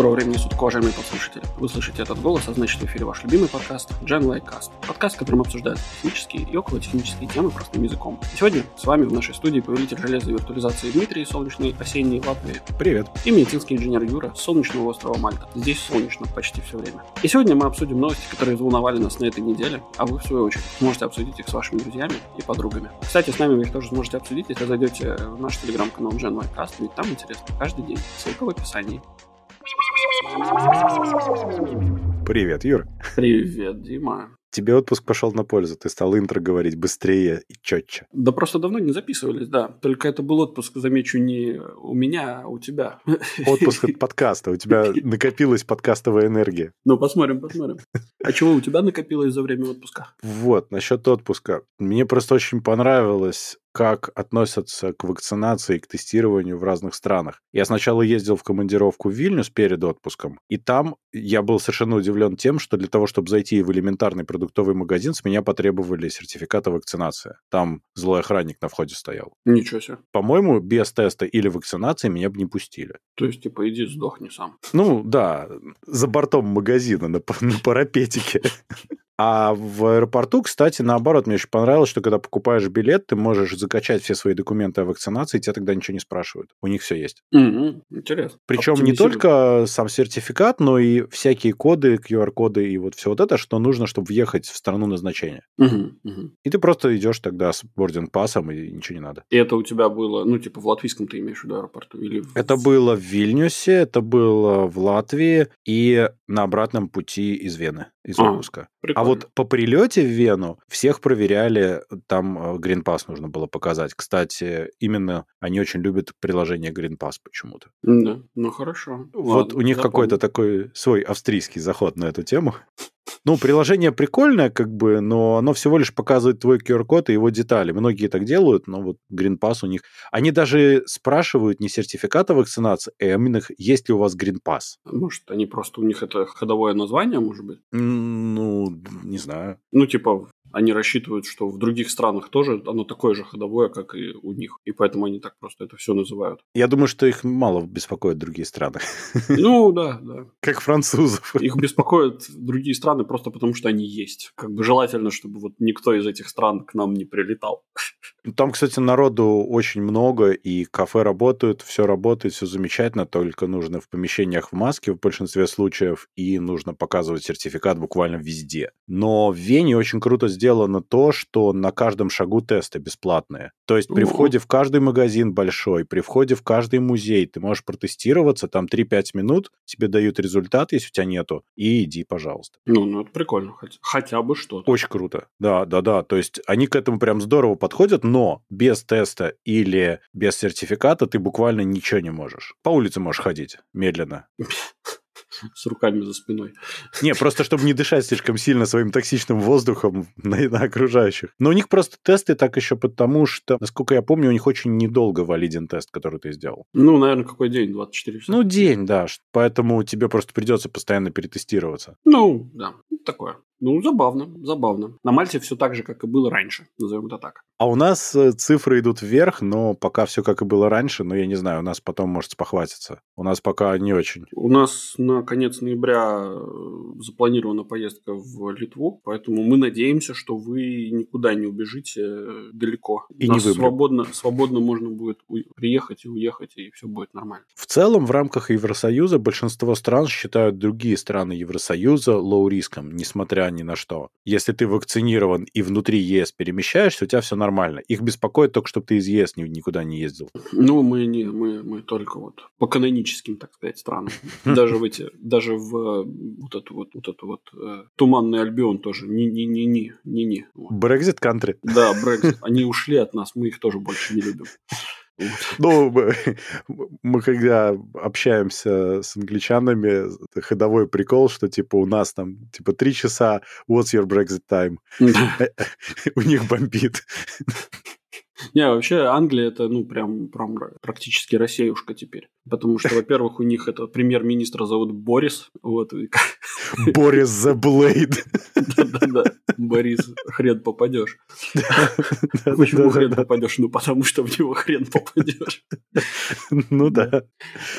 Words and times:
Доброго 0.00 0.14
времени 0.14 0.38
суток, 0.38 0.62
уважаемые 0.62 0.94
подслушатели. 0.94 1.42
Вы 1.58 1.68
слышите 1.68 2.02
этот 2.02 2.22
голос, 2.22 2.48
а 2.48 2.54
значит 2.54 2.80
в 2.80 2.86
эфире 2.86 3.04
ваш 3.04 3.22
любимый 3.22 3.50
подкаст 3.50 3.90
Gen 4.00 4.22
Like 4.22 4.46
Cast. 4.48 4.70
Подкаст, 4.88 5.16
в 5.16 5.18
котором 5.18 5.42
обсуждают 5.42 5.78
технические 5.78 6.44
и 6.44 6.56
околотехнические 6.56 7.28
темы 7.28 7.50
простым 7.50 7.82
языком. 7.82 8.18
И 8.32 8.38
сегодня 8.38 8.64
с 8.78 8.86
вами 8.86 9.04
в 9.04 9.12
нашей 9.12 9.34
студии 9.34 9.60
повелитель 9.60 9.98
железа 9.98 10.30
виртуализации 10.30 10.90
Дмитрий, 10.90 11.26
солнечный 11.26 11.76
осенний 11.78 12.22
Латвии. 12.26 12.62
Привет. 12.78 13.08
И 13.26 13.30
медицинский 13.30 13.76
инженер 13.76 14.02
Юра 14.04 14.32
с 14.34 14.40
солнечного 14.40 14.88
острова 14.88 15.18
Мальта. 15.18 15.46
Здесь 15.54 15.78
солнечно 15.80 16.26
почти 16.34 16.62
все 16.62 16.78
время. 16.78 17.02
И 17.22 17.28
сегодня 17.28 17.54
мы 17.54 17.66
обсудим 17.66 18.00
новости, 18.00 18.24
которые 18.30 18.56
волновали 18.56 18.96
нас 18.96 19.20
на 19.20 19.26
этой 19.26 19.40
неделе, 19.40 19.82
а 19.98 20.06
вы, 20.06 20.18
в 20.18 20.22
свою 20.22 20.44
очередь, 20.44 20.64
сможете 20.78 21.04
обсудить 21.04 21.38
их 21.38 21.46
с 21.46 21.52
вашими 21.52 21.76
друзьями 21.76 22.14
и 22.38 22.42
подругами. 22.42 22.88
Кстати, 23.02 23.32
с 23.32 23.38
нами 23.38 23.54
вы 23.54 23.62
их 23.64 23.72
тоже 23.72 23.88
сможете 23.88 24.16
обсудить, 24.16 24.46
если 24.48 24.64
зайдете 24.64 25.16
в 25.16 25.38
наш 25.38 25.58
телеграм-канал 25.58 26.12
Like 26.12 26.54
Cast, 26.56 26.76
ведь 26.78 26.94
там 26.94 27.06
интересно 27.10 27.44
каждый 27.58 27.84
день. 27.84 27.98
Ссылка 28.16 28.46
в 28.46 28.48
описании. 28.48 29.02
Привет, 32.24 32.64
Юр. 32.64 32.86
Привет, 33.16 33.82
Дима. 33.82 34.30
Тебе 34.50 34.74
отпуск 34.74 35.04
пошел 35.04 35.32
на 35.32 35.44
пользу, 35.44 35.76
ты 35.76 35.88
стал 35.88 36.16
интро 36.18 36.40
говорить 36.40 36.76
быстрее 36.76 37.42
и 37.48 37.54
четче. 37.62 38.06
Да 38.12 38.32
просто 38.32 38.58
давно 38.58 38.80
не 38.80 38.92
записывались, 38.92 39.46
да. 39.46 39.68
Только 39.68 40.08
это 40.08 40.24
был 40.24 40.40
отпуск, 40.40 40.72
замечу, 40.74 41.18
не 41.18 41.60
у 41.60 41.94
меня, 41.94 42.40
а 42.42 42.48
у 42.48 42.58
тебя. 42.58 42.98
Отпуск 43.46 43.84
от 43.84 43.98
подкаста. 44.00 44.50
У 44.50 44.56
тебя 44.56 44.92
накопилась 45.04 45.62
подкастовая 45.62 46.26
энергия. 46.26 46.72
Ну, 46.84 46.98
посмотрим, 46.98 47.40
посмотрим. 47.40 47.78
А 48.24 48.32
чего 48.32 48.52
у 48.52 48.60
тебя 48.60 48.82
накопилось 48.82 49.32
за 49.32 49.42
время 49.42 49.66
отпуска? 49.66 50.08
Вот, 50.22 50.72
насчет 50.72 51.06
отпуска. 51.06 51.62
Мне 51.78 52.04
просто 52.04 52.34
очень 52.34 52.60
понравилось 52.60 53.56
как 53.72 54.10
относятся 54.14 54.92
к 54.92 55.04
вакцинации 55.04 55.76
и 55.76 55.78
к 55.78 55.86
тестированию 55.86 56.58
в 56.58 56.64
разных 56.64 56.94
странах. 56.94 57.40
Я 57.52 57.64
сначала 57.64 58.02
ездил 58.02 58.36
в 58.36 58.42
командировку 58.42 59.08
в 59.08 59.12
Вильнюс 59.12 59.50
перед 59.50 59.82
отпуском, 59.84 60.38
и 60.48 60.56
там 60.56 60.96
я 61.12 61.42
был 61.42 61.60
совершенно 61.60 61.96
удивлен 61.96 62.36
тем, 62.36 62.58
что 62.58 62.76
для 62.76 62.88
того, 62.88 63.06
чтобы 63.06 63.28
зайти 63.28 63.62
в 63.62 63.70
элементарный 63.72 64.24
продуктовый 64.24 64.74
магазин, 64.74 65.14
с 65.14 65.24
меня 65.24 65.42
потребовали 65.42 66.08
сертификата 66.08 66.70
вакцинации. 66.70 67.36
Там 67.50 67.82
злой 67.94 68.20
охранник 68.20 68.60
на 68.60 68.68
входе 68.68 68.94
стоял. 68.94 69.34
Ничего 69.44 69.80
себе. 69.80 69.98
По-моему, 70.12 70.60
без 70.60 70.92
теста 70.92 71.26
или 71.26 71.48
вакцинации 71.48 72.08
меня 72.08 72.30
бы 72.30 72.38
не 72.38 72.46
пустили. 72.46 72.98
То 73.16 73.26
есть, 73.26 73.42
типа, 73.42 73.68
иди 73.68 73.86
сдохни 73.86 74.28
сам. 74.28 74.58
Ну, 74.72 75.02
да, 75.04 75.48
за 75.86 76.06
бортом 76.06 76.46
магазина 76.46 77.08
на, 77.08 77.20
на 77.40 77.58
парапетике. 77.62 78.42
А 79.22 79.52
в 79.52 79.84
аэропорту, 79.84 80.40
кстати, 80.40 80.80
наоборот, 80.80 81.26
мне 81.26 81.34
очень 81.34 81.50
понравилось, 81.50 81.90
что 81.90 82.00
когда 82.00 82.18
покупаешь 82.18 82.66
билет, 82.68 83.08
ты 83.08 83.16
можешь 83.16 83.54
закачать 83.54 84.02
все 84.02 84.14
свои 84.14 84.32
документы 84.32 84.80
о 84.80 84.86
вакцинации, 84.86 85.36
и 85.36 85.42
тебя 85.42 85.52
тогда 85.52 85.74
ничего 85.74 85.92
не 85.92 86.00
спрашивают. 86.00 86.52
У 86.62 86.68
них 86.68 86.80
все 86.80 86.94
есть. 86.94 87.22
Угу, 87.30 87.84
интересно. 87.90 88.38
Причем 88.46 88.82
не 88.82 88.94
только 88.94 89.66
сам 89.66 89.90
сертификат, 89.90 90.58
но 90.58 90.78
и 90.78 91.02
всякие 91.10 91.52
коды, 91.52 91.96
QR-коды 91.96 92.70
и 92.70 92.78
вот 92.78 92.94
все 92.94 93.10
вот 93.10 93.20
это, 93.20 93.36
что 93.36 93.58
нужно, 93.58 93.86
чтобы 93.86 94.06
въехать 94.06 94.46
в 94.46 94.56
страну 94.56 94.86
назначения. 94.86 95.44
Угу, 95.58 95.90
угу. 96.02 96.30
И 96.42 96.48
ты 96.48 96.58
просто 96.58 96.96
идешь 96.96 97.18
тогда 97.18 97.52
с 97.52 97.62
бординг-пассом, 97.76 98.50
и 98.50 98.72
ничего 98.72 99.00
не 99.00 99.04
надо. 99.04 99.24
И 99.28 99.36
это 99.36 99.54
у 99.54 99.62
тебя 99.62 99.90
было, 99.90 100.24
ну, 100.24 100.38
типа, 100.38 100.62
в 100.62 100.66
латвийском 100.66 101.06
ты 101.06 101.18
имеешь 101.18 101.40
в 101.40 101.44
виду 101.44 101.56
аэропорту? 101.56 102.00
Или. 102.00 102.24
Это 102.34 102.56
было 102.56 102.96
в 102.96 103.00
Вильнюсе, 103.00 103.72
это 103.72 104.00
было 104.00 104.66
в 104.66 104.78
Латвии 104.78 105.48
и 105.66 106.08
на 106.26 106.44
обратном 106.44 106.88
пути 106.88 107.34
из 107.34 107.56
Вены, 107.56 107.88
из 108.02 108.18
А, 108.18 108.30
отпуска. 108.30 108.62
А 108.62 108.66
Прикольно. 108.80 109.09
Вот 109.10 109.28
по 109.34 109.44
прилете 109.44 110.02
в 110.02 110.08
Вену 110.08 110.58
всех 110.68 111.00
проверяли, 111.00 111.82
там 112.06 112.56
Green 112.56 112.82
Pass 112.82 113.04
нужно 113.08 113.28
было 113.28 113.46
показать. 113.46 113.94
Кстати, 113.94 114.70
именно 114.78 115.26
они 115.40 115.60
очень 115.60 115.80
любят 115.80 116.12
приложение 116.20 116.72
Green 116.72 116.96
Pass 116.98 117.14
почему-то. 117.22 117.68
Да, 117.82 118.20
ну 118.34 118.50
хорошо. 118.50 119.08
Вот 119.12 119.48
Ладно, 119.48 119.58
у 119.58 119.62
них 119.62 119.80
какой-то 119.80 120.18
такой 120.18 120.70
свой 120.74 121.00
австрийский 121.02 121.60
заход 121.60 121.96
на 121.96 122.06
эту 122.06 122.22
тему. 122.22 122.54
Ну, 123.26 123.36
приложение 123.36 123.92
прикольное, 123.92 124.48
как 124.48 124.74
бы, 124.74 125.00
но 125.00 125.36
оно 125.36 125.52
всего 125.52 125.76
лишь 125.76 125.94
показывает 125.94 126.40
твой 126.40 126.58
QR-код 126.58 127.10
и 127.10 127.12
его 127.12 127.28
детали. 127.28 127.72
Многие 127.72 128.08
так 128.08 128.24
делают, 128.24 128.66
но 128.66 128.80
вот 128.80 128.96
Green 129.12 129.38
Pass 129.38 129.58
у 129.62 129.66
них... 129.66 129.82
Они 130.10 130.30
даже 130.30 130.82
спрашивают 130.86 131.60
не 131.60 131.68
сертификата 131.68 132.34
вакцинации, 132.34 132.92
а 132.98 133.04
именно, 133.04 133.40
есть 133.58 133.88
ли 133.88 133.94
у 133.94 133.98
вас 133.98 134.16
Green 134.16 134.38
Pass. 134.42 134.78
Может, 134.84 135.30
они 135.30 135.44
просто, 135.44 135.82
у 135.82 135.84
них 135.84 136.02
это 136.02 136.24
ходовое 136.24 136.72
название, 136.72 137.20
может 137.20 137.44
быть? 137.44 137.58
Ну, 137.72 138.80
не 139.04 139.18
знаю. 139.18 139.58
Ну, 139.70 139.86
типа, 139.86 140.29
они 140.52 140.72
рассчитывают, 140.72 141.26
что 141.26 141.48
в 141.48 141.58
других 141.58 141.90
странах 141.90 142.28
тоже 142.28 142.62
оно 142.66 142.84
такое 142.84 143.14
же 143.14 143.24
ходовое, 143.24 143.68
как 143.68 143.94
и 143.94 144.12
у 144.22 144.32
них. 144.32 144.58
И 144.64 144.72
поэтому 144.72 145.06
они 145.06 145.20
так 145.20 145.38
просто 145.38 145.64
это 145.64 145.76
все 145.76 145.94
называют. 145.94 146.40
Я 146.54 146.66
думаю, 146.66 146.88
что 146.88 147.06
их 147.06 147.24
мало 147.24 147.62
беспокоят 147.62 148.18
другие 148.18 148.46
страны. 148.46 148.80
Ну, 149.28 149.72
да, 149.72 149.98
да. 150.02 150.26
Как 150.40 150.60
французов. 150.60 151.34
Их 151.36 151.56
беспокоят 151.56 152.24
другие 152.28 152.74
страны 152.74 153.04
просто 153.04 153.30
потому, 153.30 153.54
что 153.54 153.68
они 153.68 153.86
есть. 153.86 154.32
Как 154.34 154.52
бы 154.52 154.64
желательно, 154.64 155.10
чтобы 155.10 155.40
вот 155.40 155.52
никто 155.58 155.94
из 155.94 156.06
этих 156.06 156.28
стран 156.28 156.64
к 156.64 156.74
нам 156.74 156.94
не 156.94 157.04
прилетал. 157.04 157.64
Там, 158.36 158.50
кстати, 158.50 158.80
народу 158.80 159.44
очень 159.48 159.82
много, 159.82 160.30
и 160.30 160.64
кафе 160.64 161.02
работают, 161.02 161.62
все 161.62 161.86
работает, 161.86 162.34
все 162.34 162.46
замечательно, 162.46 163.06
только 163.06 163.46
нужно 163.46 163.80
в 163.80 163.88
помещениях 163.88 164.50
в 164.50 164.52
маске 164.52 164.92
в 164.92 165.00
большинстве 165.00 165.46
случаев, 165.46 166.08
и 166.16 166.38
нужно 166.38 166.74
показывать 166.74 167.24
сертификат 167.24 167.78
буквально 167.78 168.16
везде. 168.16 168.72
Но 168.86 169.30
в 169.30 169.36
Вене 169.36 169.76
очень 169.76 170.00
круто 170.00 170.28
сделано 170.28 170.39
то, 170.88 171.12
что 171.12 171.52
на 171.52 171.70
каждом 171.70 172.10
шагу 172.10 172.40
тесты 172.40 172.78
бесплатные. 172.78 173.52
То 173.66 173.76
есть 173.76 173.88
при 173.88 174.04
входе 174.04 174.38
в 174.38 174.46
каждый 174.46 174.80
магазин 174.80 175.32
большой, 175.32 175.84
при 175.84 176.00
входе 176.00 176.34
в 176.34 176.42
каждый 176.42 176.80
музей 176.80 177.26
ты 177.26 177.40
можешь 177.40 177.64
протестироваться, 177.64 178.48
там 178.48 178.66
3-5 178.66 179.10
минут, 179.14 179.52
тебе 179.64 179.88
дают 179.88 180.18
результат, 180.18 180.72
если 180.72 180.88
у 180.88 180.90
тебя 180.90 181.04
нету, 181.04 181.44
и 181.56 181.84
иди, 181.84 182.04
пожалуйста. 182.04 182.58
Ну, 182.66 182.84
ну 182.84 183.02
это 183.02 183.10
прикольно. 183.10 183.52
Хотя, 183.52 183.78
хотя 183.80 184.22
бы 184.22 184.34
что-то. 184.34 184.70
Очень 184.70 184.88
круто. 184.88 185.28
Да, 185.38 185.64
да, 185.64 185.80
да. 185.80 186.02
То 186.02 186.16
есть 186.16 186.40
они 186.46 186.66
к 186.66 186.76
этому 186.76 186.98
прям 186.98 187.20
здорово 187.20 187.54
подходят, 187.54 188.04
но 188.04 188.42
без 188.50 188.82
теста 188.82 189.34
или 189.44 190.00
без 190.12 190.36
сертификата 190.36 191.06
ты 191.06 191.18
буквально 191.18 191.62
ничего 191.62 192.00
не 192.00 192.10
можешь. 192.10 192.54
По 192.62 192.70
улице 192.70 193.00
можешь 193.00 193.22
ходить 193.22 193.58
медленно. 193.72 194.26
С 195.54 195.66
руками 195.66 196.00
за 196.02 196.12
спиной. 196.12 196.52
Не, 197.02 197.14
просто 197.14 197.44
чтобы 197.44 197.64
не 197.64 197.72
дышать 197.72 198.06
слишком 198.06 198.36
сильно 198.36 198.66
своим 198.66 198.90
токсичным 198.90 199.40
воздухом 199.40 200.08
на, 200.16 200.36
на 200.48 200.58
окружающих. 200.60 201.30
Но 201.38 201.50
у 201.50 201.52
них 201.52 201.68
просто 201.68 201.96
тесты 202.02 202.34
так 202.34 202.56
еще 202.56 202.76
потому, 202.76 203.26
что, 203.26 203.56
насколько 203.60 203.94
я 203.94 204.02
помню, 204.02 204.28
у 204.28 204.32
них 204.32 204.46
очень 204.46 204.76
недолго 204.76 205.20
валиден 205.20 205.68
тест, 205.68 205.90
который 205.90 206.20
ты 206.20 206.32
сделал. 206.32 206.66
Ну, 206.72 206.98
наверное, 206.98 207.24
какой 207.24 207.48
день? 207.48 207.72
24 207.72 208.20
часа? 208.20 208.32
Ну, 208.32 208.42
день, 208.42 208.86
да. 208.86 209.06
Поэтому 209.32 209.82
тебе 209.84 210.08
просто 210.08 210.32
придется 210.32 210.68
постоянно 210.68 211.10
перетестироваться. 211.10 211.96
Ну, 212.04 212.50
да, 212.54 212.74
такое. 213.04 213.36
Ну, 213.60 213.80
забавно, 213.82 214.28
забавно. 214.42 214.96
На 215.04 215.12
Мальте 215.12 215.38
все 215.38 215.54
так 215.54 215.74
же, 215.74 215.82
как 215.82 216.02
и 216.02 216.06
было 216.06 216.30
раньше, 216.30 216.66
назовем 216.78 217.06
это 217.06 217.18
так. 217.18 217.42
А 217.58 217.68
у 217.68 217.74
нас 217.74 218.14
э, 218.14 218.32
цифры 218.32 218.80
идут 218.80 219.02
вверх, 219.02 219.42
но 219.42 219.74
пока 219.74 220.06
все 220.06 220.22
как 220.22 220.40
и 220.40 220.46
было 220.46 220.70
раньше, 220.70 221.04
но 221.04 221.14
я 221.14 221.26
не 221.26 221.34
знаю, 221.34 221.60
у 221.60 221.62
нас 221.62 221.78
потом 221.80 222.08
может 222.08 222.30
спохватиться. 222.32 223.02
У 223.16 223.22
нас 223.22 223.42
пока 223.42 223.76
не 223.76 223.92
очень. 223.92 224.24
У 224.34 224.48
нас 224.48 224.94
на 224.96 225.22
конец 225.22 225.60
ноября 225.60 226.22
э, 226.22 226.40
запланирована 227.00 227.64
поездка 227.64 228.14
в 228.14 228.50
Литву, 228.52 229.02
поэтому 229.04 229.42
мы 229.42 229.58
надеемся, 229.58 230.14
что 230.14 230.36
вы 230.36 230.90
никуда 230.90 231.34
не 231.34 231.46
убежите 231.46 232.00
э, 232.02 232.50
далеко. 232.54 233.04
И 233.18 233.26
Нас 233.28 233.36
не 233.36 233.50
вымрем. 233.50 233.60
свободно, 233.60 234.04
свободно 234.12 234.60
можно 234.60 234.88
будет 234.88 235.18
приехать 235.54 236.06
и 236.06 236.08
уехать, 236.08 236.56
и 236.56 236.70
все 236.70 236.86
будет 236.88 237.12
нормально. 237.12 237.44
В 237.54 237.66
целом, 237.66 238.06
в 238.06 238.10
рамках 238.10 238.50
Евросоюза 238.50 239.18
большинство 239.18 239.74
стран 239.74 240.06
считают 240.06 240.56
другие 240.58 240.96
страны 240.96 241.32
Евросоюза 241.32 242.16
лоу-риском, 242.16 242.96
несмотря 242.96 243.49
ни 243.50 243.62
на 243.62 243.76
что. 243.76 244.08
Если 244.24 244.52
ты 244.52 244.66
вакцинирован 244.66 245.46
и 245.52 245.62
внутри 245.62 245.98
ЕС 245.98 246.32
перемещаешься, 246.32 247.04
у 247.04 247.08
тебя 247.08 247.20
все 247.20 247.36
нормально. 247.36 247.80
Их 247.88 248.00
беспокоит 248.00 248.52
только, 248.52 248.68
чтобы 248.68 248.86
ты 248.86 248.96
из 248.96 249.06
ЕС 249.06 249.36
ни- 249.36 249.48
никуда 249.48 249.84
не 249.84 249.98
ездил. 249.98 250.28
Ну, 250.52 250.82
мы 250.82 251.06
не, 251.06 251.24
мы, 251.24 251.62
мы 251.62 251.82
только 251.82 252.18
вот 252.18 252.40
по 252.58 252.66
каноническим, 252.66 253.36
так 253.36 253.54
сказать, 253.54 253.78
странам. 253.78 254.10
Даже 254.44 254.76
в 254.76 254.84
эти, 254.84 255.10
даже 255.14 255.56
в 255.56 255.76
э, 255.76 256.04
вот 256.04 256.54
эту 256.54 256.74
вот, 256.74 256.88
вот 256.94 257.08
эту 257.08 257.26
вот 257.26 257.40
э, 257.54 257.84
туманный 257.96 258.40
Альбион 258.40 258.78
тоже. 258.78 259.06
Не, 259.06 259.26
не, 259.26 259.46
не, 259.46 259.66
не, 259.66 259.92
не, 260.04 260.24
не. 260.24 260.46
Вот. 260.54 260.72
Брекзит 260.72 261.20
кантри. 261.20 261.58
Да, 261.62 261.92
Брекзит. 262.02 262.38
Они 262.42 262.64
ушли 262.64 262.96
от 262.96 263.14
нас, 263.14 263.34
мы 263.34 263.48
их 263.48 263.58
тоже 263.58 263.78
больше 263.78 264.14
не 264.14 264.22
любим. 264.22 264.46
Ну, 265.58 265.90
мы, 265.90 266.14
мы 267.02 267.20
когда 267.20 267.76
общаемся 267.94 269.02
с 269.02 269.16
англичанами, 269.16 270.10
ходовой 270.40 270.88
прикол, 270.88 271.28
что 271.28 271.48
типа 271.48 271.76
у 271.76 271.86
нас 271.86 272.12
там 272.12 272.48
типа 272.52 272.72
три 272.72 272.92
часа, 272.92 273.42
what's 273.68 273.94
your 273.94 274.06
Brexit 274.06 274.42
time? 274.48 274.76
У 276.16 276.22
них 276.22 276.46
бомбит. 276.48 277.02
Не, 278.54 278.68
вообще 278.68 279.02
Англия 279.02 279.48
это, 279.48 279.68
ну, 279.68 279.84
прям, 279.84 280.28
прям 280.28 280.56
практически 280.80 281.36
Россиюшка 281.36 281.94
теперь. 281.94 282.28
Потому 282.48 282.78
что, 282.78 282.94
во-первых, 282.94 283.40
у 283.40 283.42
них 283.42 283.68
это 283.68 283.86
премьер-министра 283.86 284.64
зовут 284.64 284.92
Борис. 284.92 285.50
Вот. 285.62 285.92
Борис 286.94 287.46
the 287.46 287.54
Blade. 287.54 288.16
Да-да-да. 288.76 289.24
Борис, 289.58 290.00
хрен 290.26 290.60
попадешь. 290.62 291.18
Почему 292.44 292.90
хрен 292.90 293.14
попадешь? 293.14 293.58
Ну, 293.58 293.68
потому 293.68 294.04
что 294.04 294.24
в 294.24 294.38
него 294.38 294.54
хрен 294.54 294.86
попадешь. 294.86 295.64
Ну 296.70 296.90
да. 296.90 297.24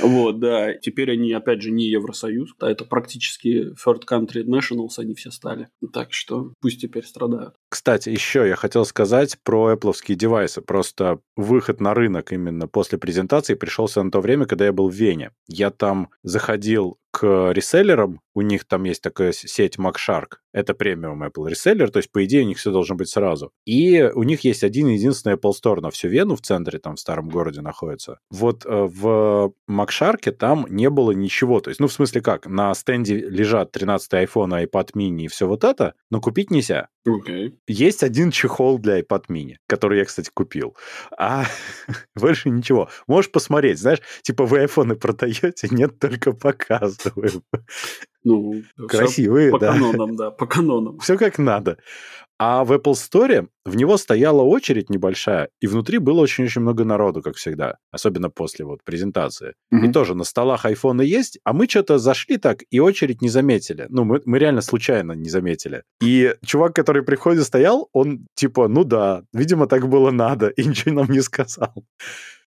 Вот, 0.01 0.39
да. 0.39 0.73
Теперь 0.75 1.11
они, 1.11 1.33
опять 1.33 1.61
же, 1.61 1.71
не 1.71 1.89
Евросоюз. 1.89 2.53
А 2.59 2.69
это 2.69 2.85
практически 2.85 3.73
third 3.73 4.01
country 4.09 4.43
nationals 4.45 4.97
они 4.97 5.15
все 5.15 5.31
стали. 5.31 5.69
Так 5.93 6.13
что 6.13 6.53
пусть 6.61 6.81
теперь 6.81 7.05
страдают. 7.05 7.55
Кстати, 7.69 8.09
еще 8.09 8.47
я 8.47 8.55
хотел 8.55 8.85
сказать 8.85 9.37
про 9.43 9.73
Apple 9.73 9.93
девайсы. 10.15 10.61
Просто 10.61 11.19
выход 11.35 11.81
на 11.81 11.93
рынок 11.93 12.31
именно 12.31 12.67
после 12.67 12.97
презентации 12.97 13.55
пришелся 13.55 14.03
на 14.03 14.11
то 14.11 14.21
время, 14.21 14.45
когда 14.51 14.65
я 14.65 14.73
был 14.73 14.89
в 14.89 14.93
Вене. 14.93 15.31
Я 15.47 15.71
там 15.71 16.09
заходил 16.23 16.99
к 17.11 17.51
реселлерам, 17.51 18.21
у 18.33 18.41
них 18.41 18.65
там 18.65 18.85
есть 18.85 19.01
такая 19.01 19.33
сеть 19.33 19.77
MacShark, 19.77 20.37
это 20.53 20.73
премиум 20.73 21.23
Apple 21.23 21.49
реселлер, 21.49 21.89
то 21.89 21.97
есть, 21.97 22.11
по 22.11 22.23
идее, 22.25 22.43
у 22.43 22.47
них 22.47 22.57
все 22.57 22.71
должно 22.71 22.95
быть 22.95 23.09
сразу. 23.09 23.51
И 23.65 24.01
у 24.01 24.23
них 24.23 24.43
есть 24.43 24.63
один 24.63 24.87
единственный 24.87 25.35
Apple 25.35 25.51
Store 25.51 25.81
на 25.81 25.91
всю 25.91 26.07
Вену 26.07 26.35
в 26.35 26.41
центре, 26.41 26.79
там 26.79 26.95
в 26.95 26.99
старом 26.99 27.29
городе 27.29 27.61
находится. 27.61 28.19
Вот 28.29 28.65
э, 28.65 28.69
в 28.69 29.53
MacShark 29.69 30.31
там 30.31 30.65
не 30.69 30.89
было 30.89 31.11
ничего, 31.11 31.59
то 31.59 31.69
есть, 31.69 31.79
ну, 31.79 31.87
в 31.87 31.93
смысле 31.93 32.21
как, 32.21 32.47
на 32.47 32.73
стенде 32.73 33.17
лежат 33.17 33.71
13 33.71 34.13
iPhone, 34.13 34.65
iPad 34.65 34.89
mini 34.95 35.23
и 35.23 35.27
все 35.27 35.47
вот 35.47 35.63
это, 35.63 35.93
но 36.09 36.21
купить 36.21 36.51
нельзя. 36.51 36.87
Okay. 37.07 37.53
Есть 37.67 38.03
один 38.03 38.31
чехол 38.31 38.77
для 38.77 38.99
iPad 38.99 39.23
mini, 39.29 39.55
который 39.67 39.99
я, 39.99 40.05
кстати, 40.05 40.29
купил. 40.33 40.77
А 41.17 41.45
больше 42.15 42.49
ничего. 42.49 42.89
Можешь 43.07 43.31
посмотреть, 43.31 43.79
знаешь, 43.79 44.01
типа 44.21 44.45
вы 44.45 44.59
айфоны 44.59 44.95
продаете, 44.95 45.67
нет, 45.71 45.99
только 45.99 46.31
показываем. 47.03 47.43
Ну, 48.23 48.61
красивые, 48.87 49.51
по 49.51 49.59
да. 49.59 49.73
канонам, 49.73 50.15
да, 50.15 50.31
по 50.31 50.45
канонам. 50.45 50.99
Все 50.99 51.17
как 51.17 51.39
надо. 51.39 51.77
А 52.37 52.63
в 52.63 52.71
Apple 52.71 52.93
Store 52.93 53.47
в 53.65 53.75
него 53.75 53.97
стояла 53.97 54.41
очередь 54.41 54.89
небольшая, 54.89 55.49
и 55.59 55.67
внутри 55.67 55.99
было 55.99 56.21
очень-очень 56.21 56.61
много 56.61 56.83
народу, 56.83 57.21
как 57.21 57.35
всегда, 57.35 57.77
особенно 57.91 58.31
после 58.31 58.65
вот 58.65 58.83
презентации. 58.83 59.53
Mm-hmm. 59.71 59.89
И 59.89 59.91
тоже 59.91 60.15
на 60.15 60.23
столах 60.23 60.65
айфоны 60.65 61.03
есть, 61.03 61.37
а 61.43 61.53
мы 61.53 61.67
что-то 61.67 61.99
зашли 61.99 62.37
так 62.37 62.63
и 62.71 62.79
очередь 62.79 63.21
не 63.21 63.29
заметили. 63.29 63.85
Ну, 63.89 64.05
мы, 64.05 64.21
мы 64.25 64.39
реально 64.39 64.61
случайно 64.61 65.11
не 65.11 65.29
заметили. 65.29 65.83
И 66.01 66.33
чувак, 66.43 66.73
который 66.73 67.03
при 67.03 67.15
входе 67.15 67.41
стоял, 67.41 67.89
он 67.93 68.25
типа, 68.33 68.67
ну 68.67 68.85
да, 68.85 69.21
видимо, 69.33 69.67
так 69.67 69.87
было 69.87 70.09
надо, 70.09 70.47
и 70.47 70.63
ничего 70.63 70.95
нам 70.95 71.11
не 71.11 71.21
сказал. 71.21 71.73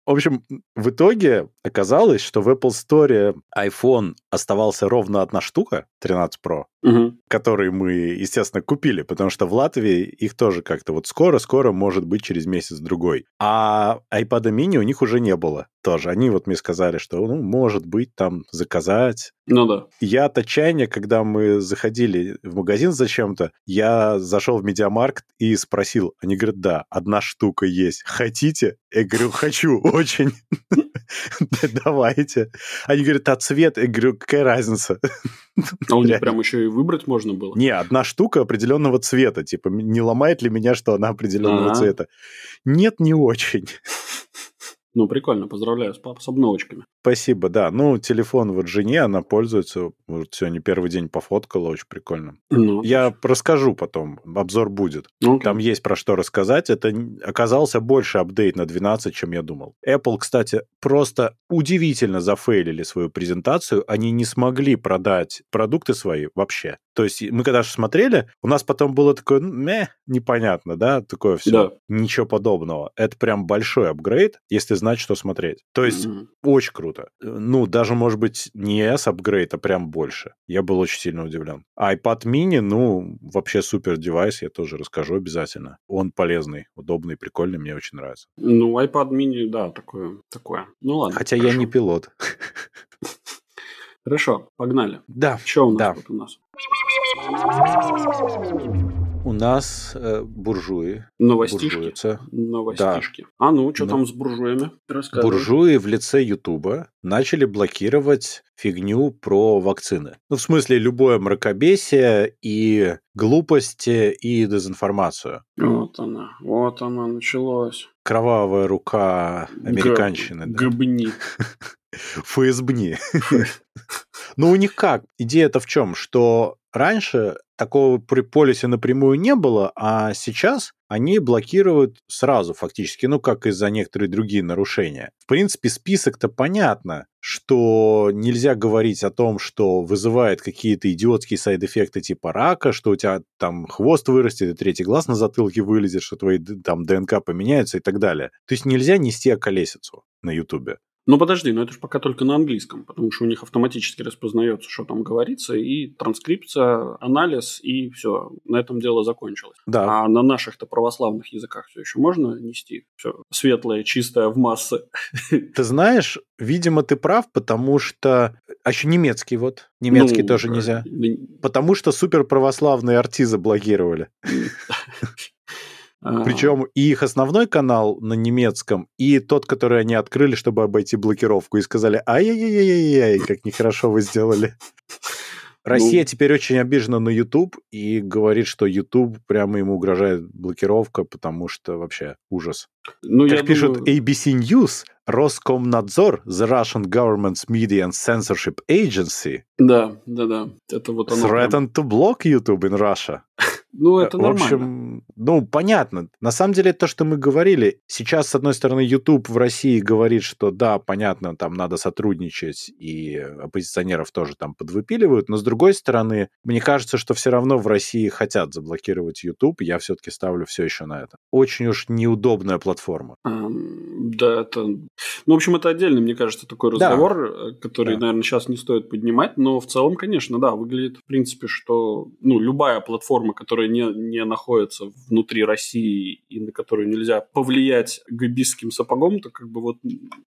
В 0.05 0.11
общем, 0.11 0.43
в 0.75 0.89
итоге 0.89 1.47
оказалось, 1.63 2.21
что 2.21 2.41
в 2.41 2.49
Apple 2.49 2.71
Store 2.71 3.35
iPhone 3.57 4.15
оставался 4.29 4.89
ровно 4.89 5.21
одна 5.21 5.39
штука, 5.39 5.85
13 6.01 6.39
Pro, 6.45 6.65
угу. 6.81 7.17
которые 7.29 7.71
мы, 7.71 7.93
естественно, 7.93 8.61
купили, 8.61 9.03
потому 9.03 9.29
что 9.29 9.45
в 9.45 9.53
Латвии 9.53 10.03
их 10.03 10.35
тоже 10.35 10.61
как-то 10.61 10.93
вот 10.93 11.07
скоро-скоро, 11.07 11.71
может 11.71 12.05
быть, 12.05 12.21
через 12.21 12.45
месяц-другой. 12.45 13.25
А 13.39 13.99
iPad 14.13 14.51
mini 14.51 14.77
у 14.77 14.83
них 14.83 15.01
уже 15.01 15.19
не 15.21 15.35
было 15.37 15.67
тоже. 15.83 16.09
Они 16.09 16.29
вот 16.31 16.47
мне 16.47 16.55
сказали, 16.55 16.97
что, 16.97 17.17
ну, 17.27 17.35
может 17.41 17.85
быть, 17.85 18.15
там 18.15 18.45
заказать. 18.51 19.33
Ну 19.45 19.67
да. 19.67 19.87
Я 19.99 20.25
от 20.25 20.37
отчаяния, 20.37 20.87
когда 20.87 21.23
мы 21.23 21.59
заходили 21.59 22.37
в 22.41 22.55
магазин 22.55 22.91
зачем-то, 22.91 23.51
я 23.65 24.17
зашел 24.19 24.57
в 24.57 24.63
Медиамаркт 24.63 25.25
и 25.37 25.55
спросил. 25.55 26.15
Они 26.21 26.35
говорят, 26.35 26.59
да, 26.59 26.85
одна 26.89 27.21
штука 27.21 27.65
есть. 27.65 28.03
Хотите? 28.05 28.77
Я 28.91 29.03
говорю, 29.03 29.29
хочу, 29.31 29.79
очень. 29.83 30.31
Давайте. 31.85 32.51
Они 32.85 33.03
говорят, 33.03 33.27
а 33.29 33.35
цвет? 33.35 33.77
Я 33.77 33.87
говорю, 33.87 34.17
какая 34.17 34.43
разница? 34.43 34.99
А 35.87 35.97
у 35.97 36.03
них 36.03 36.19
прям 36.19 36.39
еще 36.39 36.63
и 36.63 36.67
выбрать 36.67 37.05
можно 37.05 37.33
было? 37.33 37.55
Не, 37.55 37.69
одна 37.69 38.03
штука 38.03 38.41
определенного 38.41 38.97
цвета. 38.97 39.43
Типа, 39.43 39.69
не 39.69 40.01
ломает 40.01 40.41
ли 40.41 40.49
меня, 40.49 40.73
что 40.73 40.95
она 40.95 41.09
определенного 41.09 41.75
цвета? 41.75 42.07
Нет, 42.65 42.99
не 42.99 43.13
очень. 43.13 43.67
Ну, 44.95 45.07
прикольно, 45.07 45.47
поздравляю 45.47 45.93
с, 45.93 45.99
с 46.19 46.27
обновочками. 46.27 46.85
Спасибо, 47.01 47.49
да. 47.49 47.71
Ну, 47.71 47.97
телефон 47.97 48.51
вот 48.51 48.67
жене, 48.67 49.01
она 49.01 49.21
пользуется. 49.21 49.91
Вот 50.07 50.27
сегодня 50.31 50.61
первый 50.61 50.89
день 50.89 51.09
пофоткала, 51.09 51.69
очень 51.69 51.87
прикольно. 51.89 52.37
Ну, 52.49 52.83
Я 52.83 53.13
расскажу 53.23 53.75
потом, 53.75 54.19
обзор 54.23 54.69
будет. 54.69 55.07
Okay. 55.23 55.39
Там 55.41 55.57
есть 55.57 55.81
про 55.81 55.95
что 55.95 56.15
рассказать. 56.15 56.69
Это 56.69 56.93
оказался 57.23 57.81
больше 57.81 58.19
апдейт 58.19 58.55
на 58.55 58.65
12, 58.65 59.13
чем 59.13 59.31
я 59.31 59.41
думал. 59.41 59.75
Apple, 59.85 60.17
кстати, 60.19 60.61
просто 60.79 61.35
удивительно 61.49 62.21
зафейлили 62.21 62.83
свою 62.83 63.09
презентацию. 63.09 63.83
Они 63.87 64.11
не 64.11 64.25
смогли 64.25 64.75
продать 64.75 65.41
продукты 65.49 65.93
свои 65.93 66.27
вообще. 66.35 66.77
То 66.93 67.03
есть 67.03 67.21
мы 67.31 67.43
когда 67.43 67.63
же 67.63 67.69
смотрели, 67.69 68.29
у 68.41 68.47
нас 68.47 68.63
потом 68.63 68.93
было 68.93 69.13
такое, 69.13 69.39
мeh, 69.39 69.87
непонятно, 70.05 70.77
да, 70.77 71.01
такое 71.01 71.37
все. 71.37 71.51
Да. 71.51 71.71
Ничего 71.87 72.25
подобного. 72.25 72.91
Это 72.95 73.17
прям 73.17 73.45
большой 73.45 73.89
апгрейд, 73.89 74.39
если 74.49 74.75
знать, 74.75 74.99
что 74.99 75.15
смотреть. 75.15 75.63
То 75.73 75.85
есть 75.85 76.05
mm-hmm. 76.05 76.27
очень 76.43 76.73
круто. 76.73 77.09
Ну, 77.21 77.65
даже, 77.67 77.95
может 77.95 78.19
быть, 78.19 78.49
не 78.53 78.81
S-апгрейд, 78.81 79.53
а 79.53 79.57
прям 79.57 79.89
больше. 79.89 80.33
Я 80.47 80.61
был 80.61 80.79
очень 80.79 80.99
сильно 80.99 81.23
удивлен. 81.23 81.65
А 81.75 81.95
iPad 81.95 82.23
mini, 82.25 82.61
ну, 82.61 83.17
вообще 83.21 83.61
супер 83.61 83.97
девайс, 83.97 84.41
я 84.41 84.49
тоже 84.49 84.77
расскажу 84.77 85.15
обязательно. 85.15 85.77
Он 85.87 86.11
полезный, 86.11 86.67
удобный, 86.75 87.17
прикольный, 87.17 87.57
мне 87.57 87.75
очень 87.75 87.97
нравится. 87.97 88.27
Ну, 88.37 88.79
iPad 88.79 89.09
mini, 89.09 89.47
да, 89.49 89.71
такое. 89.71 90.17
такое. 90.29 90.67
Ну 90.81 90.97
ладно. 90.97 91.17
Хотя 91.17 91.37
хорошо. 91.37 91.53
я 91.53 91.57
не 91.57 91.65
пилот. 91.65 92.09
Хорошо, 94.05 94.49
погнали. 94.57 95.01
Да. 95.07 95.39
Что 95.45 95.67
у 95.67 95.71
нас 95.71 95.79
да. 95.79 95.93
тут 95.93 96.09
у 96.09 96.13
нас? 96.13 96.37
У 99.25 99.31
нас 99.31 99.93
э, 99.95 100.21
буржуи. 100.23 101.05
Новостишки. 101.19 101.75
Буржуются. 101.75 102.19
Новостишки. 102.31 103.21
Да. 103.21 103.47
А 103.47 103.51
ну, 103.51 103.73
что 103.73 103.85
Но... 103.85 103.91
там 103.91 104.05
с 104.05 104.11
буржуями? 104.11 104.71
Буржуи 105.21 105.77
в 105.77 105.87
лице 105.87 106.21
Ютуба 106.21 106.89
начали 107.01 107.45
блокировать 107.45 108.43
фигню 108.57 109.11
про 109.11 109.61
вакцины. 109.61 110.17
Ну, 110.29 110.35
в 110.35 110.41
смысле, 110.41 110.77
любое 110.77 111.17
мракобесие 111.19 112.35
и 112.41 112.97
глупости 113.15 114.11
и 114.11 114.45
дезинформацию. 114.45 115.43
Вот 115.57 115.99
она, 115.99 116.31
вот 116.41 116.81
она 116.81 117.07
началась. 117.07 117.87
Кровавая 118.03 118.67
рука 118.67 119.47
американщины. 119.63 120.45
Г- 120.47 120.51
да. 120.51 120.65
Габни. 120.65 121.07
ФСБни. 121.93 122.97
Ну, 124.35 124.49
у 124.49 124.55
них 124.55 124.73
как? 124.73 125.03
Идея-то 125.19 125.59
в 125.59 125.67
чем? 125.67 125.93
Что 125.93 126.57
раньше 126.75 127.37
такого 127.57 127.97
при 127.97 128.21
полисе 128.21 128.67
напрямую 128.67 129.19
не 129.19 129.35
было, 129.35 129.71
а 129.75 130.13
сейчас 130.13 130.73
они 130.87 131.19
блокируют 131.19 131.97
сразу 132.07 132.53
фактически, 132.53 133.05
ну, 133.05 133.19
как 133.19 133.45
и 133.45 133.51
за 133.51 133.69
некоторые 133.69 134.09
другие 134.09 134.43
нарушения. 134.43 135.11
В 135.19 135.27
принципе, 135.27 135.69
список-то 135.69 136.29
понятно, 136.29 137.07
что 137.19 138.11
нельзя 138.13 138.53
говорить 138.53 139.03
о 139.03 139.11
том, 139.11 139.39
что 139.39 139.81
вызывает 139.81 140.41
какие-то 140.41 140.91
идиотские 140.91 141.37
сайд-эффекты 141.37 142.01
типа 142.01 142.33
рака, 142.33 142.73
что 142.73 142.91
у 142.91 142.95
тебя 142.95 143.21
там 143.39 143.65
хвост 143.67 144.07
вырастет, 144.09 144.49
и 144.49 144.53
третий 144.53 144.83
глаз 144.83 145.07
на 145.07 145.15
затылке 145.15 145.61
вылезет, 145.61 146.03
что 146.03 146.15
твои 146.15 146.37
там 146.37 146.83
ДНК 146.83 147.23
поменяются 147.23 147.77
и 147.77 147.81
так 147.81 147.99
далее. 147.99 148.29
То 148.45 148.53
есть 148.53 148.65
нельзя 148.65 148.97
нести 148.97 149.29
околесицу 149.29 150.03
на 150.21 150.31
Ютубе. 150.31 150.77
Ну 151.05 151.17
подожди, 151.17 151.51
но 151.51 151.63
это 151.63 151.73
же 151.73 151.79
пока 151.79 151.99
только 151.99 152.23
на 152.23 152.35
английском, 152.35 152.85
потому 152.85 153.11
что 153.11 153.25
у 153.25 153.27
них 153.27 153.43
автоматически 153.43 154.01
распознается, 154.01 154.69
что 154.69 154.85
там 154.85 155.03
говорится, 155.03 155.55
и 155.55 155.87
транскрипция, 155.87 156.97
анализ, 157.01 157.59
и 157.61 157.89
все. 157.89 158.31
На 158.45 158.57
этом 158.57 158.79
дело 158.79 159.03
закончилось. 159.03 159.57
Да. 159.67 160.03
А 160.03 160.07
на 160.07 160.23
наших-то 160.23 160.65
православных 160.65 161.27
языках 161.33 161.67
все 161.67 161.81
еще 161.81 161.99
можно 161.99 162.39
нести 162.39 162.85
все 162.95 163.21
светлое, 163.31 163.83
чистое 163.83 164.29
в 164.29 164.37
массы. 164.37 164.85
Ты 165.29 165.63
знаешь, 165.63 166.19
видимо, 166.39 166.83
ты 166.83 166.95
прав, 166.95 167.29
потому 167.31 167.79
что... 167.79 168.39
А 168.63 168.69
еще 168.69 168.87
немецкий 168.87 169.35
вот. 169.35 169.69
Немецкий 169.81 170.21
ну, 170.21 170.27
тоже 170.27 170.49
нельзя. 170.49 170.85
Потому 171.41 171.75
что 171.75 171.91
суперправославные 171.91 172.97
арти 172.97 173.23
заблокировали. 173.23 174.07
Причем 176.03 176.67
и 176.75 176.81
их 176.81 177.01
основной 177.01 177.47
канал 177.47 177.97
на 178.01 178.13
немецком, 178.13 178.87
и 178.97 179.19
тот, 179.19 179.45
который 179.45 179.81
они 179.81 179.95
открыли, 179.95 180.35
чтобы 180.35 180.63
обойти 180.63 180.97
блокировку, 180.97 181.57
и 181.57 181.61
сказали, 181.61 182.01
ай-яй-яй-яй, 182.05 183.19
как 183.19 183.45
нехорошо 183.45 183.89
вы 183.89 184.01
сделали. 184.01 184.55
Россия 185.63 186.01
ну, 186.01 186.05
теперь 186.05 186.33
очень 186.33 186.57
обижена 186.57 186.99
на 186.99 187.09
YouTube 187.09 187.55
и 187.71 188.01
говорит, 188.01 188.47
что 188.47 188.65
YouTube 188.65 189.17
прямо 189.27 189.59
ему 189.59 189.75
угрожает 189.75 190.27
блокировка, 190.33 191.05
потому 191.05 191.47
что 191.47 191.77
вообще 191.77 192.17
ужас. 192.29 192.67
Ну, 193.01 193.27
как 193.27 193.45
пишут 193.45 193.79
думаю... 193.79 193.97
ABC 193.97 194.33
News, 194.39 194.85
Роскомнадзор, 195.07 196.23
the 196.25 196.47
Russian 196.47 196.85
government's 196.85 197.49
media 197.49 197.85
and 197.85 197.91
censorship 197.91 198.59
agency, 198.69 199.43
да, 199.57 199.97
да, 200.05 200.25
да. 200.25 200.49
Это 200.71 200.93
вот 200.93 201.11
оно. 201.11 201.27
Threatened 201.27 201.73
прям... 201.73 201.87
to 201.87 201.89
block 201.89 202.23
YouTube 202.23 202.63
in 202.63 202.77
Russia. 202.77 203.21
Ну, 203.75 203.97
это 203.97 204.19
нормально. 204.19 204.39
В 204.39 204.43
общем, 204.43 205.03
ну, 205.15 205.47
понятно. 205.47 206.07
На 206.21 206.29
самом 206.29 206.53
деле, 206.53 206.73
то, 206.73 206.85
что 206.85 207.05
мы 207.05 207.17
говорили, 207.17 207.81
сейчас, 207.87 208.27
с 208.27 208.35
одной 208.35 208.53
стороны, 208.53 208.81
YouTube 208.81 209.27
в 209.29 209.35
России 209.35 209.79
говорит, 209.79 210.21
что 210.21 210.51
да, 210.51 210.77
понятно, 210.77 211.35
там 211.35 211.55
надо 211.55 211.77
сотрудничать, 211.77 212.69
и 212.69 213.17
оппозиционеров 213.17 214.11
тоже 214.11 214.35
там 214.35 214.53
подвыпиливают, 214.53 215.27
но 215.27 215.37
с 215.37 215.43
другой 215.43 215.73
стороны, 215.73 216.29
мне 216.43 216.61
кажется, 216.61 216.99
что 216.99 217.15
все 217.15 217.31
равно 217.31 217.57
в 217.57 217.65
России 217.65 218.09
хотят 218.09 218.53
заблокировать 218.53 219.23
YouTube, 219.23 219.61
я 219.61 219.79
все-таки 219.79 220.11
ставлю 220.11 220.45
все 220.45 220.65
еще 220.65 220.85
на 220.85 221.01
это. 221.01 221.17
Очень 221.31 221.65
уж 221.65 221.85
неудобная 221.89 222.59
платформа. 222.59 222.72
Um, 223.25 224.11
да, 224.15 224.41
это... 224.41 224.63
Ну, 224.63 224.81
в 225.25 225.33
общем, 225.33 225.55
это 225.55 225.69
отдельно, 225.69 226.01
мне 226.01 226.15
кажется, 226.15 226.47
такой 226.47 226.71
разговор, 226.71 227.31
да. 227.31 227.49
Э, 227.49 227.51
который, 227.53 227.95
да. 227.95 228.01
наверное, 228.01 228.23
сейчас 228.23 228.49
не 228.49 228.57
стоит 228.57 228.89
поднимать, 228.89 229.37
но 229.37 229.59
в 229.59 229.67
целом, 229.67 229.95
конечно, 229.95 230.39
да, 230.39 230.51
выглядит, 230.51 230.97
в 230.97 231.05
принципе, 231.05 231.47
что, 231.47 232.07
ну, 232.21 232.39
любая 232.39 232.79
платформа, 232.81 233.33
которая 233.33 233.67
не, 233.67 233.81
не 233.93 234.23
находится 234.25 234.85
внутри 235.09 235.43
России 235.43 236.23
и 236.29 236.39
на 236.39 236.51
которую 236.51 236.89
нельзя 236.89 237.21
повлиять 237.21 238.01
габистским 238.09 238.71
сапогом, 238.71 239.19
то 239.19 239.29
как 239.29 239.49
бы 239.49 239.61
вот 239.61 239.77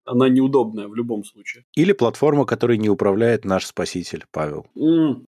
она 0.05 0.29
неудобная 0.29 0.88
в 0.88 0.95
любом 0.95 1.25
случае. 1.25 1.65
Или 1.75 1.93
платформа, 1.93 2.45
которой 2.45 2.79
не 2.79 2.88
управляет 2.88 3.45
наш 3.45 3.67
спаситель 3.67 4.25
Павел. 4.31 4.67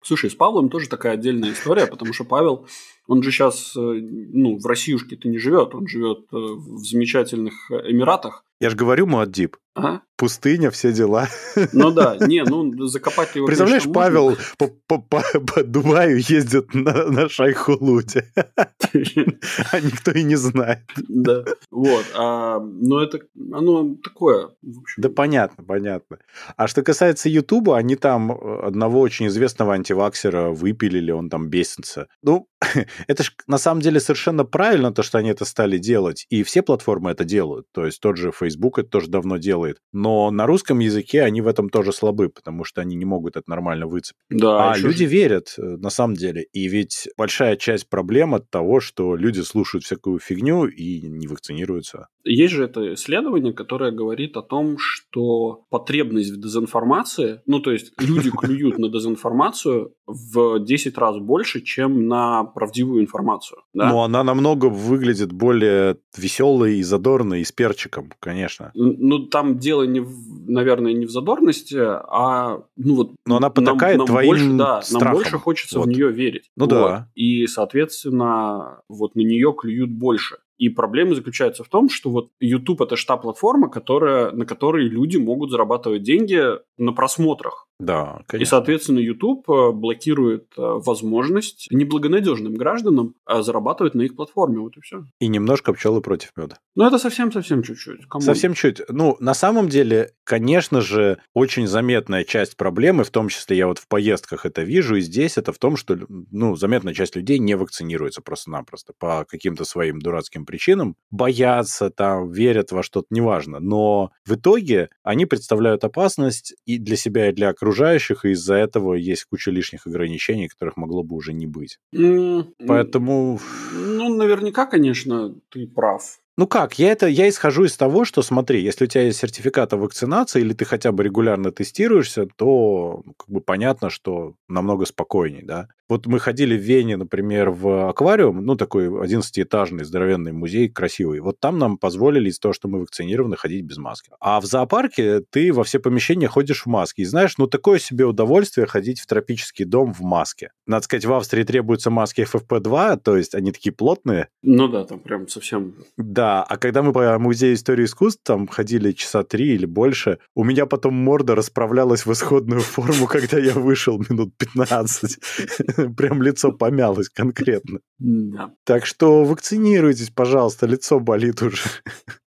Слушай, 0.01 0.29
с 0.29 0.35
Павлом 0.35 0.69
тоже 0.69 0.89
такая 0.89 1.13
отдельная 1.13 1.51
история, 1.51 1.87
потому 1.87 2.13
что 2.13 2.23
Павел 2.23 2.67
он 3.07 3.23
же 3.23 3.31
сейчас, 3.31 3.75
э, 3.75 3.79
ну, 3.79 4.57
в 4.57 4.65
Россиюшке-то 4.65 5.27
не 5.27 5.37
живет, 5.37 5.75
он 5.75 5.87
живет 5.87 6.25
э, 6.31 6.35
в 6.35 6.83
замечательных 6.83 7.53
Эмиратах. 7.69 8.45
Я 8.59 8.69
же 8.69 8.75
говорю, 8.75 9.05
Муаддиб. 9.05 9.57
Ага. 9.75 10.01
Пустыня, 10.17 10.71
все 10.71 10.93
дела. 10.93 11.27
Ну 11.73 11.91
да, 11.91 12.15
не, 12.21 12.43
ну 12.43 12.85
закопать 12.85 13.35
его. 13.35 13.45
Представляешь, 13.45 13.83
Павел 13.93 14.37
по, 14.57 14.67
по, 14.87 14.99
по, 14.99 15.21
по 15.21 15.63
Дубаю 15.63 16.17
ездит 16.17 16.73
на, 16.73 17.09
на 17.09 17.27
Шайхулуте, 17.27 18.31
а 18.37 19.79
никто 19.81 20.11
и 20.11 20.23
не 20.23 20.37
знает. 20.37 20.79
Да, 21.09 21.43
вот. 21.69 22.05
А, 22.15 22.59
но 22.59 23.03
это, 23.03 23.19
оно 23.51 23.97
такое. 24.01 24.51
Да 24.95 25.09
понятно, 25.09 25.65
понятно. 25.65 26.19
А 26.55 26.67
что 26.67 26.81
касается 26.81 27.27
Ютуба, 27.27 27.75
они 27.75 27.97
там 27.97 28.31
одного 28.31 29.01
очень 29.01 29.27
известного 29.27 29.73
антиваксера 29.73 30.51
выпилили, 30.51 31.11
он 31.11 31.29
там 31.29 31.49
бесится. 31.49 32.07
Ну, 32.21 32.47
это 33.07 33.23
же 33.23 33.31
на 33.47 33.57
самом 33.57 33.81
деле 33.81 33.99
совершенно 33.99 34.45
правильно, 34.45 34.93
то, 34.93 35.03
что 35.03 35.17
они 35.17 35.29
это 35.29 35.43
стали 35.43 35.77
делать. 35.77 36.25
И 36.29 36.43
все 36.43 36.61
платформы 36.61 37.11
это 37.11 37.25
делают. 37.25 37.67
То 37.73 37.85
есть 37.85 37.99
тот 37.99 38.15
же 38.15 38.31
Facebook 38.31 38.54
это 38.79 38.89
тоже 38.89 39.07
давно 39.07 39.37
делает. 39.37 39.77
Но 39.93 40.31
на 40.31 40.45
русском 40.45 40.79
языке 40.79 41.21
они 41.21 41.41
в 41.41 41.47
этом 41.47 41.69
тоже 41.69 41.91
слабы, 41.91 42.29
потому 42.29 42.63
что 42.63 42.81
они 42.81 42.95
не 42.95 43.05
могут 43.05 43.37
это 43.37 43.49
нормально 43.49 43.87
выцепить. 43.87 44.19
Да, 44.29 44.71
а 44.71 44.77
люди 44.77 45.05
же... 45.05 45.11
верят, 45.11 45.53
э, 45.57 45.61
на 45.61 45.89
самом 45.89 46.15
деле. 46.15 46.45
И 46.53 46.67
ведь 46.67 47.07
большая 47.17 47.55
часть 47.55 47.89
проблем 47.89 48.35
от 48.35 48.49
того, 48.49 48.79
что 48.79 49.15
люди 49.15 49.41
слушают 49.41 49.83
всякую 49.83 50.19
фигню 50.19 50.65
и 50.65 51.01
не 51.01 51.27
вакцинируются. 51.27 52.07
Есть 52.23 52.53
же 52.53 52.65
это 52.65 52.93
исследование, 52.95 53.53
которое 53.53 53.91
говорит 53.91 54.35
о 54.37 54.41
том, 54.41 54.77
что 54.79 55.65
потребность 55.69 56.31
в 56.31 56.41
дезинформации, 56.41 57.41
ну, 57.45 57.59
то 57.59 57.71
есть 57.71 57.93
люди 57.99 58.31
клюют 58.41 58.77
на 58.79 58.89
дезинформацию 58.89 59.93
в 60.07 60.59
10 60.59 60.97
раз 60.97 61.17
больше, 61.17 61.61
чем 61.61 62.07
на 62.07 62.43
правдивую 62.43 63.01
информацию. 63.01 63.59
Да? 63.73 63.89
Но 63.89 64.03
она 64.03 64.23
намного 64.23 64.65
выглядит 64.65 65.31
более 65.31 65.97
веселой 66.17 66.77
и 66.77 66.83
задорной, 66.83 67.41
и 67.41 67.45
с 67.45 67.51
перчиком, 67.51 68.11
конечно. 68.35 68.71
Ну, 68.73 69.19
там 69.19 69.57
дело, 69.57 69.83
не 69.83 70.01
в, 70.01 70.49
наверное, 70.49 70.93
не 70.93 71.05
в 71.05 71.09
задорности, 71.09 71.77
а 71.79 72.63
ну 72.75 72.95
вот. 72.95 73.11
Но 73.25 73.37
она 73.37 73.49
потакает 73.49 73.97
нам, 73.97 74.05
нам 74.05 74.07
твоим 74.07 74.27
больше, 74.27 74.53
да, 74.53 74.81
страхом. 74.81 75.05
нам 75.05 75.13
больше 75.15 75.37
хочется 75.37 75.79
вот. 75.79 75.87
в 75.87 75.89
нее 75.89 76.11
верить. 76.11 76.51
Ну 76.55 76.65
вот. 76.65 76.69
да. 76.69 77.09
И, 77.15 77.47
соответственно, 77.47 78.81
вот 78.89 79.15
на 79.15 79.21
нее 79.21 79.53
клюют 79.57 79.91
больше. 79.91 80.37
И 80.57 80.69
проблема 80.69 81.15
заключается 81.15 81.63
в 81.63 81.67
том, 81.67 81.89
что 81.89 82.09
вот 82.09 82.29
YouTube 82.39 82.81
это 82.81 82.95
же 82.95 83.05
та 83.05 83.17
платформа, 83.17 83.69
которая, 83.69 84.31
на 84.31 84.45
которой 84.45 84.87
люди 84.87 85.17
могут 85.17 85.51
зарабатывать 85.51 86.03
деньги 86.03 86.41
на 86.77 86.93
просмотрах. 86.93 87.64
Да, 87.79 88.21
конечно. 88.27 88.43
И, 88.43 88.45
соответственно, 88.49 88.99
YouTube 88.99 89.49
э, 89.49 89.71
блокирует 89.71 90.53
э, 90.57 90.61
возможность 90.61 91.67
неблагонадежным 91.71 92.55
гражданам 92.55 93.15
э, 93.27 93.41
зарабатывать 93.41 93.95
на 93.95 94.03
их 94.03 94.15
платформе. 94.15 94.59
Вот 94.59 94.77
и 94.77 94.81
все. 94.81 95.03
И 95.19 95.27
немножко 95.27 95.73
пчелы 95.73 96.01
против 96.01 96.31
меда. 96.37 96.57
Ну, 96.75 96.87
это 96.87 96.97
совсем-совсем 96.97 97.63
чуть-чуть. 97.63 98.07
Кому? 98.07 98.21
Совсем 98.21 98.53
чуть. 98.53 98.81
Ну, 98.87 99.17
на 99.19 99.33
самом 99.33 99.67
деле, 99.67 100.11
конечно 100.23 100.79
же, 100.79 101.17
очень 101.33 101.67
заметная 101.67 102.23
часть 102.23 102.55
проблемы, 102.55 103.03
в 103.03 103.09
том 103.09 103.27
числе 103.27 103.57
я 103.57 103.67
вот 103.67 103.79
в 103.79 103.87
поездках 103.89 104.45
это 104.45 104.61
вижу, 104.61 104.95
и 104.95 105.01
здесь 105.01 105.37
это 105.37 105.51
в 105.51 105.57
том, 105.57 105.75
что, 105.75 105.97
ну, 106.07 106.55
заметная 106.55 106.93
часть 106.93 107.17
людей 107.17 107.39
не 107.39 107.55
вакцинируется 107.55 108.21
просто-напросто 108.21 108.93
по 108.97 109.25
каким-то 109.25 109.65
своим 109.65 109.99
дурацким 109.99 110.45
причинам, 110.45 110.95
боятся 111.11 111.89
там, 111.89 112.31
верят 112.31 112.71
во 112.71 112.83
что-то, 112.83 113.07
неважно. 113.09 113.59
Но 113.59 114.11
в 114.25 114.35
итоге 114.35 114.89
они 115.03 115.25
представляют 115.25 115.83
опасность 115.83 116.55
и 116.65 116.77
для 116.77 116.95
себя, 116.95 117.29
и 117.29 117.33
для 117.33 117.49
окружающих, 117.49 117.64
и 118.25 118.31
из-за 118.31 118.55
этого 118.55 118.93
есть 118.95 119.25
куча 119.25 119.51
лишних 119.51 119.87
ограничений, 119.87 120.47
которых 120.47 120.77
могло 120.77 121.03
бы 121.03 121.15
уже 121.15 121.33
не 121.33 121.47
быть. 121.47 121.79
Mm, 121.93 122.53
Поэтому... 122.67 123.39
Ну, 123.73 124.15
наверняка, 124.15 124.65
конечно, 124.65 125.35
ты 125.49 125.67
прав. 125.67 126.19
Ну 126.37 126.47
как, 126.47 126.77
я 126.77 126.91
это 126.91 127.07
я 127.07 127.29
исхожу 127.29 127.63
из 127.63 127.77
того, 127.77 128.03
что 128.03 128.21
смотри, 128.21 128.61
если 128.61 128.83
у 128.85 128.87
тебя 128.87 129.03
есть 129.03 129.19
сертификат 129.19 129.71
о 129.71 129.77
вакцинации 129.77 130.41
или 130.41 130.53
ты 130.53 130.65
хотя 130.65 130.91
бы 130.91 131.03
регулярно 131.03 131.51
тестируешься, 131.51 132.27
то 132.35 133.01
ну, 133.05 133.13
как 133.13 133.29
бы 133.29 133.39
понятно, 133.39 133.89
что 133.89 134.35
намного 134.49 134.85
спокойней, 134.85 135.43
да. 135.43 135.69
Вот 135.87 136.07
мы 136.07 136.19
ходили 136.19 136.57
в 136.57 136.61
Вене, 136.61 136.97
например, 136.97 137.51
в 137.51 137.89
аквариум, 137.89 138.43
ну 138.43 138.55
такой 138.55 138.87
11-этажный 138.87 139.85
здоровенный 139.85 140.31
музей, 140.31 140.67
красивый. 140.67 141.19
Вот 141.19 141.39
там 141.39 141.59
нам 141.59 141.77
позволили 141.77 142.29
из-за 142.29 142.41
того, 142.41 142.53
что 142.53 142.67
мы 142.67 142.81
вакцинированы, 142.81 143.37
ходить 143.37 143.63
без 143.63 143.77
маски. 143.77 144.09
А 144.19 144.41
в 144.41 144.45
зоопарке 144.45 145.21
ты 145.21 145.53
во 145.53 145.63
все 145.63 145.79
помещения 145.79 146.27
ходишь 146.27 146.63
в 146.63 146.65
маске. 146.65 147.03
И 147.03 147.05
знаешь, 147.05 147.37
ну 147.37 147.45
такое 147.45 147.77
себе 147.77 148.05
удовольствие 148.05 148.65
ходить 148.65 148.99
в 148.99 149.05
тропический 149.05 149.63
дом 149.63 149.93
в 149.93 150.01
маске. 150.01 150.49
Надо 150.65 150.85
сказать, 150.85 151.05
в 151.05 151.13
Австрии 151.13 151.43
требуются 151.43 151.91
маски 151.91 152.21
FFP2, 152.21 152.99
то 153.03 153.15
есть 153.15 153.35
они 153.35 153.51
такие 153.51 153.71
плотные. 153.71 154.29
Ну 154.41 154.67
да, 154.67 154.85
там 154.85 154.99
прям 154.99 155.27
совсем... 155.27 155.75
Да, 155.97 156.24
да, 156.25 156.41
а 156.41 156.57
когда 156.57 156.81
мы 156.81 156.91
по 156.91 157.19
музею 157.19 157.53
истории 157.53 157.85
искусств 157.85 158.21
там 158.23 158.47
ходили 158.47 158.93
часа 158.93 159.21
три 159.21 159.53
или 159.53 159.67
больше, 159.67 160.17
у 160.33 160.43
меня 160.43 160.65
потом 160.65 160.95
морда 160.95 161.35
расправлялась 161.35 162.07
в 162.07 162.11
исходную 162.11 162.61
форму, 162.61 163.05
когда 163.05 163.37
я 163.37 163.53
вышел 163.53 164.03
минут 164.09 164.35
15. 164.35 165.19
Прям 165.95 166.23
лицо 166.23 166.51
помялось 166.51 167.09
конкретно. 167.09 167.79
Да. 167.99 168.51
Так 168.63 168.87
что 168.87 169.23
вакцинируйтесь, 169.23 170.09
пожалуйста, 170.09 170.65
лицо 170.65 170.99
болит 170.99 171.43
уже. 171.43 171.61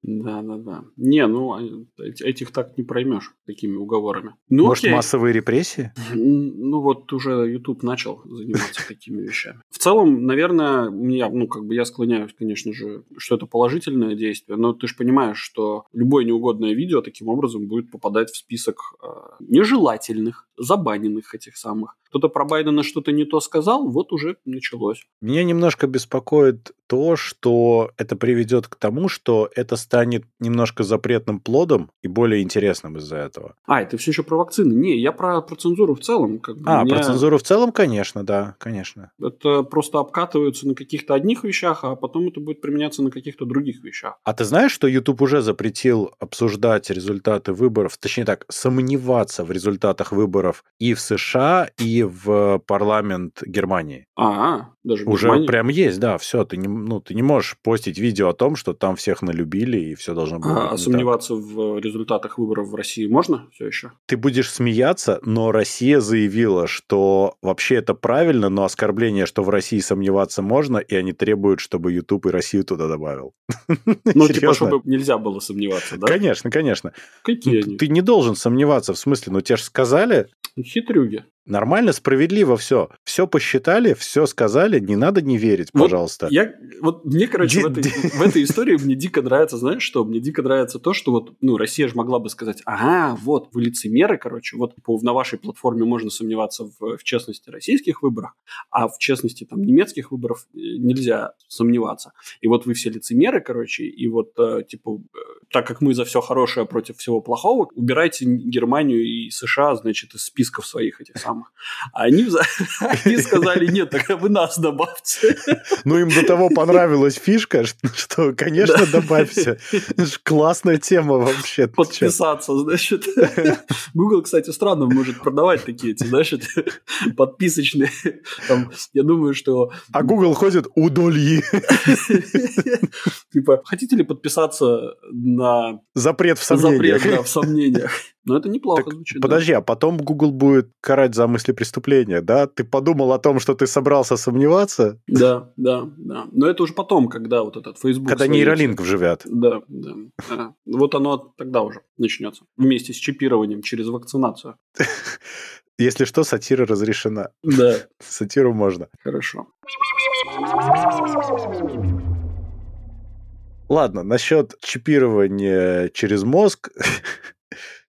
Да, 0.06 0.42
да, 0.42 0.58
да. 0.58 0.84
Не, 0.98 1.26
ну 1.26 1.54
а, 1.54 1.62
этих 1.98 2.52
так 2.52 2.76
не 2.76 2.84
проймешь 2.84 3.34
такими 3.46 3.76
уговорами. 3.76 4.34
Ну, 4.50 4.66
Может, 4.66 4.84
окей. 4.84 4.94
массовые 4.94 5.32
репрессии? 5.32 5.92
Ну 6.12 6.80
вот 6.80 7.10
уже 7.14 7.50
YouTube 7.50 7.82
начал 7.82 8.20
заниматься 8.26 8.82
такими 8.88 9.22
вещами. 9.22 9.60
В 9.70 9.78
целом, 9.78 10.26
наверное, 10.26 10.90
меня, 10.90 11.30
ну 11.30 11.48
как 11.48 11.64
бы 11.64 11.74
я 11.74 11.86
склоняюсь, 11.86 12.34
конечно 12.38 12.74
же, 12.74 13.04
что 13.16 13.36
это 13.36 13.46
положительное 13.46 14.14
действие, 14.14 14.58
но 14.58 14.74
ты 14.74 14.88
же 14.88 14.94
понимаешь, 14.94 15.38
что 15.38 15.86
любое 15.94 16.26
неугодное 16.26 16.74
видео 16.74 17.00
таким 17.00 17.28
образом 17.28 17.66
будет 17.66 17.90
попадать 17.90 18.30
в 18.30 18.36
список 18.36 18.96
э, 19.02 19.06
нежелательных, 19.40 20.46
забаненных 20.56 21.34
этих 21.34 21.56
самых 21.56 21.96
кто-то 22.14 22.28
про 22.28 22.44
Байдена 22.44 22.84
что-то 22.84 23.10
не 23.10 23.24
то 23.24 23.40
сказал, 23.40 23.88
вот 23.88 24.12
уже 24.12 24.36
началось. 24.44 25.02
Меня 25.20 25.42
немножко 25.42 25.88
беспокоит 25.88 26.70
то, 26.86 27.16
что 27.16 27.90
это 27.96 28.14
приведет 28.14 28.68
к 28.68 28.76
тому, 28.76 29.08
что 29.08 29.50
это 29.56 29.74
станет 29.74 30.24
немножко 30.38 30.84
запретным 30.84 31.40
плодом 31.40 31.90
и 32.02 32.08
более 32.08 32.42
интересным 32.42 32.98
из-за 32.98 33.16
этого. 33.16 33.56
А, 33.66 33.82
это 33.82 33.96
все 33.96 34.12
еще 34.12 34.22
про 34.22 34.36
вакцины. 34.36 34.74
Не, 34.74 34.96
я 35.00 35.10
про, 35.10 35.40
про 35.40 35.56
цензуру 35.56 35.96
в 35.96 36.00
целом. 36.00 36.38
Как 36.38 36.56
бы, 36.56 36.70
а, 36.70 36.84
меня... 36.84 36.94
про 36.94 37.02
цензуру 37.02 37.38
в 37.38 37.42
целом, 37.42 37.72
конечно, 37.72 38.22
да, 38.22 38.54
конечно. 38.60 39.10
Это 39.20 39.64
просто 39.64 39.98
обкатываются 39.98 40.68
на 40.68 40.76
каких-то 40.76 41.14
одних 41.14 41.42
вещах, 41.42 41.82
а 41.82 41.96
потом 41.96 42.28
это 42.28 42.38
будет 42.38 42.60
применяться 42.60 43.02
на 43.02 43.10
каких-то 43.10 43.44
других 43.44 43.82
вещах. 43.82 44.20
А 44.22 44.34
ты 44.34 44.44
знаешь, 44.44 44.70
что 44.70 44.86
YouTube 44.86 45.20
уже 45.20 45.42
запретил 45.42 46.12
обсуждать 46.20 46.90
результаты 46.90 47.52
выборов, 47.52 47.96
точнее 47.96 48.24
так, 48.24 48.44
сомневаться 48.48 49.42
в 49.42 49.50
результатах 49.50 50.12
выборов 50.12 50.43
и 50.78 50.94
в 50.94 51.00
США, 51.00 51.70
и 51.78 52.02
в 52.02 52.58
парламент 52.66 53.42
Германии. 53.44 54.06
А, 54.16 54.70
даже 54.84 55.04
Уже 55.06 55.28
Германии? 55.28 55.46
прям 55.46 55.68
есть, 55.68 55.98
да, 55.98 56.18
все, 56.18 56.44
ты 56.44 56.56
не, 56.56 56.68
ну, 56.68 57.00
ты 57.00 57.14
не 57.14 57.22
можешь 57.22 57.56
постить 57.62 57.98
видео 57.98 58.28
о 58.28 58.34
том, 58.34 58.54
что 58.54 58.74
там 58.74 58.96
всех 58.96 59.22
налюбили 59.22 59.78
и 59.78 59.94
все 59.94 60.14
должно 60.14 60.38
быть. 60.38 60.50
А, 60.50 60.70
а 60.72 60.78
сомневаться 60.78 61.34
так. 61.34 61.44
в 61.44 61.78
результатах 61.78 62.38
выборов 62.38 62.68
в 62.68 62.74
России 62.74 63.06
можно 63.06 63.48
все 63.52 63.66
еще? 63.66 63.92
Ты 64.06 64.16
будешь 64.16 64.50
смеяться, 64.50 65.20
но 65.22 65.52
Россия 65.52 66.00
заявила, 66.00 66.66
что 66.66 67.36
вообще 67.40 67.76
это 67.76 67.94
правильно, 67.94 68.50
но 68.50 68.64
оскорбление, 68.64 69.24
что 69.24 69.42
в 69.42 69.48
России 69.48 69.80
сомневаться 69.80 70.42
можно, 70.42 70.76
и 70.78 70.94
они 70.94 71.12
требуют, 71.12 71.60
чтобы 71.60 71.92
YouTube 71.92 72.26
и 72.26 72.30
Россию 72.30 72.64
туда 72.64 72.86
добавил. 72.88 73.32
Ну, 74.14 74.28
типа, 74.28 74.54
чтобы 74.54 74.80
нельзя 74.84 75.18
было 75.18 75.40
сомневаться, 75.40 75.96
да? 75.96 76.06
Конечно, 76.06 76.50
конечно. 76.50 76.92
Какие 77.22 77.60
ну, 77.60 77.66
они? 77.66 77.76
Ты 77.76 77.88
не 77.88 78.00
должен 78.00 78.36
сомневаться, 78.36 78.92
в 78.92 78.98
смысле, 78.98 79.32
ну 79.32 79.40
тебе 79.40 79.56
же 79.56 79.64
сказали. 79.64 80.28
Хитрюги. 80.62 81.24
Нормально, 81.46 81.92
справедливо 81.92 82.56
все. 82.56 82.88
Все 83.04 83.26
посчитали, 83.26 83.92
все 83.92 84.24
сказали, 84.24 84.78
не 84.78 84.96
надо 84.96 85.20
не 85.20 85.36
верить, 85.36 85.68
вот 85.74 85.82
пожалуйста. 85.82 86.28
Я, 86.30 86.54
вот 86.80 87.04
мне, 87.04 87.26
короче, 87.26 87.58
ди, 87.58 87.62
в, 87.62 87.66
этой, 87.66 87.82
в 87.82 88.22
этой 88.22 88.44
истории 88.44 88.78
мне 88.82 88.94
дико 88.94 89.20
нравится, 89.20 89.58
знаешь 89.58 89.82
что? 89.82 90.06
Мне 90.06 90.20
дико 90.20 90.42
нравится 90.42 90.78
то, 90.78 90.94
что 90.94 91.12
вот, 91.12 91.34
ну, 91.42 91.58
Россия 91.58 91.86
же 91.86 91.96
могла 91.96 92.18
бы 92.18 92.30
сказать, 92.30 92.62
ага, 92.64 93.18
вот, 93.22 93.50
вы 93.52 93.62
лицемеры, 93.62 94.16
короче, 94.16 94.56
вот 94.56 94.74
по, 94.82 94.98
на 95.02 95.12
вашей 95.12 95.38
платформе 95.38 95.84
можно 95.84 96.08
сомневаться 96.08 96.64
в, 96.64 96.96
в 96.96 97.04
честности 97.04 97.50
российских 97.50 98.02
выборах, 98.02 98.34
а 98.70 98.88
в 98.88 98.96
честности 98.98 99.44
там 99.44 99.62
немецких 99.62 100.12
выборов 100.12 100.46
э, 100.54 100.58
нельзя 100.78 101.34
сомневаться. 101.48 102.12
И 102.40 102.48
вот 102.48 102.64
вы 102.64 102.72
все 102.72 102.88
лицемеры, 102.88 103.42
короче, 103.42 103.84
и 103.84 104.08
вот, 104.08 104.32
э, 104.38 104.62
типа, 104.66 104.98
э, 104.98 105.18
так 105.50 105.66
как 105.66 105.82
мы 105.82 105.92
за 105.92 106.06
все 106.06 106.22
хорошее 106.22 106.64
против 106.64 106.96
всего 106.96 107.20
плохого, 107.20 107.68
убирайте 107.74 108.24
Германию 108.24 109.04
и 109.04 109.28
США, 109.28 109.76
значит, 109.76 110.14
из 110.14 110.24
списков 110.24 110.66
своих 110.66 111.02
этих 111.02 111.18
самых 111.18 111.33
самых. 111.34 111.52
А 111.92 112.04
они, 112.04 112.26
они 112.80 113.16
сказали, 113.18 113.66
нет, 113.66 113.90
тогда 113.90 114.16
вы 114.16 114.28
нас 114.28 114.58
добавьте. 114.58 115.36
Ну, 115.84 115.98
им 115.98 116.08
до 116.08 116.26
того 116.26 116.48
понравилась 116.50 117.14
фишка, 117.14 117.64
что, 117.94 118.32
конечно, 118.32 118.86
да. 118.86 119.00
добавься. 119.00 119.58
Классная 120.22 120.78
тема 120.78 121.18
вообще. 121.18 121.66
Подписаться, 121.68 122.56
значит. 122.58 123.06
Google, 123.92 124.22
кстати, 124.22 124.50
странно 124.50 124.86
может 124.86 125.20
продавать 125.20 125.64
такие 125.64 125.92
эти, 125.92 126.04
значит, 126.04 126.42
подписочные. 127.16 127.90
Там, 128.48 128.70
я 128.92 129.02
думаю, 129.02 129.34
что... 129.34 129.72
А 129.92 130.02
Google 130.02 130.34
ходит 130.34 130.66
удольи. 130.74 131.42
Типа, 133.32 133.62
хотите 133.64 133.96
ли 133.96 134.04
подписаться 134.04 134.94
на... 135.10 135.80
Запрет 135.94 136.38
в 136.38 136.44
сомнениях. 136.44 137.02
Запрет, 137.02 137.16
да, 137.16 137.22
в 137.22 137.28
сомнениях. 137.28 137.92
Но 138.24 138.36
это 138.36 138.48
неплохо 138.48 138.84
так, 138.84 138.94
звучит. 138.94 139.20
Подожди, 139.20 139.52
да. 139.52 139.58
а 139.58 139.60
потом 139.62 139.98
Google 139.98 140.32
будет 140.32 140.70
карать 140.80 141.14
за 141.14 141.26
мысли 141.26 141.52
преступления, 141.52 142.22
да? 142.22 142.46
Ты 142.46 142.64
подумал 142.64 143.12
о 143.12 143.18
том, 143.18 143.38
что 143.38 143.54
ты 143.54 143.66
собрался 143.66 144.16
сомневаться? 144.16 145.00
Да, 145.06 145.52
да, 145.56 145.90
да. 145.96 146.26
Но 146.32 146.46
это 146.48 146.62
уже 146.62 146.72
потом, 146.72 147.08
когда 147.08 147.42
вот 147.42 147.56
этот 147.56 147.78
Facebook... 147.78 148.08
Когда 148.08 148.26
нейролинк 148.26 148.80
вживят. 148.80 149.22
Да, 149.26 149.62
да. 149.68 149.94
А, 150.30 150.52
вот 150.64 150.94
оно 150.94 151.34
тогда 151.36 151.62
уже 151.62 151.82
начнется. 151.98 152.44
Вместе 152.56 152.92
с 152.92 152.96
чипированием 152.96 153.62
через 153.62 153.88
вакцинацию. 153.88 154.56
Если 155.78 156.04
что, 156.04 156.22
сатира 156.24 156.66
разрешена. 156.66 157.30
Да. 157.42 157.76
Сатиру 157.98 158.54
можно. 158.54 158.88
Хорошо. 159.02 159.48
Ладно, 163.68 164.02
насчет 164.02 164.54
чипирования 164.60 165.88
через 165.88 166.22
мозг. 166.22 166.70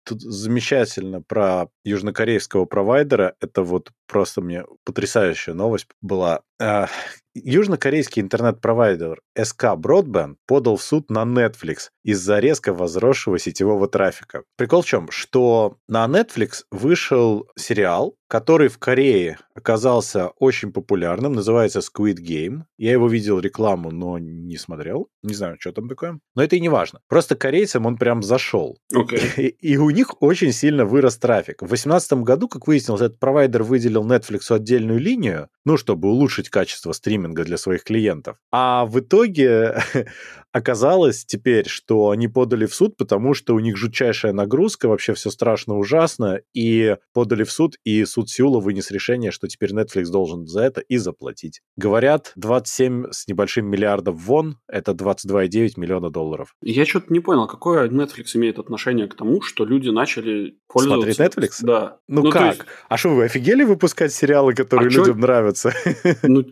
Тут 0.04 0.20
замечательно 0.20 1.22
про 1.22 1.68
южнокорейского 1.84 2.64
провайдера. 2.64 3.34
Это 3.40 3.62
вот 3.62 3.90
просто 4.06 4.40
мне 4.40 4.64
потрясающая 4.84 5.54
новость 5.54 5.86
была. 6.00 6.42
А, 6.60 6.88
Южнокорейский 7.34 8.20
интернет-провайдер 8.20 9.20
SK 9.38 9.76
Broadband 9.76 10.36
подал 10.46 10.76
в 10.76 10.82
суд 10.82 11.10
на 11.10 11.22
Netflix 11.22 11.88
из-за 12.04 12.38
резко 12.40 12.74
возросшего 12.74 13.38
сетевого 13.38 13.88
трафика. 13.88 14.42
Прикол 14.56 14.82
в 14.82 14.86
чем? 14.86 15.10
Что 15.10 15.78
на 15.88 16.04
Netflix 16.06 16.64
вышел 16.70 17.48
сериал, 17.56 18.16
который 18.32 18.68
в 18.68 18.78
Корее 18.78 19.36
оказался 19.54 20.28
очень 20.38 20.72
популярным, 20.72 21.34
называется 21.34 21.80
Squid 21.80 22.16
Game. 22.16 22.62
Я 22.78 22.92
его 22.92 23.06
видел 23.06 23.40
рекламу, 23.40 23.90
но 23.90 24.18
не 24.18 24.56
смотрел. 24.56 25.10
Не 25.22 25.34
знаю, 25.34 25.58
что 25.60 25.70
там 25.72 25.86
такое. 25.86 26.18
Но 26.34 26.42
это 26.42 26.56
и 26.56 26.60
не 26.60 26.70
важно. 26.70 27.00
Просто 27.08 27.36
корейцам 27.36 27.84
он 27.84 27.98
прям 27.98 28.22
зашел. 28.22 28.78
Okay. 28.90 29.20
И, 29.36 29.72
и 29.72 29.76
у 29.76 29.90
них 29.90 30.22
очень 30.22 30.52
сильно 30.52 30.86
вырос 30.86 31.18
трафик. 31.18 31.56
В 31.56 31.66
2018 31.66 32.12
году, 32.24 32.48
как 32.48 32.66
выяснилось, 32.66 33.02
этот 33.02 33.20
провайдер 33.20 33.64
выделил 33.64 34.02
Netflix 34.02 34.50
отдельную 34.50 34.98
линию, 34.98 35.50
ну, 35.66 35.76
чтобы 35.76 36.08
улучшить 36.08 36.48
качество 36.48 36.92
стриминга 36.92 37.44
для 37.44 37.58
своих 37.58 37.84
клиентов. 37.84 38.38
А 38.50 38.86
в 38.86 38.98
итоге 38.98 39.76
оказалось 40.52 41.24
теперь, 41.24 41.66
что 41.66 42.10
они 42.10 42.28
подали 42.28 42.66
в 42.66 42.74
суд, 42.74 42.96
потому 42.96 43.34
что 43.34 43.54
у 43.54 43.60
них 43.60 43.76
жутчайшая 43.76 44.32
нагрузка, 44.32 44.88
вообще 44.88 45.14
все 45.14 45.30
страшно 45.30 45.78
ужасно, 45.78 46.40
и 46.54 46.96
подали 47.12 47.44
в 47.44 47.50
суд, 47.50 47.76
и 47.84 48.04
суд 48.04 48.28
Сеула 48.28 48.60
вынес 48.60 48.90
решение, 48.90 49.30
что 49.30 49.48
теперь 49.48 49.72
Netflix 49.72 50.04
должен 50.10 50.46
за 50.46 50.62
это 50.62 50.80
и 50.80 50.98
заплатить. 50.98 51.60
Говорят, 51.76 52.32
27 52.36 53.10
с 53.10 53.26
небольшим 53.26 53.66
миллиардов 53.66 54.16
вон, 54.16 54.58
это 54.68 54.92
22,9 54.92 55.72
миллиона 55.76 56.10
долларов. 56.10 56.54
Я 56.62 56.84
что-то 56.84 57.12
не 57.12 57.20
понял, 57.20 57.46
какое 57.46 57.88
Netflix 57.88 58.34
имеет 58.34 58.58
отношение 58.58 59.08
к 59.08 59.14
тому, 59.14 59.40
что 59.40 59.64
люди 59.64 59.88
начали 59.88 60.58
пользоваться... 60.68 61.12
Смотреть 61.14 61.50
Netflix? 61.50 61.58
Да. 61.62 61.98
Ну, 62.08 62.24
ну 62.24 62.30
как? 62.30 62.56
Есть... 62.56 62.66
А 62.88 62.96
что, 62.96 63.10
вы 63.10 63.24
офигели 63.24 63.64
выпускать 63.64 64.12
сериалы, 64.12 64.54
которые 64.54 64.88
а 64.88 64.90
людям 64.90 65.14
чё... 65.14 65.20
нравятся? 65.20 65.72
Ну, 66.22 66.44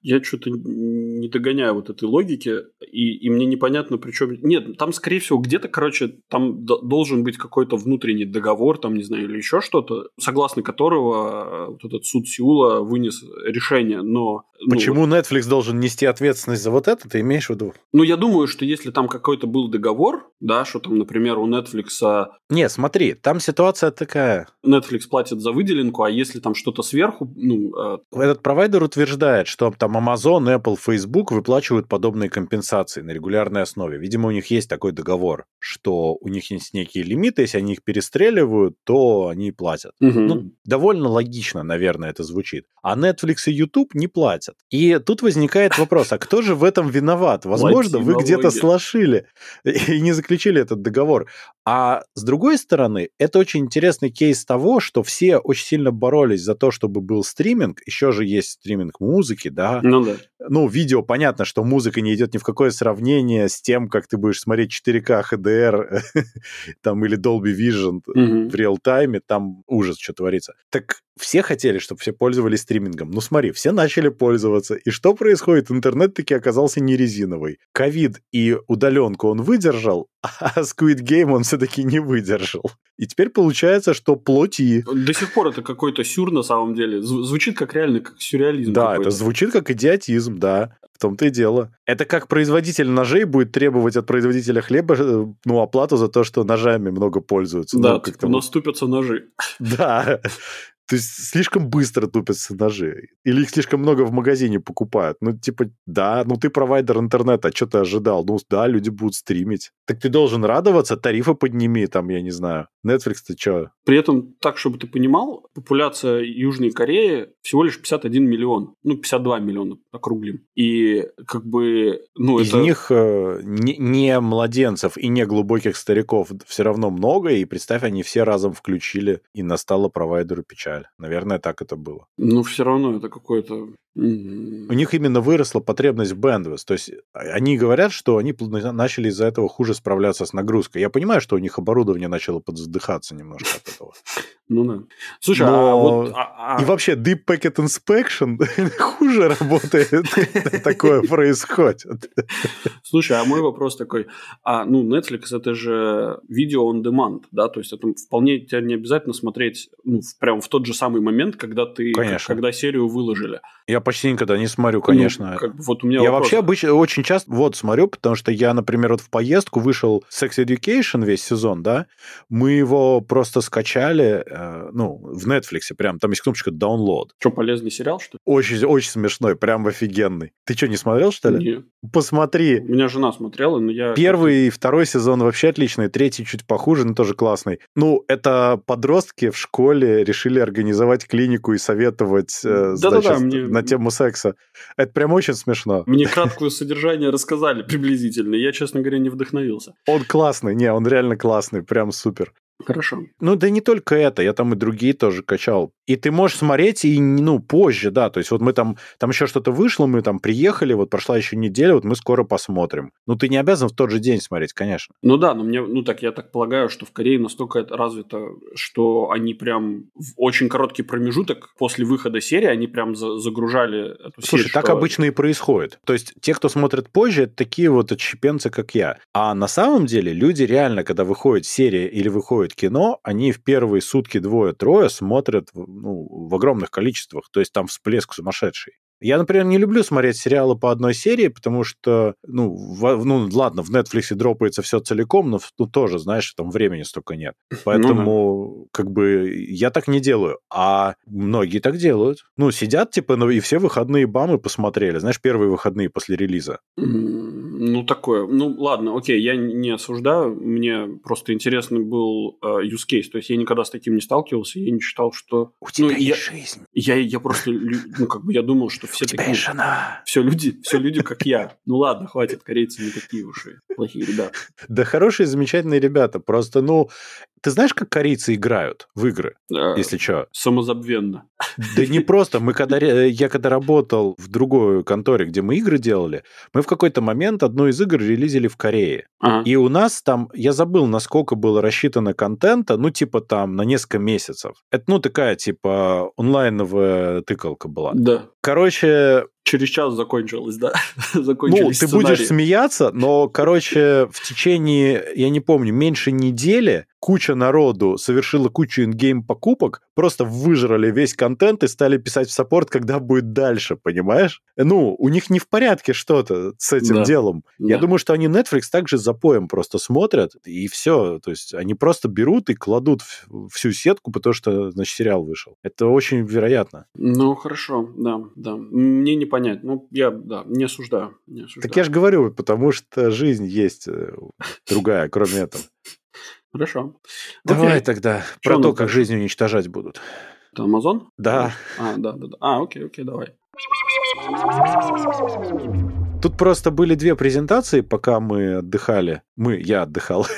я 0.00 0.22
что-то 0.22 0.50
не 0.50 1.28
догоняю 1.28 1.74
вот 1.74 1.90
этой 1.90 2.04
логики, 2.04 2.56
и, 2.80 3.16
и 3.18 3.30
мне 3.30 3.46
непонятно, 3.48 3.98
причем... 3.98 4.38
Нет, 4.42 4.76
там, 4.78 4.92
скорее 4.92 5.20
всего, 5.20 5.38
где-то, 5.38 5.68
короче, 5.68 6.16
там 6.28 6.64
должен 6.64 7.24
быть 7.24 7.36
какой-то 7.36 7.76
внутренний 7.76 8.24
договор, 8.24 8.78
там, 8.78 8.94
не 8.94 9.02
знаю, 9.02 9.24
или 9.24 9.36
еще 9.36 9.60
что-то, 9.60 10.08
согласно 10.18 10.62
которого 10.62 11.66
вот 11.70 11.84
этот 11.84 12.04
суд 12.04 12.28
Сеула 12.28 12.80
вынес 12.80 13.22
решение, 13.44 14.02
но... 14.02 14.44
Ну, 14.60 14.70
Почему 14.70 15.06
ну, 15.06 15.16
Netflix 15.16 15.48
должен 15.48 15.78
нести 15.78 16.04
ответственность 16.04 16.64
за 16.64 16.72
вот 16.72 16.88
это, 16.88 17.08
ты 17.08 17.20
имеешь 17.20 17.46
в 17.46 17.50
виду? 17.50 17.74
Ну, 17.92 18.02
я 18.02 18.16
думаю, 18.16 18.48
что 18.48 18.64
если 18.64 18.90
там 18.90 19.06
какой-то 19.06 19.46
был 19.46 19.68
договор, 19.68 20.28
да, 20.40 20.64
что 20.64 20.80
там, 20.80 20.98
например, 20.98 21.38
у 21.38 21.48
Netflix... 21.48 22.26
Не, 22.50 22.68
смотри, 22.68 23.14
там 23.14 23.38
ситуация 23.38 23.92
такая. 23.92 24.48
Netflix 24.66 25.02
платит 25.08 25.40
за 25.40 25.52
выделенку, 25.52 26.02
а 26.02 26.10
если 26.10 26.40
там 26.40 26.54
что-то 26.54 26.82
сверху, 26.82 27.32
ну... 27.36 27.72
Э... 27.76 27.98
Этот 28.12 28.42
провайдер 28.42 28.82
утверждает, 28.82 29.46
что 29.46 29.72
там 29.76 29.96
Amazon, 29.96 30.60
Apple, 30.60 30.76
Facebook 30.76 31.30
выплачивают 31.30 31.88
подобные 31.88 32.28
компенсации 32.28 33.00
на 33.00 33.12
регулярной 33.12 33.37
основе. 33.62 33.98
Видимо, 33.98 34.28
у 34.28 34.30
них 34.30 34.46
есть 34.50 34.68
такой 34.68 34.92
договор, 34.92 35.46
что 35.58 36.16
у 36.20 36.28
них 36.28 36.50
есть 36.50 36.74
некие 36.74 37.04
лимиты, 37.04 37.42
если 37.42 37.58
они 37.58 37.72
их 37.74 37.82
перестреливают, 37.82 38.76
то 38.84 39.28
они 39.28 39.52
платят. 39.52 39.92
Угу. 40.00 40.20
Ну, 40.20 40.52
довольно 40.64 41.08
логично, 41.08 41.62
наверное, 41.62 42.10
это 42.10 42.22
звучит. 42.22 42.64
А 42.82 42.96
Netflix 42.96 43.36
и 43.46 43.52
YouTube 43.52 43.94
не 43.94 44.08
платят. 44.08 44.54
И 44.70 44.98
тут 44.98 45.22
возникает 45.22 45.78
вопрос, 45.78 46.12
а 46.12 46.18
кто 46.18 46.42
же 46.42 46.54
в 46.54 46.64
этом 46.64 46.88
виноват? 46.88 47.44
Возможно, 47.44 47.98
вы 47.98 48.14
где-то 48.22 48.50
слошили 48.50 49.26
и 49.64 50.00
не 50.00 50.12
заключили 50.12 50.60
этот 50.60 50.82
договор. 50.82 51.26
А 51.64 52.02
с 52.14 52.24
другой 52.24 52.56
стороны, 52.56 53.10
это 53.18 53.38
очень 53.38 53.60
интересный 53.60 54.10
кейс 54.10 54.42
того, 54.44 54.80
что 54.80 55.02
все 55.02 55.36
очень 55.36 55.66
сильно 55.66 55.90
боролись 55.92 56.42
за 56.42 56.54
то, 56.54 56.70
чтобы 56.70 57.02
был 57.02 57.22
стриминг. 57.22 57.82
Еще 57.84 58.10
же 58.10 58.24
есть 58.24 58.52
стриминг 58.52 59.00
музыки, 59.00 59.48
да? 59.48 59.80
Ну 59.82 60.02
да. 60.02 60.16
Ну, 60.48 60.66
видео, 60.66 61.02
понятно, 61.02 61.44
что 61.44 61.64
музыка 61.64 62.00
не 62.00 62.14
идет 62.14 62.32
ни 62.32 62.38
в 62.38 62.42
какое 62.42 62.70
сравнение 62.70 63.27
с 63.36 63.60
тем, 63.60 63.88
как 63.88 64.06
ты 64.06 64.16
будешь 64.16 64.40
смотреть 64.40 64.70
4К 64.70 65.24
HDR 65.32 66.00
там, 66.82 67.04
или 67.04 67.18
Dolby 67.18 67.54
Vision 67.54 68.00
угу. 68.06 68.48
в 68.48 68.54
реал-тайме, 68.54 69.20
там 69.20 69.62
ужас, 69.66 69.98
что 69.98 70.12
творится. 70.12 70.54
Так 70.70 71.02
все 71.18 71.42
хотели, 71.42 71.78
чтобы 71.78 72.00
все 72.00 72.12
пользовались 72.12 72.60
стримингом. 72.60 73.10
Ну 73.10 73.20
смотри, 73.20 73.52
все 73.52 73.72
начали 73.72 74.08
пользоваться. 74.08 74.74
И 74.74 74.90
что 74.90 75.14
происходит? 75.14 75.70
Интернет 75.70 76.14
таки 76.14 76.34
оказался 76.34 76.80
не 76.80 76.96
резиновый. 76.96 77.58
Ковид 77.72 78.20
и 78.32 78.56
удаленку 78.66 79.28
он 79.28 79.42
выдержал, 79.42 80.08
а 80.22 80.60
Squid 80.60 81.02
Game 81.02 81.32
он 81.32 81.42
все-таки 81.42 81.84
не 81.84 81.98
выдержал. 81.98 82.70
И 82.96 83.06
теперь 83.06 83.30
получается, 83.30 83.94
что 83.94 84.16
плоти. 84.16 84.84
До 84.92 85.14
сих 85.14 85.32
пор 85.32 85.48
это 85.48 85.62
какой-то 85.62 86.02
сюр 86.02 86.32
на 86.32 86.42
самом 86.42 86.74
деле. 86.74 87.00
Звучит 87.00 87.56
как 87.56 87.74
реально 87.74 88.00
как 88.00 88.20
сюрреализм. 88.20 88.72
Да, 88.72 88.96
это 88.96 89.10
звучит 89.10 89.52
как 89.52 89.70
идиотизм, 89.70 90.38
да. 90.38 90.76
В 90.98 91.00
том-то 91.00 91.26
и 91.26 91.30
дело. 91.30 91.70
Это 91.86 92.04
как 92.04 92.26
производитель 92.26 92.90
ножей 92.90 93.22
будет 93.22 93.52
требовать 93.52 93.96
от 93.96 94.06
производителя 94.06 94.60
хлеба 94.60 94.96
э, 94.98 95.26
ну, 95.44 95.60
оплату 95.60 95.96
за 95.96 96.08
то, 96.08 96.24
что 96.24 96.42
ножами 96.42 96.90
много 96.90 97.20
пользуются. 97.20 97.78
Да, 97.78 97.94
ну, 97.94 98.00
как-то... 98.00 98.26
наступятся 98.26 98.88
ножи. 98.88 99.28
Да. 99.60 100.20
То 100.88 100.96
есть 100.96 101.28
слишком 101.30 101.68
быстро 101.68 102.06
тупятся 102.06 102.54
ножи. 102.54 103.08
Или 103.24 103.42
их 103.42 103.50
слишком 103.50 103.80
много 103.80 104.02
в 104.02 104.12
магазине 104.12 104.58
покупают. 104.58 105.18
Ну, 105.20 105.36
типа, 105.36 105.66
да, 105.86 106.24
ну 106.26 106.36
ты 106.36 106.48
провайдер 106.48 106.98
интернета, 106.98 107.48
а 107.48 107.52
что 107.52 107.66
ты 107.66 107.78
ожидал? 107.78 108.24
Ну, 108.24 108.38
да, 108.48 108.66
люди 108.66 108.88
будут 108.88 109.14
стримить. 109.14 109.70
Так 109.86 110.00
ты 110.00 110.08
должен 110.08 110.44
радоваться, 110.44 110.96
тарифы 110.96 111.34
подними, 111.34 111.86
там, 111.86 112.08
я 112.08 112.22
не 112.22 112.30
знаю. 112.30 112.68
Netflix, 112.86 113.16
ты 113.26 113.36
что? 113.38 113.70
При 113.84 113.98
этом, 113.98 114.34
так, 114.40 114.56
чтобы 114.56 114.78
ты 114.78 114.86
понимал, 114.86 115.48
популяция 115.54 116.22
Южной 116.22 116.70
Кореи 116.70 117.28
всего 117.42 117.64
лишь 117.64 117.78
51 117.78 118.24
миллион. 118.24 118.74
Ну, 118.82 118.96
52 118.96 119.40
миллиона, 119.40 119.76
округлим. 119.92 120.46
И 120.54 121.06
как 121.26 121.44
бы, 121.44 122.02
ну, 122.14 122.38
Из 122.38 122.48
это... 122.48 122.60
них 122.60 122.86
э, 122.90 123.40
не, 123.42 123.76
не 123.76 124.20
младенцев 124.20 124.96
и 124.96 125.08
не 125.08 125.26
глубоких 125.26 125.76
стариков 125.76 126.30
все 126.46 126.62
равно 126.62 126.90
много, 126.90 127.30
и 127.30 127.44
представь, 127.44 127.82
они 127.82 128.02
все 128.02 128.22
разом 128.22 128.52
включили, 128.52 129.20
и 129.34 129.42
настала 129.42 129.88
провайдеру 129.88 130.42
печаль. 130.42 130.77
Наверное, 130.98 131.38
так 131.38 131.62
это 131.62 131.76
было. 131.76 132.06
Ну, 132.16 132.42
все 132.42 132.64
равно 132.64 132.96
это 132.96 133.08
какое-то... 133.08 133.68
У 133.94 134.00
них 134.74 134.94
именно 134.94 135.20
выросла 135.20 135.58
потребность 135.60 136.12
в 136.12 136.20
bandwidth. 136.20 136.62
То 136.66 136.74
есть 136.74 136.92
а, 137.12 137.18
они 137.20 137.58
говорят, 137.58 137.90
что 137.92 138.16
они 138.18 138.32
начали 138.72 139.08
из-за 139.08 139.26
этого 139.26 139.48
хуже 139.48 139.74
справляться 139.74 140.24
с 140.24 140.32
нагрузкой. 140.32 140.82
Я 140.82 140.90
понимаю, 140.90 141.20
что 141.20 141.34
у 141.34 141.38
них 141.40 141.58
оборудование 141.58 142.06
начало 142.08 142.38
подздыхаться 142.38 143.16
немножко 143.16 143.48
от 143.56 143.74
этого. 143.74 143.92
Ну 144.48 144.64
да. 144.64 144.82
Слушай, 145.20 145.46
а 145.46 145.74
вот... 145.74 146.12
а- 146.14 146.56
а- 146.56 146.62
И 146.62 146.64
вообще 146.64 146.94
Deep 146.94 147.24
Packet 147.26 147.56
Inspection 147.56 148.38
хуже 148.78 149.28
работает, 149.28 150.06
такое 150.64 151.02
происходит. 151.02 152.10
Слушай, 152.82 153.20
а 153.20 153.24
мой 153.24 153.42
вопрос 153.42 153.76
такой, 153.76 154.06
а, 154.42 154.64
ну, 154.64 154.82
Netflix 154.88 155.36
это 155.36 155.54
же 155.54 156.20
видео 156.28 156.72
on 156.72 156.82
demand, 156.82 157.24
да, 157.30 157.48
то 157.48 157.60
есть 157.60 157.72
это 157.74 157.88
вполне 158.06 158.38
тебе 158.40 158.62
не 158.62 158.74
обязательно 158.74 159.12
смотреть, 159.12 159.68
ну, 159.84 160.00
прям 160.18 160.40
в 160.40 160.48
тот 160.48 160.64
же 160.64 160.67
самый 160.74 161.00
момент, 161.00 161.36
когда 161.36 161.66
ты, 161.66 161.92
Конечно. 161.92 162.34
когда 162.34 162.52
серию 162.52 162.88
выложили. 162.88 163.40
Я 163.68 163.80
почти 163.80 164.10
никогда 164.10 164.38
не 164.38 164.46
смотрю, 164.46 164.80
конечно. 164.80 165.32
Ну, 165.32 165.38
как 165.38 165.54
бы 165.54 165.62
вот 165.62 165.84
у 165.84 165.86
меня 165.86 165.98
Я 166.00 166.10
вопрос. 166.10 166.20
вообще 166.32 166.38
обычно 166.38 166.72
очень 166.72 167.02
часто 167.02 167.30
вот 167.30 167.54
смотрю, 167.54 167.88
потому 167.88 168.16
что 168.16 168.32
я, 168.32 168.54
например, 168.54 168.92
вот 168.92 169.02
в 169.02 169.10
поездку 169.10 169.60
вышел 169.60 170.02
Sex 170.10 170.42
Education 170.42 171.04
весь 171.04 171.22
сезон, 171.22 171.62
да, 171.62 171.86
мы 172.30 172.52
его 172.52 173.02
просто 173.02 173.42
скачали, 173.42 174.24
э, 174.26 174.70
ну, 174.72 174.98
в 175.02 175.28
Netflix, 175.28 175.74
прям, 175.76 175.98
там 175.98 176.10
есть 176.12 176.22
кнопочка 176.22 176.50
download. 176.50 177.08
Что, 177.18 177.30
полезный 177.30 177.70
сериал, 177.70 178.00
что 178.00 178.14
ли? 178.16 178.20
Очень, 178.24 178.64
очень 178.64 178.90
смешной, 178.90 179.36
прям 179.36 179.66
офигенный. 179.66 180.32
Ты 180.46 180.54
что, 180.54 180.66
не 180.66 180.78
смотрел, 180.78 181.12
что 181.12 181.28
ли? 181.28 181.38
Не. 181.38 181.64
Посмотри. 181.92 182.60
У 182.60 182.72
меня 182.72 182.88
жена 182.88 183.12
смотрела, 183.12 183.58
но 183.58 183.70
я... 183.70 183.92
Первый 183.92 184.46
и 184.46 184.50
второй 184.50 184.86
сезон 184.86 185.22
вообще 185.22 185.48
отличный, 185.48 185.88
третий 185.88 186.24
чуть 186.24 186.46
похуже, 186.46 186.86
но 186.86 186.94
тоже 186.94 187.12
классный. 187.14 187.58
Ну, 187.76 188.02
это 188.08 188.58
подростки 188.64 189.28
в 189.28 189.36
школе 189.36 190.04
решили 190.04 190.38
организовать 190.38 191.06
клинику 191.06 191.52
и 191.52 191.58
советовать 191.58 192.40
э, 192.44 192.74
Да-да-да, 192.80 193.00
значит, 193.02 193.20
мне- 193.22 193.57
на 193.58 193.66
тему 193.66 193.90
секса. 193.90 194.34
Это 194.76 194.92
прям 194.92 195.12
очень 195.12 195.34
смешно. 195.34 195.82
Мне 195.86 196.06
краткое 196.06 196.50
содержание 196.50 197.10
рассказали 197.10 197.62
приблизительно. 197.62 198.34
Я, 198.34 198.52
честно 198.52 198.80
говоря, 198.80 198.98
не 198.98 199.08
вдохновился. 199.08 199.74
Он 199.86 200.04
классный, 200.04 200.54
не, 200.54 200.72
он 200.72 200.86
реально 200.86 201.16
классный, 201.16 201.62
прям 201.62 201.92
супер. 201.92 202.32
Хорошо. 202.64 203.04
Ну, 203.20 203.36
да 203.36 203.50
не 203.50 203.60
только 203.60 203.94
это, 203.94 204.22
я 204.22 204.32
там 204.32 204.52
и 204.52 204.56
другие 204.56 204.92
тоже 204.92 205.22
качал. 205.22 205.72
И 205.86 205.96
ты 205.96 206.10
можешь 206.10 206.38
смотреть 206.38 206.84
и, 206.84 207.00
ну, 207.00 207.38
позже, 207.38 207.90
да, 207.90 208.10
то 208.10 208.18
есть 208.18 208.30
вот 208.30 208.40
мы 208.40 208.52
там, 208.52 208.76
там 208.98 209.10
еще 209.10 209.26
что-то 209.26 209.52
вышло, 209.52 209.86
мы 209.86 210.02
там 210.02 210.18
приехали, 210.18 210.74
вот 210.74 210.90
прошла 210.90 211.16
еще 211.16 211.36
неделя, 211.36 211.74
вот 211.74 211.84
мы 211.84 211.94
скоро 211.94 212.24
посмотрим. 212.24 212.92
Ну, 213.06 213.14
ты 213.16 213.28
не 213.28 213.36
обязан 213.36 213.68
в 213.68 213.72
тот 213.74 213.90
же 213.90 214.00
день 214.00 214.20
смотреть, 214.20 214.52
конечно. 214.52 214.94
Ну 215.02 215.16
да, 215.16 215.34
но 215.34 215.44
мне, 215.44 215.60
ну 215.62 215.82
так 215.82 216.02
я 216.02 216.10
так 216.12 216.32
полагаю, 216.32 216.68
что 216.68 216.84
в 216.84 216.90
Корее 216.92 217.18
настолько 217.18 217.60
это 217.60 217.76
развито, 217.76 218.26
что 218.54 219.10
они 219.10 219.34
прям 219.34 219.84
в 219.94 220.12
очень 220.16 220.48
короткий 220.48 220.82
промежуток 220.82 221.50
после 221.58 221.84
выхода 221.84 222.20
серии 222.20 222.48
они 222.48 222.66
прям 222.66 222.94
за- 222.96 223.18
загружали 223.18 223.92
эту 224.08 224.20
Слушай, 224.20 224.42
серию. 224.42 224.52
так 224.54 224.64
что- 224.66 224.72
обычно 224.72 225.04
и 225.04 225.10
происходит. 225.10 225.78
То 225.86 225.92
есть 225.92 226.12
те, 226.20 226.34
кто 226.34 226.48
смотрит 226.48 226.90
позже, 226.90 227.22
это 227.22 227.34
такие 227.36 227.70
вот 227.70 227.92
отщепенцы, 227.92 228.50
как 228.50 228.74
я. 228.74 228.98
А 229.14 229.34
на 229.34 229.46
самом 229.48 229.86
деле 229.86 230.12
люди 230.12 230.42
реально, 230.42 230.82
когда 230.84 231.04
выходит 231.04 231.46
серия 231.46 231.86
или 231.88 232.08
выходит 232.08 232.47
кино, 232.54 232.98
они 233.02 233.32
в 233.32 233.42
первые 233.42 233.82
сутки 233.82 234.18
двое-трое 234.18 234.88
смотрят 234.90 235.48
в- 235.52 235.68
ну, 235.68 236.06
в 236.28 236.34
огромных 236.34 236.70
количествах. 236.70 237.28
То 237.32 237.40
есть 237.40 237.52
там 237.52 237.66
всплеск 237.66 238.14
сумасшедший. 238.14 238.74
Я, 239.00 239.16
например, 239.18 239.44
не 239.44 239.58
люблю 239.58 239.84
смотреть 239.84 240.16
сериалы 240.16 240.58
по 240.58 240.72
одной 240.72 240.92
серии, 240.92 241.28
потому 241.28 241.62
что, 241.62 242.14
ну, 242.26 242.52
в- 242.52 243.04
ну 243.04 243.28
ладно, 243.32 243.62
в 243.62 243.70
Netflix 243.70 244.12
дропается 244.14 244.60
все 244.62 244.80
целиком, 244.80 245.30
но 245.30 245.38
ну, 245.56 245.66
тоже, 245.66 246.00
знаешь, 246.00 246.32
там 246.34 246.50
времени 246.50 246.82
столько 246.82 247.14
нет. 247.14 247.34
Поэтому, 247.64 248.66
как 248.72 248.90
бы, 248.90 249.32
я 249.48 249.70
так 249.70 249.86
не 249.86 250.00
делаю. 250.00 250.38
А 250.50 250.94
многие 251.06 251.60
так 251.60 251.76
делают. 251.76 252.24
Ну, 252.36 252.50
сидят, 252.50 252.90
типа, 252.90 253.14
ну, 253.16 253.30
и 253.30 253.38
все 253.38 253.58
выходные 253.58 254.06
бамы 254.08 254.38
посмотрели. 254.38 254.98
Знаешь, 254.98 255.20
первые 255.20 255.48
выходные 255.48 255.90
после 255.90 256.16
релиза. 256.16 256.58
Ну, 257.60 257.82
такое. 257.82 258.26
Ну, 258.26 258.54
ладно, 258.56 258.96
окей, 258.96 259.20
я 259.20 259.34
не 259.34 259.70
осуждаю. 259.70 260.34
Мне 260.34 260.86
просто 261.02 261.32
интересный 261.32 261.80
был 261.80 262.38
э, 262.40 262.46
use 262.64 262.86
case. 262.90 263.08
То 263.10 263.18
есть 263.18 263.30
я 263.30 263.36
никогда 263.36 263.64
с 263.64 263.70
таким 263.70 263.94
не 263.96 264.00
сталкивался. 264.00 264.60
Я 264.60 264.70
не 264.70 264.80
считал, 264.80 265.12
что... 265.12 265.52
У 265.60 265.68
тебя 265.70 265.90
я- 265.96 266.14
жизнь, 266.14 266.60
Я, 266.72 266.94
я 266.94 267.18
просто, 267.18 267.50
ну, 267.50 268.06
как 268.06 268.24
бы 268.24 268.32
я 268.32 268.42
думал, 268.42 268.70
что 268.70 268.86
все 268.86 269.06
такие... 269.06 269.34
жена. 269.34 270.02
Все 270.04 270.22
люди, 270.22 270.56
все 270.62 270.78
люди, 270.78 271.02
как 271.02 271.26
я. 271.26 271.56
Ну 271.66 271.78
ладно, 271.78 272.06
хватит, 272.06 272.42
корейцы 272.44 272.82
не 272.84 272.90
такие 272.90 273.24
уж 273.24 273.46
и 273.46 273.74
плохие 273.74 274.04
ребята. 274.06 274.32
Да 274.68 274.84
хорошие, 274.84 275.26
замечательные 275.26 275.80
ребята. 275.80 276.20
Просто, 276.20 276.62
ну, 276.62 276.88
ты 277.42 277.50
знаешь, 277.50 277.74
как 277.74 277.88
корейцы 277.88 278.34
играют 278.34 278.88
в 278.94 279.06
игры, 279.06 279.34
Э, 279.54 279.74
если 279.76 279.96
что? 279.98 280.26
Самозабвенно. 280.32 281.24
Да 281.76 281.86
не 281.86 282.00
просто. 282.00 282.40
Мы 282.40 282.52
когда, 282.52 282.78
ре- 282.80 283.08
я 283.10 283.28
когда 283.28 283.48
работал 283.48 284.14
в 284.18 284.28
другой 284.28 284.84
конторе, 284.84 285.24
где 285.26 285.40
мы 285.42 285.56
игры 285.56 285.78
делали, 285.78 286.22
мы 286.52 286.62
в 286.62 286.66
какой-то 286.66 287.00
момент 287.00 287.42
одну 287.42 287.68
из 287.68 287.80
игр 287.80 287.98
релизили 287.98 288.48
в 288.48 288.56
Корее. 288.56 289.06
Ага. 289.20 289.42
И 289.44 289.56
у 289.56 289.68
нас 289.68 290.02
там, 290.02 290.28
я 290.34 290.52
забыл, 290.52 290.86
насколько 290.86 291.34
было 291.34 291.62
рассчитано 291.62 292.14
контента, 292.14 292.76
ну, 292.76 292.90
типа 292.90 293.20
там 293.20 293.56
на 293.56 293.62
несколько 293.62 293.98
месяцев. 293.98 294.52
Это, 294.70 294.84
ну, 294.86 294.98
такая, 294.98 295.34
типа, 295.36 296.10
онлайновая 296.16 297.22
тыкалка 297.22 297.68
была. 297.68 297.92
Да. 297.94 298.26
Короче, 298.40 299.24
Через 299.44 299.70
час 299.70 299.94
закончилось, 299.94 300.56
да. 300.56 300.72
ну, 301.14 301.22
Закончились 301.22 301.78
ты 301.78 301.86
сценарии. 301.86 302.04
будешь 302.16 302.26
смеяться, 302.26 302.90
но, 302.92 303.28
короче, 303.28 304.06
в 304.12 304.22
течение, 304.22 305.02
я 305.14 305.30
не 305.30 305.40
помню, 305.40 305.72
меньше 305.72 306.12
недели 306.12 306.84
куча 307.08 307.34
народу 307.34 307.96
совершила 307.96 308.50
кучу 308.50 308.82
ингейм 308.82 309.22
покупок, 309.22 309.80
просто 309.94 310.26
выжрали 310.26 310.90
весь 310.90 311.14
контент 311.14 311.62
и 311.64 311.66
стали 311.66 311.96
писать 311.96 312.28
в 312.28 312.32
саппорт, 312.32 312.68
когда 312.68 312.98
будет 312.98 313.32
дальше, 313.32 313.76
понимаешь? 313.76 314.42
Ну, 314.58 314.94
у 314.94 315.08
них 315.08 315.30
не 315.30 315.38
в 315.38 315.48
порядке 315.48 315.94
что-то 315.94 316.52
с 316.58 316.70
этим 316.74 316.96
Да. 316.96 317.04
делом. 317.04 317.44
Я 317.58 317.76
Да. 317.76 317.80
думаю, 317.80 317.98
что 317.98 318.12
они 318.12 318.26
Netflix 318.26 318.64
также 318.70 318.98
за 318.98 319.14
поем 319.14 319.48
просто 319.48 319.78
смотрят, 319.78 320.32
и 320.44 320.68
все. 320.68 321.18
То 321.20 321.30
есть 321.30 321.54
они 321.54 321.72
просто 321.72 322.08
берут 322.08 322.50
и 322.50 322.54
кладут 322.54 323.00
всю 323.50 323.72
сетку, 323.72 324.12
потому 324.12 324.34
что, 324.34 324.70
значит, 324.70 324.94
сериал 324.94 325.24
вышел. 325.24 325.56
Это 325.62 325.86
очень 325.86 326.26
вероятно. 326.26 326.84
Ну, 326.94 327.34
хорошо, 327.36 327.88
да, 327.96 328.20
да. 328.36 328.54
Мне 328.56 329.16
не 329.16 329.24
понять. 329.24 329.64
Ну, 329.64 329.88
я, 329.90 330.10
да, 330.10 330.42
не 330.46 330.64
осуждаю. 330.64 331.14
Не 331.26 331.44
осуждаю. 331.44 331.62
Так 331.62 331.74
я 331.74 331.84
же 331.84 331.90
говорю, 331.90 332.30
потому 332.34 332.70
что 332.70 333.10
жизнь 333.10 333.46
есть 333.46 333.88
э, 333.88 334.12
другая, 334.68 335.08
кроме 335.08 335.38
этого. 335.38 335.64
Хорошо. 336.58 336.94
Давай 337.44 337.68
Окей. 337.68 337.80
тогда 337.82 338.24
Чё 338.40 338.54
про 338.54 338.60
то, 338.62 338.72
как 338.74 338.88
жизнь 338.88 339.14
уничтожать 339.14 339.68
будут. 339.68 340.00
Это 340.52 340.64
Амазон? 340.64 341.08
Да. 341.16 341.52
А, 341.78 341.94
да, 341.96 342.12
да, 342.12 342.26
да. 342.26 342.36
А, 342.40 342.60
окей, 342.60 342.84
окей, 342.84 343.04
давай. 343.04 343.36
Тут 346.20 346.36
просто 346.36 346.72
были 346.72 346.96
две 346.96 347.14
презентации, 347.14 347.80
пока 347.80 348.18
мы 348.18 348.56
отдыхали. 348.56 349.22
Мы, 349.36 349.60
я 349.60 349.82
отдыхал. 349.82 350.26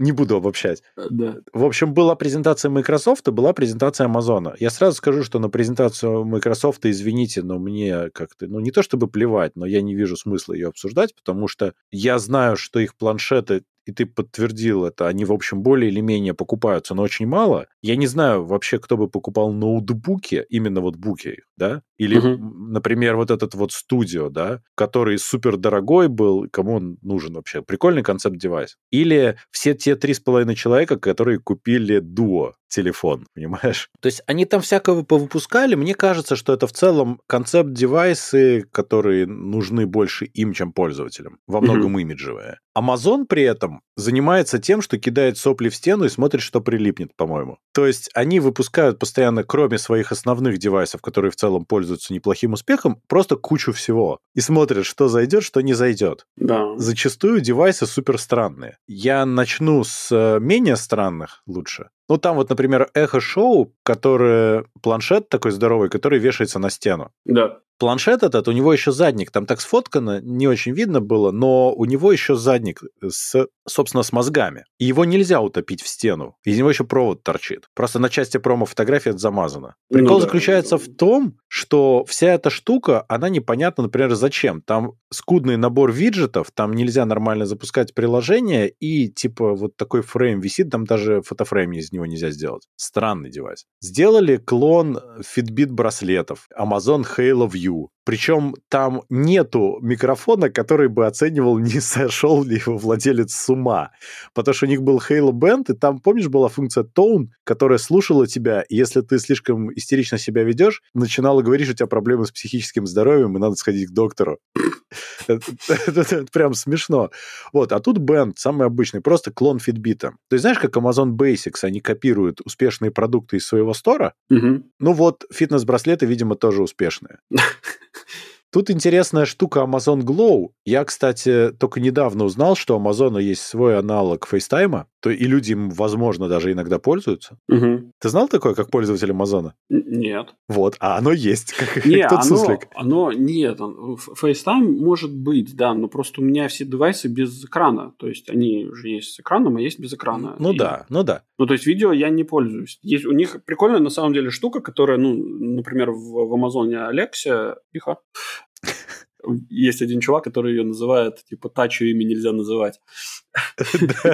Не 0.00 0.12
буду 0.12 0.34
обобщать. 0.36 0.82
Э, 0.96 1.08
Да. 1.10 1.36
В 1.52 1.62
общем, 1.62 1.92
была 1.92 2.14
презентация 2.14 2.70
Microsoft 2.70 3.28
и 3.28 3.30
была 3.30 3.52
презентация 3.52 4.06
Амазона. 4.06 4.54
Я 4.58 4.70
сразу 4.70 4.96
скажу, 4.96 5.22
что 5.22 5.38
на 5.38 5.50
презентацию 5.50 6.24
Microsoft, 6.24 6.86
извините, 6.86 7.42
но 7.42 7.58
мне 7.58 8.08
как-то, 8.08 8.46
ну 8.46 8.60
не 8.60 8.70
то 8.70 8.82
чтобы 8.82 9.08
плевать, 9.08 9.56
но 9.56 9.66
я 9.66 9.82
не 9.82 9.94
вижу 9.94 10.16
смысла 10.16 10.54
ее 10.54 10.68
обсуждать, 10.68 11.14
потому 11.14 11.48
что 11.48 11.74
я 11.90 12.18
знаю, 12.18 12.56
что 12.56 12.80
их 12.80 12.96
планшеты, 12.96 13.62
и 13.86 13.92
ты 13.92 14.06
подтвердил 14.06 14.84
это, 14.84 15.08
они, 15.08 15.24
в 15.24 15.32
общем, 15.32 15.62
более 15.62 15.90
или 15.90 16.00
менее 16.00 16.34
покупаются, 16.34 16.94
но 16.94 17.02
очень 17.02 17.26
мало. 17.26 17.66
Я 17.82 17.96
не 17.96 18.06
знаю 18.06 18.44
вообще, 18.44 18.78
кто 18.78 18.96
бы 18.96 19.08
покупал 19.08 19.52
ноутбуки, 19.52 20.44
именно 20.48 20.80
вот 20.80 20.96
буки, 20.96 21.42
да, 21.56 21.82
Или, 21.98 22.18
угу. 22.18 22.42
например, 22.68 23.16
вот 23.16 23.30
этот 23.30 23.54
вот 23.54 23.72
студио, 23.72 24.28
да, 24.28 24.62
который 24.74 25.18
супер 25.18 25.56
дорогой 25.56 26.08
был, 26.08 26.46
кому 26.50 26.74
он 26.74 26.98
нужен 27.02 27.34
вообще? 27.34 27.62
Прикольный 27.62 28.02
концепт-девайс. 28.02 28.76
Или 28.90 29.36
все 29.50 29.74
те 29.74 29.96
три 29.96 30.14
с 30.14 30.20
половиной 30.20 30.54
человека, 30.54 30.98
которые 30.98 31.38
купили 31.38 32.00
Duo 32.00 32.52
телефон, 32.70 33.26
понимаешь? 33.34 33.90
То 34.00 34.06
есть 34.06 34.22
они 34.26 34.46
там 34.46 34.62
всякого 34.62 35.02
повыпускали. 35.02 35.74
Мне 35.74 35.94
кажется, 35.94 36.36
что 36.36 36.54
это 36.54 36.66
в 36.66 36.72
целом 36.72 37.20
концепт-девайсы, 37.26 38.62
которые 38.72 39.26
нужны 39.26 39.86
больше 39.86 40.24
им, 40.24 40.54
чем 40.54 40.72
пользователям. 40.72 41.38
Во 41.46 41.60
многом 41.60 41.96
mm-hmm. 41.96 42.02
имиджевые. 42.02 42.58
Amazon 42.76 43.26
при 43.26 43.42
этом 43.42 43.82
занимается 43.96 44.58
тем, 44.58 44.80
что 44.80 44.98
кидает 44.98 45.36
сопли 45.36 45.68
в 45.68 45.74
стену 45.74 46.04
и 46.04 46.08
смотрит, 46.08 46.42
что 46.42 46.60
прилипнет, 46.60 47.14
по-моему. 47.16 47.58
То 47.74 47.86
есть 47.86 48.10
они 48.14 48.40
выпускают 48.40 48.98
постоянно, 48.98 49.44
кроме 49.44 49.78
своих 49.78 50.12
основных 50.12 50.58
девайсов, 50.58 51.02
которые 51.02 51.30
в 51.30 51.36
целом 51.36 51.64
пользуются 51.64 52.14
неплохим 52.14 52.52
успехом, 52.52 53.02
просто 53.08 53.36
кучу 53.36 53.72
всего. 53.72 54.18
И 54.34 54.40
смотрят, 54.40 54.86
что 54.86 55.08
зайдет, 55.08 55.42
что 55.42 55.60
не 55.60 55.74
зайдет. 55.74 56.26
Да. 56.36 56.76
Зачастую 56.76 57.40
девайсы 57.40 57.86
супер 57.86 58.18
странные. 58.18 58.78
Я 58.86 59.26
начну 59.26 59.84
с 59.84 60.08
э, 60.10 60.38
менее 60.40 60.76
странных 60.76 61.42
лучше. 61.46 61.90
Ну, 62.10 62.18
там 62.18 62.34
вот, 62.34 62.50
например, 62.50 62.90
эхо-шоу, 62.92 63.72
которое 63.84 64.64
планшет 64.82 65.28
такой 65.28 65.52
здоровый, 65.52 65.88
который 65.88 66.18
вешается 66.18 66.58
на 66.58 66.68
стену. 66.68 67.12
Да. 67.24 67.60
Планшет 67.80 68.22
этот, 68.22 68.46
у 68.46 68.52
него 68.52 68.74
еще 68.74 68.92
задник, 68.92 69.30
там 69.30 69.46
так 69.46 69.58
сфоткано, 69.62 70.20
не 70.20 70.46
очень 70.46 70.72
видно 70.72 71.00
было, 71.00 71.30
но 71.30 71.72
у 71.72 71.86
него 71.86 72.12
еще 72.12 72.36
задник 72.36 72.82
с, 73.02 73.46
собственно, 73.66 74.02
с 74.02 74.12
мозгами. 74.12 74.64
И 74.78 74.84
его 74.84 75.06
нельзя 75.06 75.40
утопить 75.40 75.80
в 75.80 75.88
стену. 75.88 76.36
Из 76.44 76.58
него 76.58 76.68
еще 76.68 76.84
провод 76.84 77.22
торчит. 77.22 77.68
Просто 77.74 77.98
на 77.98 78.10
части 78.10 78.36
промо 78.36 78.66
фотографии 78.66 79.08
это 79.08 79.18
замазано. 79.18 79.76
Прикол 79.88 80.16
ну, 80.16 80.20
да. 80.20 80.26
заключается 80.26 80.76
в 80.76 80.88
том, 80.94 81.38
что 81.48 82.04
вся 82.04 82.34
эта 82.34 82.50
штука, 82.50 83.06
она 83.08 83.30
непонятна, 83.30 83.84
например, 83.84 84.14
зачем. 84.14 84.60
Там 84.60 84.92
скудный 85.10 85.56
набор 85.56 85.90
виджетов, 85.90 86.50
там 86.52 86.74
нельзя 86.74 87.06
нормально 87.06 87.46
запускать 87.46 87.94
приложение, 87.94 88.68
и 88.68 89.08
типа 89.08 89.54
вот 89.54 89.76
такой 89.76 90.02
фрейм 90.02 90.40
висит, 90.40 90.70
там 90.70 90.84
даже 90.84 91.22
фотофрейм 91.22 91.72
из 91.72 91.92
него 91.92 92.04
нельзя 92.04 92.30
сделать. 92.30 92.68
Странный 92.76 93.30
девайс. 93.30 93.64
Сделали 93.80 94.36
клон 94.36 95.00
Fitbit 95.20 95.68
браслетов, 95.68 96.46
Amazon 96.58 97.06
Halo 97.16 97.50
View, 97.50 97.69
View. 97.70 97.88
Причем 98.04 98.54
там 98.68 99.02
нету 99.08 99.78
микрофона, 99.82 100.50
который 100.50 100.88
бы 100.88 101.06
оценивал, 101.06 101.58
не 101.60 101.80
сошел 101.80 102.42
ли 102.44 102.56
его 102.56 102.76
владелец 102.76 103.32
с 103.32 103.48
ума. 103.48 103.90
Потому 104.34 104.54
что 104.54 104.66
у 104.66 104.68
них 104.68 104.82
был 104.82 104.98
Halo 104.98 105.32
Band, 105.32 105.72
и 105.72 105.76
там, 105.76 106.00
помнишь, 106.00 106.28
была 106.28 106.48
функция 106.48 106.84
Tone, 106.84 107.28
которая 107.44 107.78
слушала 107.78 108.26
тебя, 108.26 108.62
и 108.62 108.76
если 108.76 109.00
ты 109.00 109.18
слишком 109.18 109.72
истерично 109.76 110.18
себя 110.18 110.42
ведешь, 110.42 110.82
начинала 110.94 111.42
говорить, 111.42 111.66
что 111.66 111.74
у 111.74 111.76
тебя 111.76 111.86
проблемы 111.86 112.26
с 112.26 112.32
психическим 112.32 112.86
здоровьем, 112.86 113.36
и 113.36 113.40
надо 113.40 113.54
сходить 113.56 113.88
к 113.88 113.92
доктору. 113.92 114.38
Это 115.28 116.26
прям 116.32 116.54
смешно. 116.54 117.10
Вот, 117.52 117.72
а 117.72 117.80
тут 117.80 117.98
Band, 117.98 118.32
самый 118.36 118.66
обычный, 118.66 119.00
просто 119.00 119.30
клон 119.30 119.58
Fitbit. 119.58 119.98
То 120.00 120.12
есть 120.30 120.42
знаешь, 120.42 120.58
как 120.58 120.76
Amazon 120.76 121.16
Basics, 121.16 121.62
они 121.62 121.80
копируют 121.80 122.40
успешные 122.44 122.90
продукты 122.90 123.36
из 123.36 123.46
своего 123.46 123.74
стора? 123.74 124.14
Ну 124.78 124.92
вот, 124.92 125.24
фитнес-браслеты, 125.32 126.06
видимо, 126.06 126.34
тоже 126.34 126.62
успешные. 126.62 127.18
Тут 128.52 128.68
интересная 128.68 129.26
штука 129.26 129.60
Amazon 129.60 130.02
Glow. 130.02 130.48
Я, 130.64 130.84
кстати, 130.84 131.52
только 131.52 131.78
недавно 131.78 132.24
узнал, 132.24 132.56
что 132.56 132.76
у 132.76 132.82
Amazon 132.82 133.22
есть 133.22 133.42
свой 133.42 133.78
аналог 133.78 134.28
FaceTime, 134.30 134.86
то 135.00 135.10
и 135.10 135.24
люди 135.24 135.52
им, 135.52 135.70
возможно, 135.70 136.28
даже 136.28 136.52
иногда 136.52 136.78
пользуются. 136.78 137.38
Угу. 137.48 137.92
Ты 137.98 138.08
знал 138.08 138.28
такое, 138.28 138.54
как 138.54 138.70
пользователь 138.70 139.10
Amazon? 139.10 139.52
Нет. 139.68 140.34
Вот, 140.48 140.76
а 140.80 140.98
оно 140.98 141.12
есть, 141.12 141.52
как, 141.52 141.86
не, 141.86 142.02
тот 142.08 142.20
оно, 142.20 142.22
суслик. 142.22 142.66
Оно, 142.74 143.12
нет, 143.12 143.60
FaceTime 143.60 144.78
может 144.78 145.14
быть, 145.14 145.54
да, 145.54 145.72
но 145.72 145.88
просто 145.88 146.20
у 146.20 146.24
меня 146.24 146.48
все 146.48 146.64
девайсы 146.64 147.08
без 147.08 147.44
экрана. 147.44 147.94
То 147.98 148.08
есть 148.08 148.28
они 148.28 148.68
же 148.72 148.88
есть 148.88 149.14
с 149.14 149.20
экраном, 149.20 149.56
а 149.56 149.60
есть 149.60 149.78
без 149.78 149.94
экрана. 149.94 150.34
Ну 150.38 150.52
и, 150.52 150.58
да, 150.58 150.86
ну 150.88 151.02
да. 151.02 151.22
Ну 151.38 151.46
то 151.46 151.54
есть 151.54 151.66
видео 151.66 151.92
я 151.92 152.10
не 152.10 152.24
пользуюсь. 152.24 152.78
Есть 152.82 153.06
у 153.06 153.12
них 153.12 153.44
прикольная 153.44 153.80
на 153.80 153.90
самом 153.90 154.12
деле 154.12 154.30
штука, 154.30 154.60
которая, 154.60 154.98
ну, 154.98 155.14
например, 155.14 155.92
в, 155.92 156.28
в 156.28 156.34
Амазоне 156.34 156.76
Alexa, 156.76 157.56
тихо, 157.72 157.98
есть 159.48 159.82
один 159.82 160.00
чувак, 160.00 160.24
который 160.24 160.52
ее 160.52 160.64
называет, 160.64 161.24
типа, 161.24 161.48
та, 161.48 161.61
чьё 161.61 161.84
имя 161.84 162.04
нельзя 162.04 162.32
называть. 162.32 162.80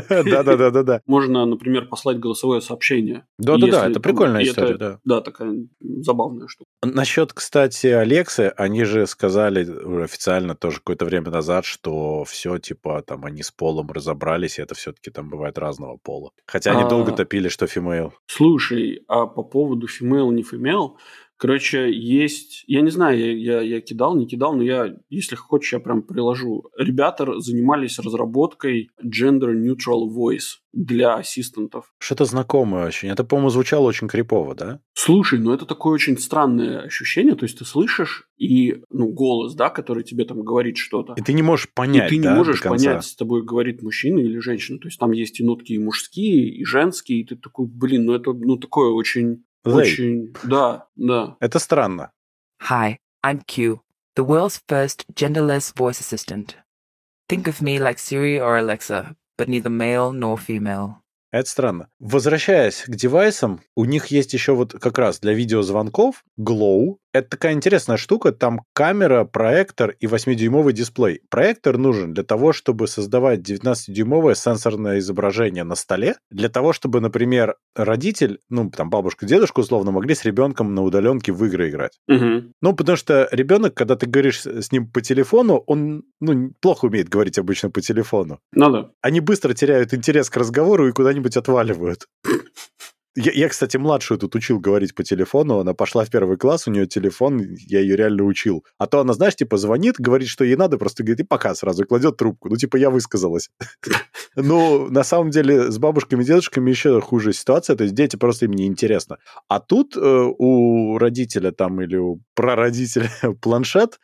Да-да-да-да-да. 0.08 1.00
Можно, 1.06 1.46
например, 1.46 1.86
послать 1.86 2.18
голосовое 2.18 2.60
сообщение. 2.60 3.26
Да-да-да, 3.38 3.88
это 3.88 4.00
прикольная 4.00 4.42
история, 4.44 4.76
да. 4.76 5.00
Да, 5.04 5.20
такая 5.20 5.54
забавная 5.80 6.48
штука. 6.48 6.68
Насчет, 6.82 7.32
кстати, 7.32 7.86
Алексы, 7.86 8.52
они 8.56 8.84
же 8.84 9.06
сказали 9.06 9.66
официально 10.02 10.54
тоже 10.54 10.78
какое-то 10.78 11.04
время 11.04 11.30
назад, 11.30 11.64
что 11.64 12.24
все, 12.24 12.58
типа, 12.58 13.02
там, 13.02 13.24
они 13.24 13.42
с 13.42 13.50
полом 13.50 13.90
разобрались, 13.90 14.58
и 14.58 14.62
это 14.62 14.74
все-таки 14.74 15.10
там 15.10 15.30
бывает 15.30 15.58
разного 15.58 15.96
пола. 15.96 16.32
Хотя 16.46 16.72
они 16.72 16.88
долго 16.88 17.12
топили, 17.12 17.48
что 17.48 17.66
female. 17.66 18.12
Слушай, 18.26 19.02
а 19.08 19.26
по 19.26 19.42
поводу 19.42 19.86
female, 19.86 20.30
не 20.30 20.42
female, 20.42 20.98
Короче, 21.38 21.92
есть... 21.92 22.64
Я 22.66 22.80
не 22.80 22.90
знаю, 22.90 23.18
я, 23.18 23.32
я, 23.32 23.60
я 23.60 23.80
кидал, 23.80 24.16
не 24.16 24.26
кидал, 24.26 24.54
но 24.54 24.62
я, 24.62 24.96
если 25.10 25.36
хочешь, 25.36 25.72
я 25.72 25.80
прям 25.80 26.02
приложу. 26.02 26.70
Ребята 26.78 27.40
занимались 27.40 27.98
разработкой 27.98 28.90
Gender 29.04 29.52
Neutral 29.52 30.08
Voice 30.08 30.60
для 30.72 31.14
ассистентов. 31.14 31.92
Что-то 31.98 32.24
знакомое 32.26 32.86
очень. 32.86 33.08
Это, 33.08 33.24
по-моему, 33.24 33.50
звучало 33.50 33.86
очень 33.86 34.08
крипово, 34.08 34.54
да? 34.54 34.80
Слушай, 34.92 35.38
ну 35.38 35.52
это 35.52 35.64
такое 35.64 35.94
очень 35.94 36.18
странное 36.18 36.80
ощущение. 36.80 37.34
То 37.34 37.44
есть 37.44 37.58
ты 37.58 37.64
слышишь 37.64 38.28
и, 38.36 38.82
ну, 38.90 39.08
голос, 39.08 39.54
да, 39.54 39.70
который 39.70 40.04
тебе 40.04 40.24
там 40.24 40.42
говорит 40.42 40.76
что-то. 40.76 41.14
И 41.16 41.22
ты 41.22 41.32
не 41.32 41.42
можешь 41.42 41.68
понять, 41.72 42.12
И 42.12 42.16
ты 42.16 42.22
да, 42.22 42.30
не 42.30 42.36
можешь 42.36 42.62
понять, 42.62 43.04
с 43.04 43.16
тобой 43.16 43.42
говорит 43.42 43.82
мужчина 43.82 44.18
или 44.18 44.38
женщина. 44.38 44.78
То 44.78 44.88
есть 44.88 44.98
там 44.98 45.12
есть 45.12 45.40
и 45.40 45.44
нотки 45.44 45.72
и 45.72 45.78
мужские, 45.78 46.50
и 46.50 46.64
женские, 46.64 47.20
и 47.20 47.24
ты 47.24 47.36
такой, 47.36 47.66
блин, 47.66 48.04
ну 48.04 48.12
это, 48.12 48.32
ну, 48.32 48.56
такое 48.56 48.90
очень. 48.90 49.44
Очень, 49.65 50.33
да, 50.43 50.87
да. 50.95 51.37
Это 51.39 51.59
странно. 51.59 52.11
Hi, 52.69 52.97
I'm 53.23 53.41
Q, 53.47 53.81
the 54.15 54.23
world's 54.23 54.59
first 54.67 55.05
genderless 55.13 55.71
voice 55.75 55.99
assistant. 55.99 56.55
Think 57.29 57.47
of 57.47 57.61
me 57.61 57.79
like 57.79 57.99
Siri 57.99 58.39
or 58.39 58.57
Alexa, 58.57 59.15
but 59.37 59.47
neither 59.47 59.69
male 59.69 60.11
nor 60.11 60.37
female. 60.37 61.03
Это 61.36 61.50
странно. 61.50 61.88
Возвращаясь 62.00 62.84
к 62.86 62.94
девайсам, 62.94 63.60
у 63.74 63.84
них 63.84 64.06
есть 64.06 64.32
еще 64.32 64.54
вот 64.54 64.72
как 64.72 64.96
раз 64.96 65.20
для 65.20 65.34
видеозвонков 65.34 66.24
Glow. 66.40 66.96
Это 67.12 67.30
такая 67.30 67.52
интересная 67.52 67.96
штука. 67.96 68.32
Там 68.32 68.60
камера, 68.74 69.24
проектор 69.24 69.94
и 70.00 70.06
8-дюймовый 70.06 70.72
дисплей. 70.72 71.20
Проектор 71.30 71.78
нужен 71.78 72.12
для 72.12 72.24
того, 72.24 72.52
чтобы 72.52 72.88
создавать 72.88 73.40
19-дюймовое 73.40 74.34
сенсорное 74.34 74.98
изображение 74.98 75.64
на 75.64 75.74
столе. 75.74 76.16
Для 76.30 76.50
того, 76.50 76.74
чтобы, 76.74 77.00
например, 77.00 77.56
родитель, 77.74 78.40
ну, 78.50 78.70
там, 78.70 78.90
бабушка, 78.90 79.24
дедушка, 79.24 79.60
условно, 79.60 79.92
могли 79.92 80.14
с 80.14 80.24
ребенком 80.24 80.74
на 80.74 80.82
удаленке 80.82 81.32
в 81.32 81.42
игры 81.46 81.70
играть. 81.70 81.98
Угу. 82.08 82.52
Ну, 82.60 82.72
потому 82.74 82.96
что 82.96 83.28
ребенок, 83.32 83.74
когда 83.74 83.96
ты 83.96 84.06
говоришь 84.06 84.44
с 84.44 84.70
ним 84.70 84.90
по 84.90 85.00
телефону, 85.00 85.62
он, 85.66 86.04
ну, 86.20 86.52
плохо 86.60 86.86
умеет 86.86 87.08
говорить 87.08 87.38
обычно 87.38 87.70
по 87.70 87.80
телефону. 87.80 88.40
Ну 88.52 88.70
да. 88.70 88.90
Они 89.00 89.20
быстро 89.20 89.54
теряют 89.54 89.94
интерес 89.94 90.28
к 90.28 90.36
разговору 90.36 90.86
и 90.86 90.92
куда-нибудь 90.92 91.25
отваливают. 91.34 92.06
Я, 93.16 93.32
я, 93.32 93.48
кстати, 93.48 93.78
младшую 93.78 94.18
тут 94.18 94.34
учил 94.34 94.60
говорить 94.60 94.94
по 94.94 95.02
телефону. 95.02 95.58
Она 95.58 95.72
пошла 95.72 96.04
в 96.04 96.10
первый 96.10 96.36
класс, 96.36 96.68
у 96.68 96.70
нее 96.70 96.86
телефон, 96.86 97.40
я 97.66 97.80
ее 97.80 97.96
реально 97.96 98.24
учил. 98.24 98.64
А 98.76 98.86
то 98.86 99.00
она, 99.00 99.14
знаешь, 99.14 99.34
типа 99.34 99.56
звонит, 99.56 99.96
говорит, 99.98 100.28
что 100.28 100.44
ей 100.44 100.56
надо, 100.56 100.76
просто 100.76 101.02
говорит, 101.02 101.20
и 101.20 101.24
пока 101.24 101.54
сразу, 101.54 101.86
кладет 101.86 102.18
трубку. 102.18 102.50
Ну, 102.50 102.56
типа, 102.56 102.76
я 102.76 102.90
высказалась. 102.90 103.50
Ну, 104.38 104.90
на 104.90 105.02
самом 105.02 105.30
деле, 105.30 105.70
с 105.70 105.78
бабушками 105.78 106.22
и 106.22 106.26
дедушками 106.26 106.68
еще 106.68 107.00
хуже 107.00 107.32
ситуация. 107.32 107.74
То 107.74 107.84
есть 107.84 107.94
дети 107.94 108.16
просто 108.16 108.44
им 108.44 108.52
не 108.52 108.66
интересно. 108.66 109.16
А 109.48 109.60
тут 109.60 109.96
э, 109.96 110.00
у 110.00 110.98
родителя 110.98 111.52
там 111.52 111.80
или 111.80 111.96
у 111.96 112.20
прародителя 112.34 113.10
планшет, 113.40 113.98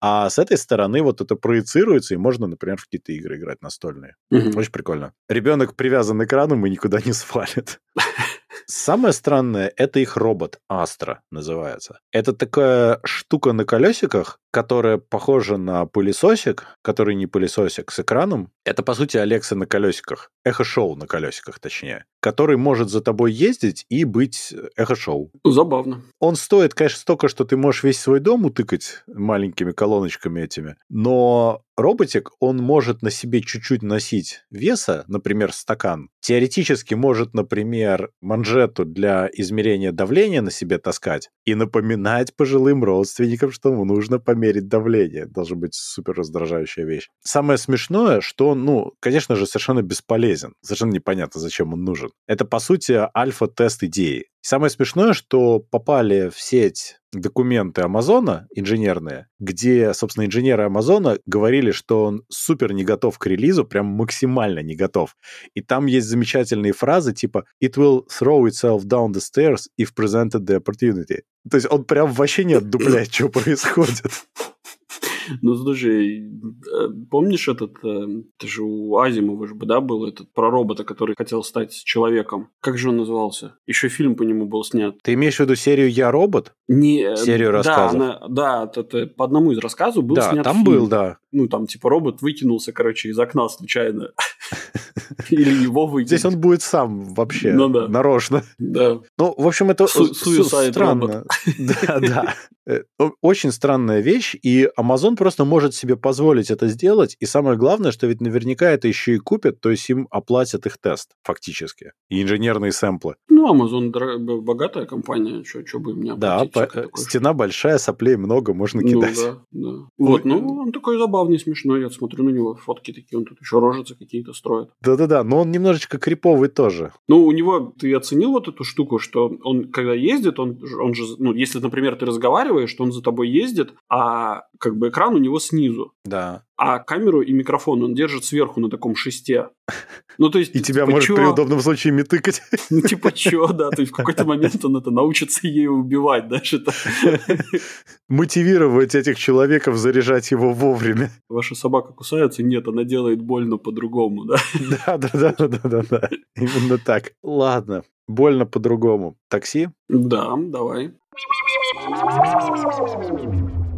а 0.00 0.28
с 0.28 0.38
этой 0.38 0.58
стороны 0.58 1.02
вот 1.02 1.22
это 1.22 1.36
проецируется, 1.36 2.14
и 2.14 2.18
можно, 2.18 2.46
например, 2.46 2.76
в 2.76 2.84
какие-то 2.84 3.12
игры 3.12 3.38
играть 3.38 3.62
настольные. 3.62 4.14
Очень 4.30 4.72
прикольно. 4.72 5.14
Ребенок 5.28 5.74
привязан 5.74 6.20
к 6.20 6.24
экрану 6.24 6.64
и 6.64 6.70
никуда 6.70 7.00
не 7.04 7.12
свалит. 7.12 7.80
Самое 8.70 9.14
странное, 9.14 9.72
это 9.76 9.98
их 9.98 10.18
робот, 10.18 10.60
Астра 10.68 11.22
называется. 11.30 12.00
Это 12.12 12.34
такая 12.34 13.00
штука 13.02 13.54
на 13.54 13.64
колесиках, 13.64 14.40
которая 14.50 14.98
похожа 14.98 15.56
на 15.56 15.86
пылесосик, 15.86 16.66
который 16.82 17.14
не 17.14 17.26
пылесосик 17.26 17.90
с 17.90 18.00
экраном. 18.00 18.50
Это, 18.64 18.82
по 18.82 18.94
сути, 18.94 19.16
Алекса 19.16 19.54
на 19.54 19.66
колесиках. 19.66 20.30
Эхо-шоу 20.44 20.96
на 20.96 21.06
колесиках, 21.06 21.58
точнее. 21.58 22.04
Который 22.20 22.56
может 22.56 22.88
за 22.88 23.00
тобой 23.00 23.32
ездить 23.32 23.84
и 23.88 24.04
быть 24.04 24.54
эхо-шоу. 24.76 25.30
Забавно. 25.44 26.02
Он 26.20 26.36
стоит, 26.36 26.74
конечно, 26.74 26.98
столько, 26.98 27.28
что 27.28 27.44
ты 27.44 27.56
можешь 27.56 27.82
весь 27.82 28.00
свой 28.00 28.20
дом 28.20 28.44
утыкать 28.46 29.02
маленькими 29.06 29.72
колоночками 29.72 30.40
этими, 30.40 30.76
но 30.88 31.62
роботик, 31.78 32.30
он 32.40 32.58
может 32.58 33.02
на 33.02 33.10
себе 33.10 33.40
чуть-чуть 33.40 33.82
носить 33.82 34.42
веса, 34.50 35.04
например, 35.06 35.52
стакан. 35.52 36.10
Теоретически 36.20 36.94
может, 36.94 37.34
например, 37.34 38.10
манжету 38.20 38.84
для 38.84 39.30
измерения 39.32 39.92
давления 39.92 40.42
на 40.42 40.50
себе 40.50 40.78
таскать 40.78 41.30
и 41.44 41.54
напоминать 41.54 42.34
пожилым 42.36 42.84
родственникам, 42.84 43.50
что 43.52 43.70
ему 43.70 43.84
нужно 43.84 44.18
померить 44.38 44.68
давление. 44.68 45.26
Должна 45.26 45.56
быть 45.56 45.74
супер 45.74 46.14
раздражающая 46.14 46.84
вещь. 46.84 47.08
Самое 47.22 47.58
смешное, 47.58 48.20
что 48.20 48.50
он, 48.50 48.64
ну, 48.64 48.92
конечно 49.00 49.36
же, 49.36 49.46
совершенно 49.46 49.82
бесполезен. 49.82 50.54
Совершенно 50.62 50.92
непонятно, 50.92 51.40
зачем 51.40 51.72
он 51.72 51.84
нужен. 51.84 52.10
Это, 52.26 52.44
по 52.44 52.60
сути, 52.60 53.08
альфа-тест 53.16 53.82
идеи. 53.84 54.26
Самое 54.40 54.70
смешное, 54.70 55.12
что 55.12 55.58
попали 55.58 56.28
в 56.28 56.40
сеть 56.40 56.96
документы 57.12 57.82
Амазона 57.82 58.46
инженерные, 58.54 59.26
где, 59.38 59.92
собственно, 59.94 60.26
инженеры 60.26 60.64
Амазона 60.64 61.18
говорили, 61.26 61.70
что 61.70 62.04
он 62.04 62.22
супер 62.28 62.72
не 62.72 62.84
готов 62.84 63.18
к 63.18 63.26
релизу, 63.26 63.64
прям 63.64 63.86
максимально 63.86 64.60
не 64.60 64.76
готов. 64.76 65.16
И 65.54 65.60
там 65.60 65.86
есть 65.86 66.06
замечательные 66.06 66.72
фразы 66.72 67.12
типа 67.12 67.44
«It 67.62 67.74
will 67.76 68.04
throw 68.08 68.46
itself 68.46 68.84
down 68.84 69.12
the 69.12 69.20
stairs 69.20 69.68
if 69.80 69.88
presented 69.94 70.44
the 70.44 70.62
opportunity». 70.62 71.22
То 71.50 71.56
есть 71.56 71.66
он 71.70 71.84
прям 71.84 72.12
вообще 72.12 72.44
не 72.44 72.54
отдупляет, 72.54 73.12
что 73.12 73.28
происходит. 73.28 74.12
Ну, 75.42 75.54
слушай, 75.54 76.20
э, 76.20 76.88
помнишь 77.10 77.48
этот, 77.48 77.76
э, 77.84 78.22
это 78.38 78.46
же 78.46 78.62
у 78.62 78.96
Азимова 78.98 79.46
же, 79.46 79.54
да, 79.54 79.80
был 79.80 80.06
этот 80.06 80.32
про 80.32 80.50
робота, 80.50 80.84
который 80.84 81.14
хотел 81.16 81.42
стать 81.42 81.72
человеком. 81.72 82.48
Как 82.60 82.78
же 82.78 82.90
он 82.90 82.98
назывался? 82.98 83.56
Еще 83.66 83.88
фильм 83.88 84.14
по 84.14 84.22
нему 84.22 84.46
был 84.46 84.64
снят. 84.64 84.96
Ты 85.02 85.14
имеешь 85.14 85.36
в 85.36 85.40
виду 85.40 85.54
серию 85.54 85.90
«Я 85.90 86.10
робот»? 86.10 86.52
Не, 86.68 87.02
э, 87.02 87.16
серию 87.16 87.50
рассказов. 87.50 87.98
Да, 87.98 88.18
она, 88.18 88.28
да 88.28 88.70
это, 88.74 89.06
по 89.06 89.24
одному 89.24 89.52
из 89.52 89.58
рассказов 89.58 90.04
был 90.04 90.16
да, 90.16 90.30
снят 90.30 90.44
там 90.44 90.56
фильм. 90.56 90.66
был, 90.66 90.88
да. 90.88 91.18
Ну, 91.32 91.48
там, 91.48 91.66
типа, 91.66 91.90
робот 91.90 92.22
выкинулся, 92.22 92.72
короче, 92.72 93.08
из 93.08 93.18
окна 93.18 93.48
случайно. 93.48 94.12
Или 95.30 95.50
его 95.62 95.86
выкинуть. 95.86 96.08
Здесь 96.08 96.24
он 96.24 96.40
будет 96.40 96.62
сам 96.62 97.14
вообще, 97.14 97.52
ну, 97.52 97.68
да. 97.68 97.88
нарочно. 97.88 98.42
Да. 98.58 99.00
Ну, 99.18 99.34
в 99.36 99.46
общем, 99.46 99.70
это 99.70 99.86
Су- 99.86 100.14
странно. 100.14 101.24
Да, 101.58 102.00
да. 102.00 102.34
Очень 103.22 103.50
странная 103.52 104.00
вещь, 104.00 104.36
и 104.42 104.68
Amazon 104.78 105.16
просто 105.16 105.44
может 105.44 105.74
себе 105.74 105.96
позволить 105.96 106.50
это 106.50 106.68
сделать, 106.68 107.16
и 107.18 107.26
самое 107.26 107.56
главное, 107.56 107.92
что 107.92 108.06
ведь 108.06 108.20
наверняка 108.20 108.70
это 108.70 108.88
еще 108.88 109.14
и 109.14 109.18
купят, 109.18 109.60
то 109.60 109.70
есть 109.70 109.88
им 109.88 110.06
оплатят 110.10 110.66
их 110.66 110.76
тест, 110.78 111.12
фактически, 111.22 111.92
и 112.10 112.22
инженерные 112.22 112.72
сэмплы. 112.72 113.14
Ну, 113.28 113.54
Amazon 113.54 113.90
богатая 114.40 114.84
компания, 114.84 115.44
что 115.44 115.78
бы 115.78 115.92
им 115.92 116.02
не 116.02 116.10
оплатить. 116.10 116.52
Да, 116.52 116.66
по- 116.66 116.98
стена 116.98 117.32
большая, 117.32 117.78
соплей 117.78 118.16
много, 118.16 118.52
можно 118.52 118.82
кидать. 118.82 119.16
Ну, 119.16 119.22
да, 119.24 119.38
да. 119.72 119.88
Вот, 119.96 120.24
ну, 120.24 120.58
он 120.60 120.72
такой 120.72 120.98
забавный, 120.98 121.38
смешной, 121.38 121.80
я 121.80 121.90
смотрю 121.90 122.24
на 122.24 122.30
него, 122.30 122.54
фотки 122.54 122.92
такие, 122.92 123.18
он 123.18 123.24
тут 123.24 123.40
еще 123.40 123.58
рожицы 123.60 123.94
какие-то 123.94 124.32
строит. 124.32 124.68
Да-да-да, 125.08 125.24
но 125.24 125.40
он 125.40 125.50
немножечко 125.50 125.98
криповый 125.98 126.48
тоже. 126.48 126.92
Ну, 127.08 127.24
у 127.24 127.32
него, 127.32 127.72
ты 127.78 127.94
оценил 127.94 128.30
вот 128.30 128.48
эту 128.48 128.64
штуку, 128.64 128.98
что 128.98 129.32
он, 129.42 129.70
когда 129.70 129.94
ездит, 129.94 130.38
он, 130.38 130.58
он 130.80 130.94
же, 130.94 131.04
ну, 131.18 131.32
если, 131.32 131.58
например, 131.58 131.96
ты 131.96 132.06
разговариваешь, 132.06 132.70
что 132.70 132.84
он 132.84 132.92
за 132.92 133.02
тобой 133.02 133.28
ездит, 133.28 133.74
а 133.88 134.42
как 134.58 134.76
бы 134.76 134.88
экран 134.88 135.14
у 135.14 135.18
него 135.18 135.38
снизу. 135.40 135.92
Да. 136.04 136.44
А 136.58 136.80
камеру 136.80 137.20
и 137.22 137.32
микрофон 137.32 137.84
он 137.84 137.94
держит 137.94 138.24
сверху 138.24 138.58
на 138.58 138.68
таком 138.68 138.96
шесте. 138.96 139.50
Ну, 140.18 140.28
то 140.28 140.40
есть, 140.40 140.56
и 140.56 140.60
тебя 140.60 140.80
типа, 140.82 140.90
может 140.90 141.06
чё? 141.06 141.14
при 141.14 141.24
удобном 141.24 141.60
случае 141.60 141.92
метыкать. 141.92 142.42
Ну, 142.70 142.80
типа, 142.80 143.12
чё, 143.12 143.46
да, 143.52 143.70
то 143.70 143.80
есть 143.80 143.92
в 143.92 143.94
какой-то 143.94 144.24
момент 144.24 144.64
он 144.64 144.76
это 144.76 144.90
научится 144.90 145.46
ею 145.46 145.74
убивать, 145.74 146.24
это... 146.52 146.72
Мотивировать 148.08 148.96
этих 148.96 149.16
человеков 149.18 149.76
заряжать 149.76 150.32
его 150.32 150.52
вовремя. 150.52 151.12
Ваша 151.28 151.54
собака 151.54 151.92
кусается? 151.92 152.42
Нет, 152.42 152.66
она 152.66 152.82
делает 152.82 153.22
больно 153.22 153.56
по-другому, 153.56 154.24
да? 154.24 154.36
Да, 154.86 154.98
да, 154.98 155.34
да, 155.38 155.48
да, 155.48 155.60
да, 155.62 155.82
да. 155.88 156.10
Именно 156.34 156.78
так. 156.78 157.12
Ладно, 157.22 157.84
больно 158.08 158.46
по-другому. 158.46 159.16
Такси? 159.28 159.68
Да, 159.88 160.34
давай. 160.36 160.92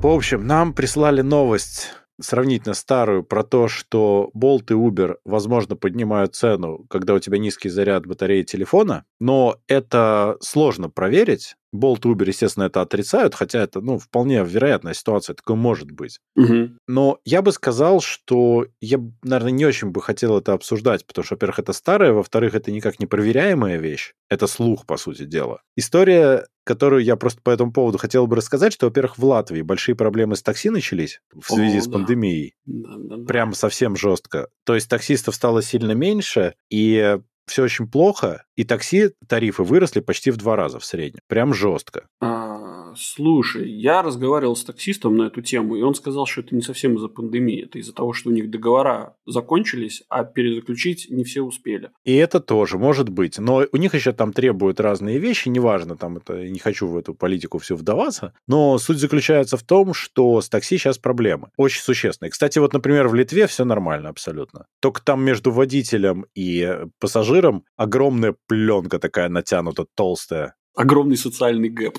В 0.03 0.07
общем, 0.07 0.47
нам 0.47 0.73
прислали 0.73 1.21
новость 1.21 1.91
сравнительно 2.21 2.75
старую 2.75 3.25
про 3.25 3.43
то, 3.43 3.69
что 3.69 4.31
Bolt 4.37 4.67
и 4.71 4.75
Uber, 4.75 5.17
возможно, 5.25 5.77
поднимают 5.77 6.35
цену, 6.35 6.85
когда 6.89 7.15
у 7.15 7.19
тебя 7.19 7.39
низкий 7.39 7.69
заряд 7.69 8.07
батареи 8.07 8.43
телефона, 8.43 9.05
но 9.19 9.57
это 9.67 10.37
сложно 10.41 10.91
проверить. 10.91 11.57
Bolt 11.75 12.01
и 12.05 12.09
Uber, 12.09 12.27
естественно, 12.27 12.65
это 12.65 12.81
отрицают, 12.81 13.35
хотя 13.35 13.63
это, 13.63 13.81
ну, 13.81 13.99
вполне 13.99 14.43
вероятная 14.45 14.95
ситуация, 14.95 15.35
такое 15.35 15.57
может 15.57 15.91
быть. 15.91 16.19
Угу. 16.37 16.71
Но 16.89 17.19
я 17.25 17.43
бы 17.43 17.53
сказал, 17.53 18.01
что 18.01 18.67
я, 18.81 18.99
наверное, 19.23 19.53
не 19.53 19.67
очень 19.67 19.91
бы 19.91 20.03
хотел 20.03 20.39
это 20.39 20.53
обсуждать, 20.53 21.07
потому 21.07 21.25
что, 21.25 21.35
во-первых, 21.35 21.59
это 21.61 21.73
старое, 21.73 22.13
во-вторых, 22.13 22.55
это 22.55 22.73
никак 22.73 22.99
не 22.99 23.07
проверяемая 23.07 23.79
вещь. 23.79 24.15
Это 24.29 24.47
слух, 24.47 24.87
по 24.87 24.97
сути 24.97 25.25
дела. 25.25 25.63
История, 25.77 26.47
которую 26.65 27.03
я 27.03 27.17
просто 27.17 27.41
по 27.43 27.51
этому 27.51 27.73
поводу 27.73 27.99
хотел 27.99 28.27
бы 28.27 28.37
рассказать, 28.37 28.73
что, 28.73 28.87
во-первых, 28.87 29.19
в 29.19 29.25
Латвии 29.25 29.63
большие 29.63 29.95
проблемы 29.95 30.37
с 30.37 30.43
такси 30.43 30.71
начались 30.71 31.21
в 31.33 31.53
связи 31.53 31.79
О, 31.79 31.83
с 31.83 31.87
да. 31.87 31.93
пандемией. 31.93 32.55
Да, 32.65 32.91
да, 32.97 33.17
да. 33.17 33.25
Прям 33.25 33.55
совсем 33.55 33.97
жестко. 33.97 34.49
То 34.65 34.75
есть 34.75 34.89
таксистов 34.89 35.35
стало 35.35 35.63
сильно 35.63 35.93
меньше, 35.93 36.55
и 36.71 37.19
все 37.51 37.63
очень 37.63 37.87
плохо, 37.87 38.45
и 38.57 38.65
такси 38.65 39.11
тарифы 39.27 39.63
выросли 39.63 40.01
почти 40.01 40.31
в 40.31 40.37
два 40.37 40.57
раза 40.57 40.79
в 40.79 40.85
среднем. 40.85 41.21
Прям 41.29 41.53
жестко. 41.53 42.07
А, 42.21 42.95
слушай, 42.97 43.71
я 43.71 44.03
разговаривал 44.03 44.57
с 44.57 44.65
таксистом 44.65 45.17
на 45.17 45.25
эту 45.25 45.43
тему, 45.43 45.77
и 45.77 45.83
он 45.83 45.95
сказал, 45.95 46.27
что 46.27 46.41
это 46.41 46.55
не 46.55 46.63
совсем 46.63 46.97
из-за 46.97 47.09
пандемии, 47.09 47.65
это 47.65 47.79
из-за 47.79 47.93
того, 47.93 48.13
что 48.13 48.31
у 48.31 48.33
них 48.33 48.51
договора 48.51 49.17
закончились, 49.27 50.03
а 50.09 50.25
перезаключить 50.25 51.09
не 51.11 51.25
все 51.25 51.43
успели. 51.43 51.91
И 52.05 52.15
это 52.15 52.41
тоже 52.41 52.79
может 52.79 53.09
быть. 53.09 53.39
Но 53.39 53.65
у 53.73 53.77
них 53.77 53.95
еще 53.95 54.13
там 54.13 54.33
требуют 54.33 54.81
разные 54.81 55.19
вещи, 55.19 55.49
неважно, 55.49 55.97
там 55.97 56.19
это, 56.19 56.49
не 56.49 56.59
хочу 56.59 56.87
в 56.87 56.97
эту 56.97 57.15
политику 57.15 57.59
всю 57.59 57.77
вдаваться, 57.77 58.33
но 58.47 58.79
суть 58.79 58.99
заключается 58.99 59.57
в 59.57 59.63
том, 59.63 59.95
что 59.95 60.41
с 60.41 60.49
такси 60.49 60.79
сейчас 60.79 60.99
проблемы. 60.99 61.49
Очень 61.57 61.83
существенные. 61.83 62.31
Кстати, 62.31 62.59
вот, 62.59 62.73
например, 62.73 63.09
в 63.09 63.15
Литве 63.15 63.47
все 63.47 63.65
нормально 63.65 64.09
абсолютно. 64.09 64.67
Только 64.81 65.03
там 65.03 65.25
между 65.25 65.51
водителем 65.51 66.27
и 66.35 66.79
пассажиром 66.99 67.40
огромная 67.77 68.35
пленка 68.47 68.99
такая 68.99 69.29
натянута, 69.29 69.87
толстая. 69.95 70.55
Огромный 70.75 71.17
социальный 71.17 71.69
gap. 71.69 71.99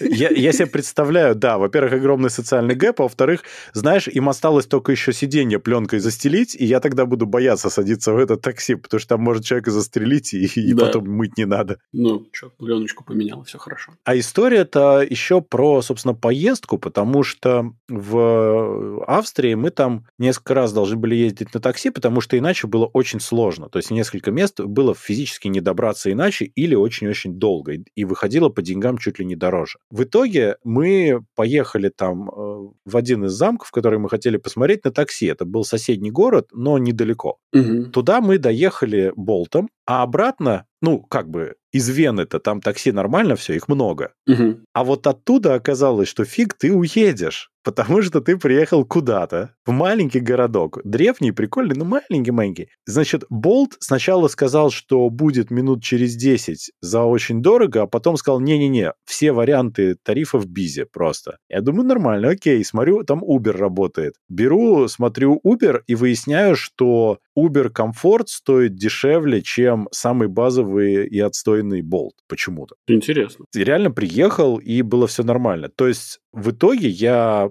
Я, 0.00 0.30
я 0.30 0.52
себе 0.52 0.66
представляю, 0.66 1.34
да, 1.34 1.58
во-первых, 1.58 1.92
огромный 1.92 2.30
социальный 2.30 2.74
gap, 2.74 3.00
а 3.00 3.04
во-вторых, 3.04 3.42
знаешь, 3.72 4.08
им 4.08 4.28
осталось 4.28 4.66
только 4.66 4.90
еще 4.92 5.12
сиденье 5.12 5.58
пленкой 5.58 6.00
застелить, 6.00 6.56
и 6.58 6.64
я 6.64 6.80
тогда 6.80 7.06
буду 7.06 7.26
бояться 7.26 7.70
садиться 7.70 8.12
в 8.12 8.18
это 8.18 8.36
такси, 8.36 8.74
потому 8.74 8.98
что 8.98 9.08
там 9.10 9.20
может 9.20 9.44
человека 9.44 9.70
застрелить, 9.70 10.34
и, 10.34 10.46
и 10.46 10.72
Да. 10.74 10.86
потом 10.86 11.08
мыть 11.08 11.36
не 11.38 11.44
надо. 11.44 11.78
Ну, 11.92 12.26
что, 12.32 12.50
пленочку 12.50 13.04
поменял, 13.04 13.44
все 13.44 13.58
хорошо. 13.58 13.92
А 14.04 14.18
история-то 14.18 15.02
еще 15.08 15.40
про, 15.40 15.82
собственно, 15.82 16.14
поездку, 16.14 16.78
потому 16.78 17.22
что 17.22 17.72
в 17.88 19.04
Австрии 19.06 19.54
мы 19.54 19.70
там 19.70 20.06
несколько 20.18 20.54
раз 20.54 20.72
должны 20.72 20.96
были 20.96 21.14
ездить 21.14 21.54
на 21.54 21.60
такси, 21.60 21.90
потому 21.90 22.20
что 22.20 22.36
иначе 22.36 22.66
было 22.66 22.86
очень 22.86 23.20
сложно. 23.20 23.68
То 23.68 23.78
есть 23.78 23.90
несколько 23.90 24.30
мест 24.30 24.60
было 24.60 24.94
физически 24.94 25.48
не 25.48 25.60
добраться 25.60 26.10
иначе 26.10 26.46
или 26.46 26.74
очень-очень 26.74 27.34
долго. 27.34 27.74
И- 27.94 28.04
выходило 28.04 28.48
по 28.48 28.62
деньгам 28.62 28.98
чуть 28.98 29.18
ли 29.18 29.24
не 29.24 29.36
дороже. 29.36 29.78
В 29.90 30.02
итоге 30.04 30.56
мы 30.64 31.20
поехали 31.34 31.88
там 31.88 32.30
э, 32.30 32.68
в 32.84 32.96
один 32.96 33.24
из 33.24 33.32
замков, 33.32 33.70
который 33.70 33.98
мы 33.98 34.08
хотели 34.08 34.36
посмотреть 34.36 34.84
на 34.84 34.90
такси. 34.92 35.26
Это 35.26 35.44
был 35.44 35.64
соседний 35.64 36.10
город, 36.10 36.48
но 36.52 36.78
недалеко. 36.78 37.38
Мгм. 37.52 37.90
Туда 37.90 38.20
мы 38.20 38.38
доехали 38.38 39.12
болтом, 39.16 39.68
а 39.86 40.02
обратно, 40.02 40.66
ну, 40.82 41.00
как 41.00 41.28
бы 41.28 41.54
из 41.72 41.88
Вены-то 41.88 42.38
там 42.38 42.60
такси 42.60 42.92
нормально 42.92 43.36
все, 43.36 43.54
их 43.54 43.68
много. 43.68 44.12
Мгм. 44.26 44.64
А 44.72 44.84
вот 44.84 45.06
оттуда 45.06 45.54
оказалось, 45.54 46.08
что 46.08 46.24
фиг 46.24 46.54
ты 46.54 46.72
уедешь, 46.72 47.50
потому 47.64 48.02
что 48.02 48.20
ты 48.20 48.36
приехал 48.36 48.84
куда-то, 48.84 49.54
в 49.66 49.72
маленький 49.72 50.20
городок. 50.20 50.80
Древний, 50.84 51.32
прикольный, 51.32 51.74
но 51.74 51.84
маленький-маленький. 51.84 52.68
Значит, 52.86 53.24
Болт 53.30 53.76
сначала 53.80 54.28
сказал, 54.28 54.70
что 54.70 55.08
будет 55.10 55.50
минут 55.50 55.82
через 55.82 56.14
10 56.14 56.70
за 56.80 57.02
очень 57.02 57.42
дорого, 57.42 57.82
а 57.82 57.86
потом 57.86 58.16
сказал, 58.16 58.40
не-не-не, 58.40 58.92
все 59.04 59.32
варианты 59.32 59.96
тарифа 60.02 60.38
в 60.38 60.46
Бизе 60.46 60.86
просто. 60.86 61.38
Я 61.48 61.62
думаю, 61.62 61.86
нормально, 61.86 62.28
окей, 62.28 62.62
смотрю, 62.64 63.02
там 63.04 63.24
Uber 63.24 63.52
работает. 63.52 64.14
Беру, 64.28 64.86
смотрю 64.88 65.40
Uber 65.44 65.80
и 65.86 65.94
выясняю, 65.94 66.56
что 66.56 67.18
Uber 67.36 67.70
Комфорт 67.70 68.28
стоит 68.28 68.76
дешевле, 68.76 69.42
чем 69.42 69.88
самый 69.90 70.28
базовый 70.28 71.06
и 71.06 71.18
отстойный 71.18 71.82
Болт 71.82 72.14
почему-то 72.28 72.76
Интересно. 72.86 73.46
реально 73.54 73.90
приехал, 73.90 74.58
и 74.58 74.82
было 74.82 75.06
все 75.06 75.22
нормально. 75.22 75.68
То 75.68 75.88
есть 75.88 76.20
в 76.32 76.50
итоге 76.50 76.88
я 76.88 77.50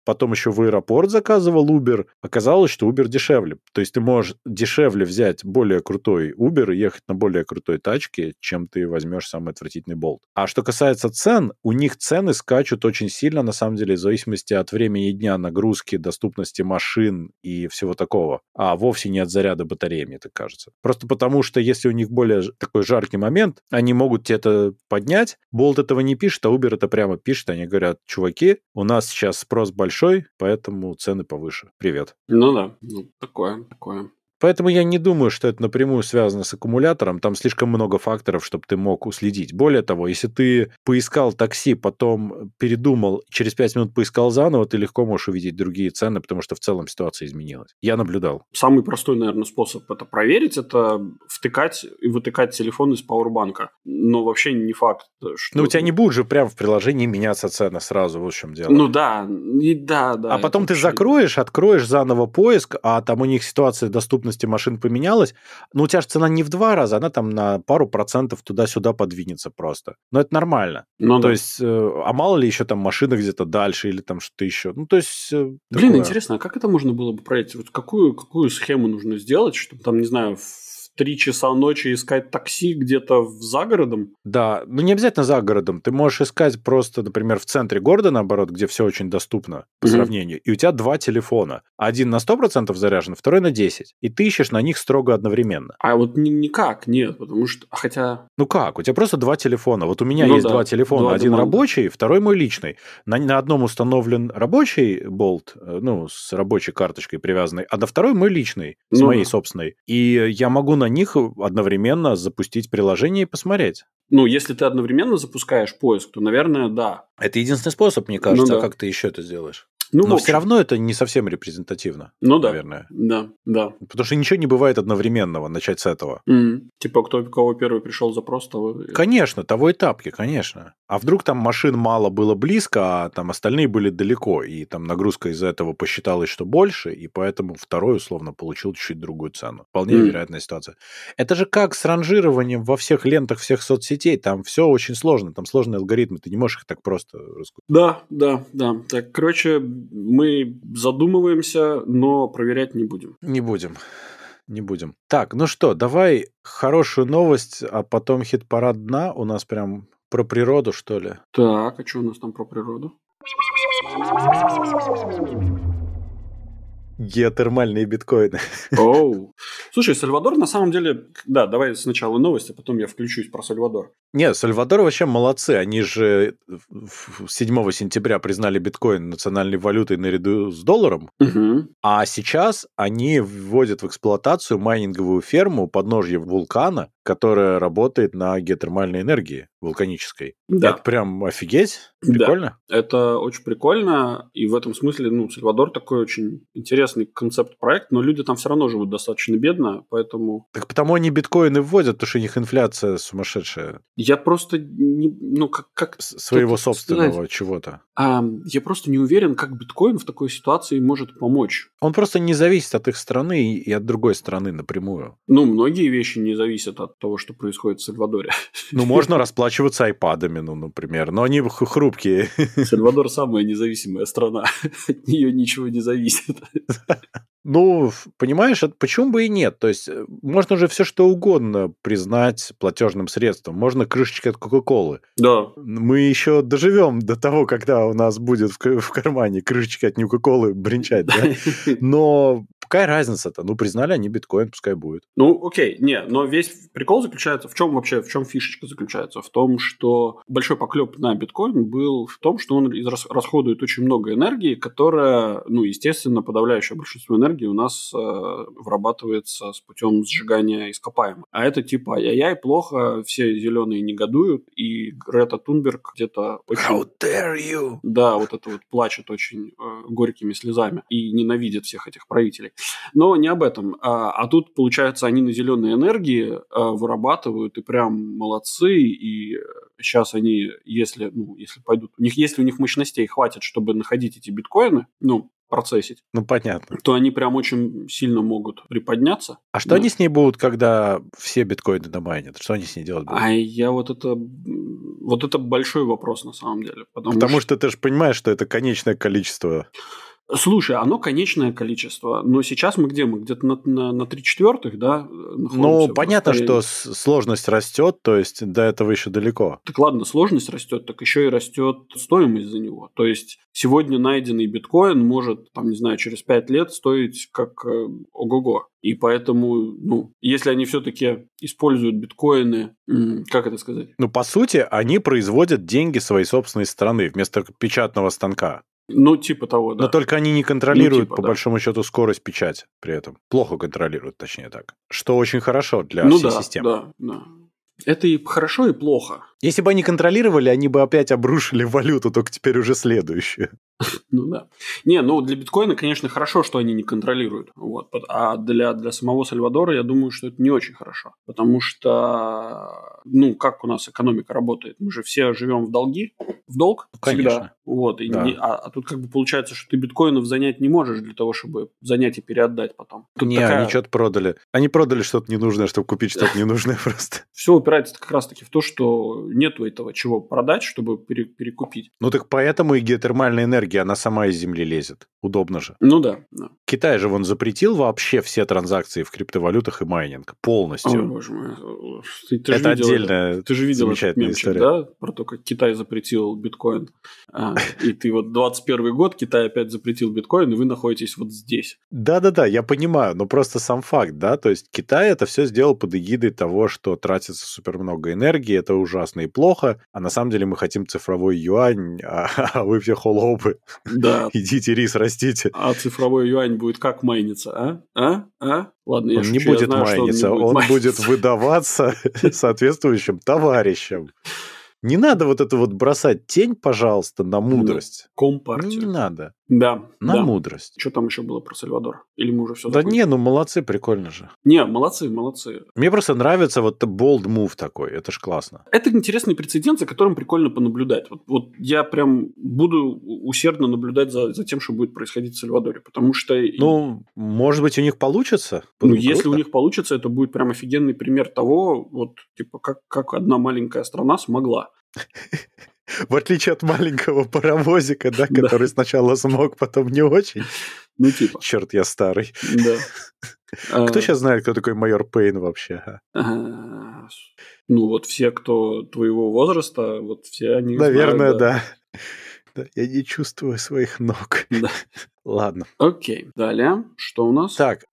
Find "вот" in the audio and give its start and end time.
58.19-58.33, 77.55-77.69, 95.95-96.17, 99.85-100.01, 268.15-268.33, 268.49-268.61, 293.71-293.89, 294.15-295.25, 347.55-347.87, 357.65-358.01, 388.11-388.31, 391.17-391.31, 415.27-415.41, 415.57-415.73, 426.61-426.81, 431.09-431.23, 431.27-431.49, 441.91-442.15, 457.89-458.05, 459.99-460.23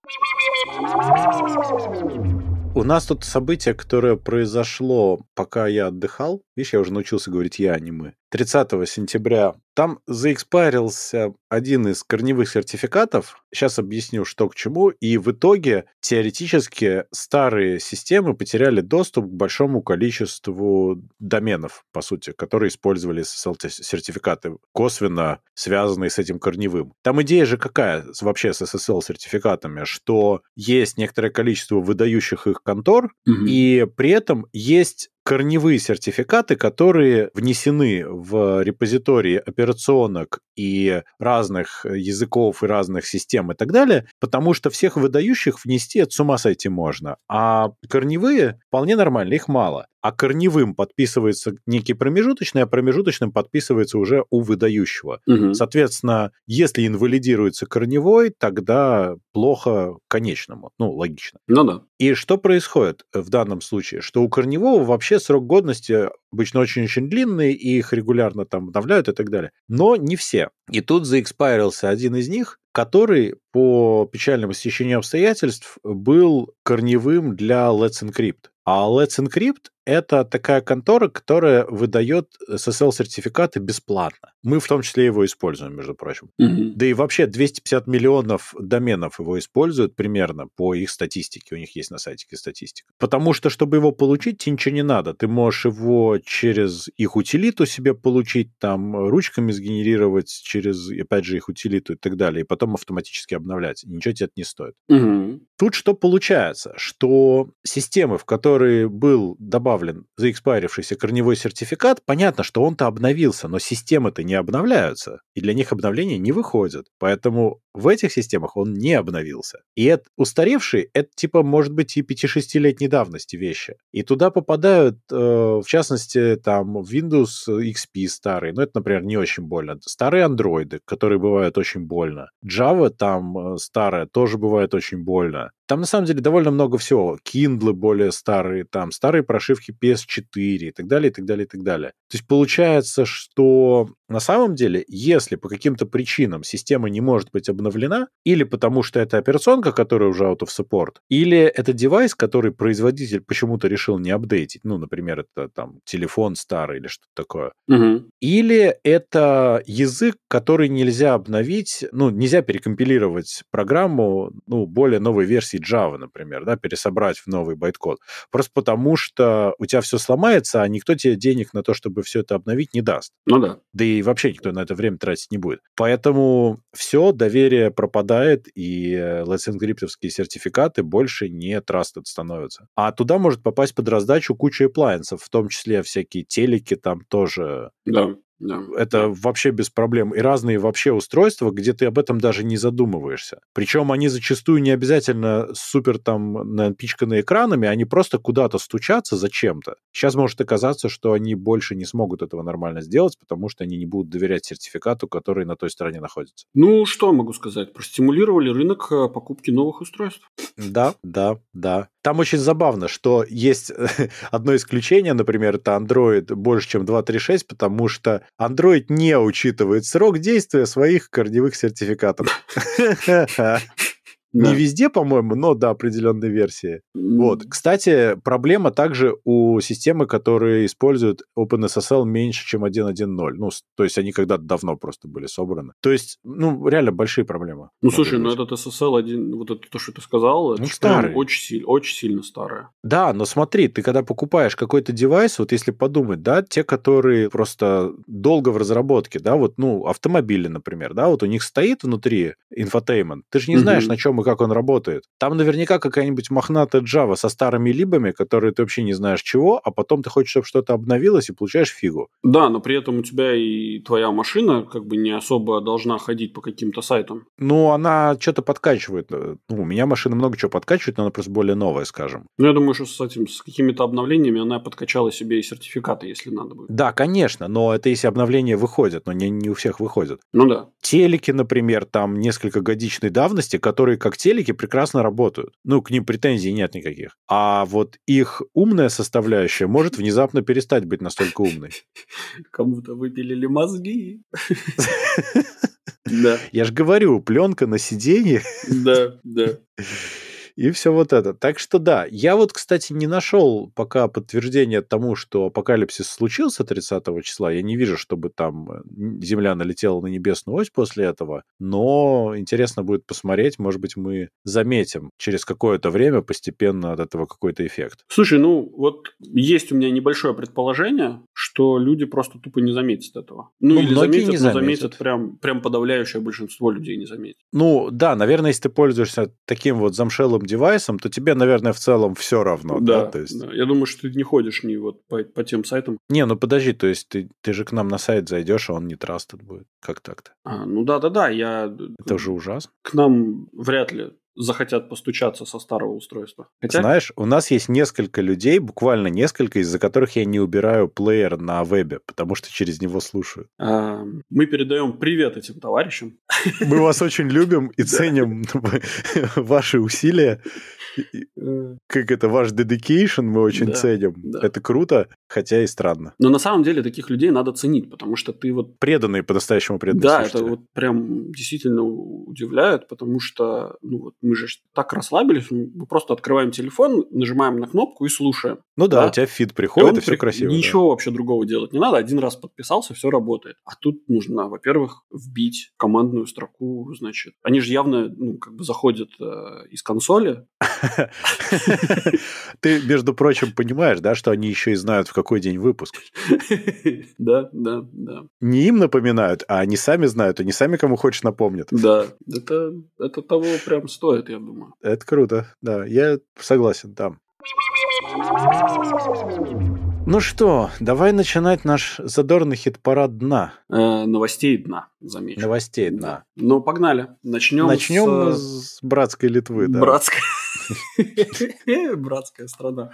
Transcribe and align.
У 2.74 2.84
нас 2.84 3.07
тут 3.07 3.24
событие, 3.24 3.74
которое 3.74 4.14
произошло, 4.16 5.20
пока 5.34 5.66
я 5.66 5.89
отдыхал. 5.89 6.43
Видишь, 6.59 6.73
я 6.73 6.81
уже 6.81 6.93
научился 6.93 7.31
говорить 7.31 7.61
я, 7.61 7.75
а 7.75 7.79
не 7.79 7.93
мы. 7.93 8.15
30 8.31 8.69
сентября. 8.89 9.55
Там 9.75 10.01
заэкспарился 10.09 11.33
один 11.49 11.87
из 11.87 12.03
корневых 12.03 12.51
сертификатов. 12.51 13.45
Сейчас 13.55 13.79
объясню, 13.79 14.25
что 14.25 14.49
к 14.49 14.57
чему. 14.57 14.89
И 14.89 15.19
в 15.19 15.31
итоге 15.31 15.85
теоретически 16.01 17.05
старые 17.13 17.79
системы 17.79 18.35
потеряли 18.35 18.81
доступ 18.81 19.27
к 19.27 19.33
большому 19.33 19.83
количеству 19.83 21.01
доменов, 21.21 21.85
по 21.93 22.01
сути, 22.03 22.33
которые 22.33 22.71
использовали 22.71 23.23
SSL-сертификаты, 23.23 24.57
косвенно 24.73 25.39
связанные 25.55 26.11
с 26.11 26.19
этим 26.19 26.41
корневым. 26.41 26.93
Там 27.03 27.23
идея 27.23 27.47
же 27.47 27.57
какая 27.57 28.05
вообще 28.21 28.53
с 28.53 28.63
SSL-сертификатами, 28.63 29.85
что 29.85 30.43
есть 30.57 30.99
некоторое 30.99 31.31
количество 31.31 31.77
выдающих 31.77 32.49
их 32.49 32.65
контор, 32.65 33.13
Мгм. 33.27 33.47
и 33.47 33.87
при 33.97 34.11
этом 34.11 34.47
есть 34.53 35.11
корневые 35.29 35.79
сертификаты, 35.79 36.57
которые 36.57 37.29
внесены 37.35 38.03
в 38.09 38.62
репозитории 38.62 39.37
операционок 39.37 40.41
и 40.57 41.03
разных 41.18 41.85
языков 41.85 42.62
и 42.62 42.66
разных 42.66 43.05
систем 43.05 43.53
и 43.53 43.55
так 43.55 43.70
далее, 43.70 44.07
потому 44.20 44.55
что 44.55 44.70
всех 44.70 44.97
выдающих 44.97 45.62
внести 45.66 46.01
от 46.01 46.12
с 46.12 46.20
ума 46.20 46.39
сойти 46.39 46.70
можно. 46.70 47.18
А 47.29 47.72
корневые 47.91 48.59
вполне 48.68 48.97
нормально, 48.97 49.35
их 49.35 49.49
мало. 49.49 49.89
А 50.01 50.13
корневым 50.13 50.75
подписывается 50.75 51.55
некий 51.67 51.95
промежуточный, 51.95 52.63
а 52.63 52.67
промежуточным 52.67 53.33
подписывается 53.33 53.99
уже 53.99 54.25
у 54.31 54.41
выдающего. 54.41 55.21
Мгм. 55.27 55.55
Соответственно, 55.55 56.33
если 56.47 56.87
инвалидируется 56.87 57.67
корневой, 57.67 58.33
тогда 58.37 59.17
плохо 59.33 59.97
конечному. 60.09 60.71
Ну, 60.79 60.93
логично. 60.93 61.41
Ну 61.49 61.65
да. 61.65 61.83
И 61.99 62.15
что 62.15 62.39
происходит 62.39 63.05
в 63.13 63.29
данном 63.29 63.61
случае? 63.61 64.01
Что 64.01 64.23
у 64.23 64.29
корневого 64.29 64.85
вообще 64.85 65.19
срок 65.19 65.47
годности 65.47 66.09
обычно 66.33 66.61
очень-очень 66.61 67.09
длинный, 67.09 67.53
и 67.53 67.79
их 67.79 67.93
регулярно 67.93 68.45
там 68.45 68.69
обновляют 68.69 69.09
и 69.09 69.13
так 69.13 69.31
далее. 69.31 69.51
Но 69.69 69.97
не 69.97 70.17
все. 70.17 70.51
И 70.71 70.81
тут 70.81 71.07
заэкспайрился 71.07 71.89
один 71.89 72.17
из 72.17 72.29
них, 72.29 72.59
который 72.73 73.37
по 73.53 74.09
печальному 74.13 74.53
стечению 74.53 74.99
обстоятельств 74.99 75.79
был 75.83 76.53
корневым 76.63 77.35
для 77.35 77.67
Let's 77.69 78.03
Encrypt. 78.03 78.51
А 78.71 78.87
Let's 78.87 79.19
Encrypt— 79.19 79.71
это 79.87 80.27
такая 80.27 80.61
контора, 80.61 81.09
которая 81.09 81.64
выдает 81.64 82.37
SSL-сертификаты 82.51 83.61
бесплатно. 83.61 84.33
Мы 84.43 84.61
в 84.61 84.69
том 84.69 84.83
числе 84.83 85.07
его 85.07 85.25
используем, 85.25 85.75
между 85.75 85.95
прочим. 85.95 86.29
Мгм. 86.37 86.77
Да 86.77 86.85
и 86.85 86.93
вообще 86.93 87.27
250 87.27 87.87
миллионов 87.87 88.55
доменов 88.61 89.21
его 89.21 89.39
используют 89.39 89.97
примерно 89.97 90.49
по 90.55 90.75
их 90.75 90.91
статистике. 90.91 91.55
У 91.55 91.59
них 91.59 91.75
есть 91.77 91.91
на 91.91 91.97
сайте 91.97 92.27
статистика. 92.37 92.93
Потому 92.99 93.33
что, 93.33 93.49
чтобы 93.49 93.79
его 93.79 93.91
получить, 93.91 94.37
тебе 94.37 94.53
ничего 94.53 94.75
не 94.75 94.83
надо. 94.83 95.14
Ты 95.14 95.29
можешь 95.29 95.64
его 95.64 96.19
через 96.19 96.91
их 96.95 97.16
утилиту 97.16 97.64
себе 97.64 97.95
получить, 97.95 98.51
там, 98.59 98.95
ручками 99.09 99.51
сгенерировать 99.51 100.29
через, 100.45 100.91
опять 100.91 101.25
же, 101.25 101.37
их 101.39 101.49
утилиту 101.49 101.95
и 101.95 101.97
так 101.97 102.19
далее, 102.19 102.43
и 102.43 102.47
потом 102.47 102.75
автоматически 102.75 103.33
обновлять. 103.33 103.85
Ничего 103.87 104.12
тебе 104.12 104.27
это 104.27 104.35
не 104.37 104.45
стоит. 104.45 104.75
Мгм. 104.89 105.47
Тут 105.57 105.75
что 105.75 105.95
получается? 105.95 106.75
Что 106.77 107.49
системы, 107.64 108.19
в 108.19 108.27
которые 108.27 108.58
который 108.59 108.89
был 108.89 109.37
добавлен 109.39 110.07
заэкспайрившийся 110.17 110.97
корневой 110.97 111.37
сертификат, 111.37 112.05
понятно, 112.05 112.43
что 112.43 112.65
он-то 112.65 112.87
обновился, 112.87 113.47
но 113.47 113.61
системы-то 113.61 114.25
не 114.25 114.35
обновляются, 114.35 115.21
и 115.35 115.41
для 115.41 115.55
них 115.55 115.71
обновления 115.71 116.19
не 116.19 116.33
выходят. 116.33 116.87
Поэтому 116.99 117.61
в 117.79 117.87
этих 117.87 118.12
системах 118.12 118.57
он 118.57 118.74
не 118.74 118.95
обновился. 118.95 119.61
И 119.76 119.85
это 119.85 120.05
устаревший, 120.16 120.91
это 120.93 121.11
типа 121.14 121.43
может 121.43 121.72
быть 121.72 121.97
и 121.97 122.03
5-6-летней 122.03 122.89
давности 122.89 123.37
вещи. 123.37 123.76
И 123.93 124.03
туда 124.03 124.31
попадают, 124.31 124.99
э, 125.12 125.16
в 125.16 125.64
частности, 125.64 126.37
там 126.37 126.79
Windows 126.79 127.47
XP 127.47 128.09
старый, 128.09 128.53
ну 128.53 128.62
это, 128.62 128.72
например, 128.74 129.05
не 129.05 129.16
очень 129.16 129.45
больно. 129.45 129.79
Старые 129.83 130.24
андроиды, 130.24 130.81
которые 130.85 131.20
бывают 131.20 131.57
очень 131.57 131.83
больно. 131.83 132.31
Java 132.45 132.91
там 132.91 133.55
э, 133.55 133.59
старая, 133.59 134.07
тоже 134.07 134.39
бывает 134.39 134.74
очень 134.74 135.05
больно. 135.05 135.53
Там 135.68 135.81
на 135.81 135.87
самом 135.87 136.07
деле 136.07 136.20
довольно 136.20 136.51
много 136.51 136.79
всего. 136.79 137.18
Kindle 137.22 137.74
более 137.74 138.11
старые, 138.11 138.64
там 138.64 138.91
старые 138.91 139.22
прошивки 139.22 139.70
PS4 139.70 140.35
и 140.35 140.70
так 140.72 140.87
далее, 140.87 141.11
и 141.11 141.14
так 141.14 141.26
далее, 141.26 141.45
и 141.45 141.49
так 141.49 141.62
далее. 141.62 141.91
То 142.11 142.16
есть 142.16 142.26
получается, 142.26 143.05
что 143.05 143.89
на 144.09 144.20
самом 144.20 144.55
деле, 144.55 144.83
если 144.89 145.37
по 145.37 145.51
каким-то 145.51 145.85
причинам 145.85 146.43
система 146.43 146.89
не 146.89 147.03
может 147.03 147.31
быть 147.31 147.51
обновлена, 147.51 147.68
или 148.25 148.45
потому 148.45 148.83
что 148.83 149.01
это 149.01 149.19
операционка, 149.19 149.73
которая 149.73 150.09
уже 150.09 150.25
out 150.25 150.41
of 150.41 150.49
support, 150.49 150.97
или 151.09 151.39
это 151.39 151.73
девайс, 151.73 152.14
который 152.14 152.53
производитель 152.53 153.21
почему-то 153.21 153.69
решил 153.69 153.99
не 153.99 154.11
апдейтить, 154.11 154.62
ну, 154.64 154.79
например, 154.79 155.21
это 155.21 155.49
там 155.49 155.81
телефон 155.85 156.37
старый 156.37 156.79
или 156.79 156.87
что-то 156.89 157.11
такое, 157.14 157.53
Мгм. 157.66 158.11
или 158.21 158.77
это 158.85 159.62
язык, 159.66 160.16
который 160.29 160.69
нельзя 160.69 161.14
обновить, 161.14 161.85
ну, 161.93 162.11
нельзя 162.11 162.43
перекомпилировать 162.43 163.43
программу, 163.51 164.33
ну, 164.47 164.66
более 164.66 165.01
новой 165.01 165.25
версии 165.27 165.59
Java, 165.61 165.97
например, 165.99 166.45
да, 166.45 166.57
пересобрать 166.57 167.19
в 167.19 167.27
новый 167.27 167.57
байткод. 167.57 167.99
Просто 168.31 168.51
потому, 168.55 168.97
что 168.97 169.55
у 169.59 169.66
тебя 169.66 169.81
все 169.81 169.99
сломается, 169.99 170.62
а 170.62 170.69
никто 170.69 170.95
тебе 170.95 171.16
денег 171.16 171.53
на 171.55 171.62
то, 171.62 171.75
чтобы 171.75 172.03
все 172.03 172.21
это 172.21 172.35
обновить, 172.35 172.75
не 172.75 172.83
даст. 172.83 173.12
Ну 173.27 173.39
да. 173.39 173.59
Да 173.73 173.85
и 173.85 174.03
вообще 174.03 174.31
никто 174.33 174.53
на 174.53 174.61
это 174.61 174.75
время 174.75 174.99
тратить 174.99 175.31
не 175.31 175.39
будет. 175.39 175.61
Поэтому 175.77 176.61
все, 176.75 177.12
доверие 177.12 177.48
пропадает, 177.71 178.47
и 178.55 178.93
э, 178.93 179.23
Let's 179.25 179.49
Encryptовские 179.49 180.11
сертификаты 180.11 180.83
больше 180.83 181.29
не 181.29 181.59
trusted 181.61 182.05
становятся. 182.05 182.69
А 182.75 182.93
туда 182.93 183.19
может 183.19 183.43
попасть 183.43 183.75
под 183.75 183.89
раздачу 183.89 184.35
куча 184.35 184.65
appliances, 184.65 185.19
в 185.21 185.29
том 185.29 185.49
числе 185.49 185.83
всякие 185.83 186.25
телеки 186.25 186.77
там 186.77 187.01
тоже 187.09 187.71
Да. 187.85 188.15
Да. 188.41 188.62
это 188.76 189.09
вообще 189.09 189.51
без 189.51 189.70
проблем. 189.70 190.14
И 190.14 190.20
разные 190.20 190.59
вообще 190.59 190.93
устройства, 190.93 191.51
где 191.51 191.72
ты 191.72 191.86
об 191.86 191.99
этом 191.99 192.20
даже 192.20 192.45
не 192.45 192.57
задумываешься. 192.57 193.41
Причем 193.53 193.91
они 193.91 194.09
зачастую 194.09 194.62
не 194.62 194.70
обязательно 194.70 195.49
супер 195.55 195.99
там 195.99 196.55
напичканы 196.55 197.20
экранами, 197.20 197.66
они 197.68 197.84
просто 197.84 198.18
куда-то 198.18 198.59
стучатся 198.59 199.16
зачем-то. 199.16 199.76
Сейчас 199.93 200.14
может 200.14 200.41
оказаться, 200.41 200.89
что 200.89 201.12
они 201.12 201.34
больше 201.34 201.74
не 201.74 201.84
смогут 201.84 202.22
этого 202.22 202.43
нормально 202.43 202.80
сделать, 202.80 203.18
потому 203.18 203.49
что 203.49 203.64
они 203.64 203.76
не 203.76 203.86
будут 203.86 204.11
доверять 204.11 204.45
сертификату, 204.45 205.09
который 205.09 205.45
на 205.45 205.57
той 205.57 205.70
стороне 205.70 206.01
находится. 206.01 206.47
Ну, 206.55 206.86
что 206.86 207.12
могу 207.12 207.32
сказать? 207.32 207.72
Простимулировали 207.72 208.51
рынок 208.51 208.89
э, 208.91 209.09
покупки 209.09 209.51
новых 209.51 209.80
устройств. 209.80 210.30
Да, 210.57 210.95
да, 211.03 211.39
да. 211.53 211.89
Там 212.09 212.21
очень 212.21 212.39
забавно, 212.39 212.89
что 212.89 213.23
есть 213.29 213.71
одно 214.31 214.57
исключение, 214.57 215.13
например, 215.13 215.57
это 215.57 215.73
Android 215.73 216.35
больше, 216.35 216.67
чем 216.67 216.87
2.3.6, 216.87 217.45
потому 217.47 217.87
что 217.89 218.23
Android 218.41 218.87
не 218.89 219.19
учитывает 219.19 219.85
срок 219.85 220.19
действия 220.19 220.65
своих 220.65 221.11
корневых 221.11 221.55
сертификатов. 221.55 222.29
Не 224.33 224.43
Да. 224.43 224.55
везде, 224.55 224.89
по-моему, 224.91 225.35
но 225.35 225.55
до 225.55 225.70
определенной 225.70 226.29
версии. 226.29 226.83
Вот. 226.95 227.45
Кстати, 227.49 228.16
проблема 228.22 228.70
также 228.70 229.16
у 229.24 229.61
системы, 229.61 230.07
которые 230.07 230.66
используют 230.66 231.22
OpenSSL 231.39 232.05
меньше, 232.05 232.47
чем 232.47 232.64
1.1.0. 232.64 233.33
Ну, 233.35 233.51
то 233.76 233.85
есть 233.85 233.97
они 233.99 234.12
когда-то 234.12 234.43
давно 234.43 234.76
просто 234.76 235.09
были 235.09 235.26
собраны. 235.26 235.72
То 235.81 235.91
есть, 235.91 236.18
ну, 236.24 236.68
реально 236.68 236.93
большие 236.93 237.24
проблемы. 237.24 237.70
Ну, 237.83 237.91
слушай, 237.91 238.18
ну 238.18 238.26
быть. 238.31 238.35
этот 238.35 238.53
SSL 238.53 238.99
один, 238.99 239.35
вот 239.37 239.51
это 239.51 239.62
то, 239.70 239.79
что 239.79 239.93
ты 239.93 240.01
сказал, 240.03 240.53
это 240.55 240.62
Ну, 240.62 240.68
старый. 240.68 241.14
очень, 241.14 241.41
сильно, 241.43 241.66
очень 241.66 241.97
сильно 241.97 242.22
старое. 242.22 242.68
Да, 242.83 243.12
но 243.12 243.24
смотри, 243.24 243.68
ты 243.68 243.83
когда 243.83 244.03
покупаешь 244.03 244.57
какой-то 244.57 244.93
девайс, 244.93 245.39
вот 245.39 245.53
если 245.53 245.70
подумать, 245.70 246.22
да, 246.22 246.43
те, 246.43 246.64
которые 246.64 247.31
просто 247.31 247.93
долго 248.07 248.51
в 248.51 248.57
разработке, 248.59 249.18
да, 249.20 249.37
вот, 249.37 249.55
ну, 249.59 249.87
автомобили, 249.87 250.49
например, 250.49 250.95
да, 250.95 251.09
вот 251.09 251.22
у 251.22 251.26
них 251.26 251.43
стоит 251.43 251.83
внутри 251.83 252.35
infotainment, 252.55 253.25
ты 253.31 253.39
же 253.41 253.51
не 253.51 253.57
знаешь, 253.59 253.85
Мгм. 253.85 253.89
на 253.91 253.97
чем 253.97 254.18
и 254.21 254.25
как 254.25 254.41
он 254.41 254.53
работает. 254.53 255.05
Там 255.19 255.37
наверняка 255.37 255.79
какая-нибудь 255.79 256.31
мохнатая 256.31 256.83
Java 256.83 257.16
со 257.16 257.29
старыми 257.29 257.71
либами, 257.71 258.12
которые 258.12 258.53
ты 258.53 258.62
вообще 258.62 258.83
не 258.83 258.93
знаешь 258.93 259.23
чего, 259.23 259.61
а 259.62 259.71
потом 259.71 260.03
ты 260.03 260.11
хочешь, 260.11 260.31
чтобы 260.31 260.47
что-то 260.47 260.75
обновилось 260.75 261.29
и 261.29 261.33
получаешь 261.33 261.71
фигу. 261.71 262.09
Да, 262.23 262.49
но 262.49 262.61
при 262.61 262.77
этом 262.77 262.99
у 262.99 263.03
тебя 263.03 263.35
и 263.35 263.79
твоя 263.81 264.11
машина 264.11 264.62
как 264.62 264.87
бы 264.87 264.97
не 264.97 265.11
особо 265.11 265.61
должна 265.61 265.99
ходить 265.99 266.33
по 266.33 266.41
каким-то 266.41 266.83
сайтам. 266.83 267.27
Ну, 267.39 267.71
она 267.71 268.16
что-то 268.19 268.43
подкачивает. 268.43 269.11
Ну, 269.11 269.39
у 269.49 269.64
меня 269.64 269.87
машина 269.87 270.16
много 270.16 270.37
чего 270.37 270.51
подкачивает, 270.51 270.99
но 270.99 271.05
она 271.05 271.11
просто 271.11 271.31
более 271.31 271.55
новая, 271.55 271.85
скажем. 271.85 272.27
Ну, 272.39 272.47
я 272.47 272.53
думаю, 272.53 272.75
что 272.75 272.87
с 272.87 273.01
этим, 273.01 273.29
с 273.29 273.43
какими-то 273.43 273.85
обновлениями 273.85 274.41
она 274.41 274.61
подкачала 274.61 275.12
себе 275.12 275.39
и 275.39 275.43
сертификаты, 275.43 276.07
если 276.07 276.31
надо 276.31 276.55
будет. 276.55 276.69
Да, 276.69 276.93
конечно, 276.93 277.49
но 277.49 277.75
это 277.75 277.89
если 277.89 278.07
обновления 278.07 278.57
выходят, 278.57 279.07
но 279.07 279.12
не, 279.12 279.31
не 279.31 279.51
у 279.51 279.55
всех 279.55 279.81
выходят. 279.81 280.21
Ну 280.33 280.47
да. 280.47 280.69
Телеки, 280.81 281.31
например, 281.31 281.85
там 281.85 282.19
несколько 282.19 282.61
годичной 282.61 283.11
давности, 283.11 283.59
которые 283.59 283.99
как 283.99 284.08
телеки 284.17 284.53
прекрасно 284.53 285.03
работают. 285.03 285.55
Ну, 285.65 285.83
к 285.83 285.91
ним 285.91 286.05
претензий 286.05 286.53
нет 286.53 286.75
никаких. 286.75 287.17
А 287.29 287.65
вот 287.65 287.99
их 288.07 288.43
умная 288.55 288.89
составляющая 288.89 289.67
может 289.67 289.97
внезапно 289.97 290.43
перестать 290.43 290.85
быть 290.85 291.03
настолько 291.03 291.43
умной. 291.43 291.73
Кому-то 292.51 292.95
выпилили 292.95 293.47
мозги. 293.47 294.23
Да, 296.05 296.39
Я 296.53 296.65
же 296.65 296.73
говорю, 296.73 297.21
пленка 297.21 297.67
на 297.67 297.77
сиденье 297.77 298.43
да, 298.67 299.19
да. 299.25 299.59
И 300.59 300.73
все 300.73 300.93
вот 300.93 301.13
это. 301.13 301.35
Так 301.35 301.61
что 301.61 301.79
да, 301.79 302.05
я 302.11 302.35
вот, 302.35 302.53
кстати, 302.53 302.93
не 302.93 303.07
нашел 303.07 303.71
пока 303.77 304.09
подтверждения 304.09 304.83
тому, 304.83 305.15
что 305.15 305.47
апокалипсис 305.47 306.09
случился 306.09 306.65
30 306.65 307.05
числа. 307.23 307.53
Я 307.53 307.63
не 307.63 307.77
вижу, 307.77 307.97
чтобы 307.97 308.29
там 308.29 308.69
э, 308.69 308.83
Земля 309.23 309.55
налетела 309.55 310.01
на 310.01 310.09
небесную 310.09 310.57
ось 310.59 310.71
после 310.71 311.05
этого. 311.05 311.45
Но 311.61 312.35
интересно 312.37 312.83
будет 312.83 313.07
посмотреть. 313.07 313.61
Может 313.61 313.81
быть, 313.81 313.97
мы 313.97 314.31
заметим 314.43 315.11
через 315.17 315.45
какое-то 315.45 315.91
время 315.91 316.23
постепенно 316.23 316.93
от 316.93 316.99
этого 316.99 317.27
какой-то 317.27 317.65
эффект. 317.65 318.01
Слушай, 318.09 318.41
ну 318.41 318.69
вот 318.77 319.15
есть 319.21 319.71
у 319.71 319.77
меня 319.77 319.93
небольшое 319.93 320.35
предположение, 320.35 321.23
что 321.33 321.79
люди 321.79 322.05
просто 322.05 322.41
тупо 322.41 322.59
не 322.59 322.73
заметят 322.73 323.15
этого. 323.15 323.51
Ну, 323.61 323.75
Ну, 323.75 323.81
или 323.83 323.95
заметят, 323.95 324.29
не 324.29 324.39
но 324.39 324.53
заметят. 324.53 324.55
заметят 324.55 324.99
прям, 324.99 325.37
прям 325.37 325.63
подавляющее 325.63 326.21
большинство 326.21 326.73
людей 326.73 326.97
не 326.97 327.07
заметит. 327.07 327.39
Ну, 327.53 327.91
да, 327.93 328.17
наверное, 328.17 328.51
если 328.51 328.63
ты 328.63 328.69
пользуешься 328.71 329.33
таким 329.45 329.79
вот 329.79 329.95
замшелым 329.95 330.48
девайсом, 330.49 330.99
то 330.99 331.09
тебе, 331.09 331.35
наверное, 331.35 331.73
в 331.73 331.79
целом 331.79 332.15
все 332.15 332.43
равно. 332.43 332.81
Да, 332.81 333.05
да, 333.05 333.11
то 333.11 333.19
есть... 333.21 333.39
да. 333.39 333.53
Я 333.53 333.67
думаю, 333.67 333.87
что 333.87 334.03
ты 334.03 334.15
не 334.15 334.23
ходишь 334.23 334.65
ни 334.65 334.77
вот 334.77 335.07
по, 335.07 335.23
по 335.23 335.45
тем 335.45 335.65
сайтам. 335.65 335.99
Не, 336.09 336.27
ну 336.27 336.37
подожди, 336.37 336.73
то 336.73 336.87
есть 336.87 337.09
ты, 337.09 337.29
ты 337.43 337.53
же 337.53 337.65
к 337.65 337.73
нам 337.73 337.89
на 337.89 337.99
сайт 337.99 338.29
зайдешь, 338.29 338.71
а 338.71 338.75
он 338.75 338.87
не 338.87 338.97
трастед 338.97 339.43
будет. 339.43 339.67
Как 339.81 340.01
так-то? 340.01 340.33
А, 340.45 340.65
ну 340.65 340.85
да, 340.85 340.99
да, 340.99 341.11
да. 341.11 341.29
Я 341.29 341.73
Это 342.05 342.15
уже 342.15 342.33
ужасно. 342.33 342.73
к 342.83 342.95
нам 342.95 343.49
вряд 343.53 343.93
ли 343.93 344.11
захотят 344.39 344.89
постучаться 344.89 345.45
со 345.45 345.59
старого 345.59 345.95
устройства. 345.95 346.49
Хотя, 346.61 346.80
Знаешь, 346.80 347.12
у 347.16 347.26
нас 347.26 347.51
есть 347.51 347.68
несколько 347.68 348.22
людей, 348.22 348.61
буквально 348.61 349.09
несколько, 349.09 349.59
из-за 349.59 349.78
которых 349.78 350.16
я 350.16 350.24
не 350.24 350.41
убираю 350.41 350.89
плеер 350.89 351.39
на 351.39 351.64
вебе, 351.64 351.99
потому 352.07 352.34
что 352.34 352.51
через 352.51 352.80
него 352.80 353.01
слушаю. 353.01 353.49
а, 353.59 354.05
мы 354.30 354.47
передаем 354.47 354.99
привет 354.99 355.36
этим 355.36 355.61
товарищам. 355.61 356.18
Мы 356.61 356.78
вас 356.82 357.03
очень 357.03 357.28
любим 357.28 357.68
и 357.76 357.82
ценим 357.82 358.45
ваши 359.36 359.80
усилия. 359.80 360.41
Как 361.86 362.11
это, 362.11 362.28
ваш 362.28 362.53
dedication 362.53 363.22
мы 363.22 363.41
очень 363.41 363.74
ценим. 363.74 364.14
Это 364.41 364.61
круто, 364.61 365.09
хотя 365.28 365.62
и 365.62 365.66
странно. 365.66 366.14
Но 366.18 366.30
на 366.30 366.39
самом 366.39 366.62
деле 366.62 366.82
таких 366.82 367.11
людей 367.11 367.30
надо 367.30 367.53
ценить, 367.53 367.91
потому 367.91 368.16
что 368.16 368.32
ты 368.32 368.53
вот 368.53 368.78
Преданные, 368.78 369.22
по-настоящему 369.22 369.78
преданные 369.78 370.03
Да, 370.03 370.22
это 370.22 370.45
вот 370.45 370.61
прям 370.72 371.32
действительно 371.32 371.82
удивляет, 371.82 372.89
потому 372.89 373.20
что 373.20 373.76
ну 373.82 373.99
вот 373.99 374.14
мы 374.29 374.35
же 374.37 374.47
так 374.74 374.93
расслабились, 374.93 375.51
мы 375.51 375.87
просто 375.87 376.12
открываем 376.14 376.51
телефон, 376.51 377.07
нажимаем 377.11 377.59
на 377.59 377.66
кнопку 377.66 378.05
и 378.05 378.09
слушаем. 378.09 378.59
Ну 378.76 378.87
да, 378.89 379.03
да. 379.03 379.09
у 379.09 379.11
тебя 379.12 379.26
фид 379.26 379.51
И 379.53 379.55
приходит, 379.55 379.91
он 379.91 379.97
и 379.99 380.01
все 380.01 380.12
при- 380.12 380.16
красиво. 380.18 380.51
да. 380.51 380.57
Ничего 380.57 380.91
вообще 380.91 381.11
другого 381.11 381.45
делать 381.47 381.72
не 381.72 381.79
надо. 381.79 381.97
Один 381.97 382.18
раз 382.18 382.37
подписался, 382.37 382.95
все 382.95 383.11
работает. 383.11 383.57
А 383.64 383.74
тут 383.81 384.09
нужно, 384.09 384.49
во-первых, 384.49 385.03
вбить 385.11 385.72
командную 385.76 386.26
строку, 386.26 386.93
значит. 386.95 387.35
Они 387.43 387.61
же 387.61 387.72
явно, 387.72 388.09
ну, 388.09 388.39
как 388.39 388.55
бы 388.55 388.64
заходят 388.64 389.09
э, 389.20 389.24
из 389.70 389.83
консоли. 389.83 390.47
Ты, 392.61 392.81
между 392.83 393.14
прочим, 393.14 393.53
понимаешь, 393.53 394.01
да, 394.01 394.14
что 394.14 394.31
они 394.31 394.49
еще 394.49 394.72
и 394.72 394.74
знают, 394.74 395.09
в 395.09 395.12
какой 395.12 395.41
день 395.41 395.59
выпуск. 395.59 395.95
Да, 397.18 397.49
да, 397.53 397.85
да. 397.93 398.22
Не 398.41 398.66
им 398.68 398.79
напоминают, 398.79 399.45
а 399.49 399.59
они 399.61 399.76
сами 399.76 400.07
знают, 400.07 400.41
они 400.41 400.53
сами 400.53 400.76
кому 400.76 400.97
хочешь 400.97 401.22
напомнят. 401.22 401.68
Да, 401.70 402.07
это, 402.33 402.72
это 402.99 403.22
того 403.22 403.45
прям 403.64 403.89
стоит, 403.89 404.18
я 404.29 404.39
думаю. 404.39 404.75
Это 404.81 405.05
круто, 405.07 405.47
да, 405.61 405.85
я 405.85 406.19
согласен, 406.39 406.95
там. 406.95 407.19
Ну 410.07 410.21
что, 410.21 410.71
давай 410.81 411.12
начинать 411.12 411.64
наш 411.66 411.97
задорный 412.03 412.57
хит-парад 412.57 413.19
дна. 413.19 413.53
Э, 413.71 414.05
новостей 414.07 414.57
дна, 414.57 414.89
замечу. 415.01 415.41
Новостей 415.41 415.91
дна. 415.91 416.25
Ну, 416.35 416.62
погнали. 416.62 417.09
Начнем, 417.23 417.66
Начнем 417.66 418.33
с... 418.33 418.77
с 418.77 418.79
братской 418.83 419.29
Литвы, 419.29 419.69
да. 419.69 419.81
Братская. 419.81 420.23
Братская 421.97 422.47
страна. 422.47 422.91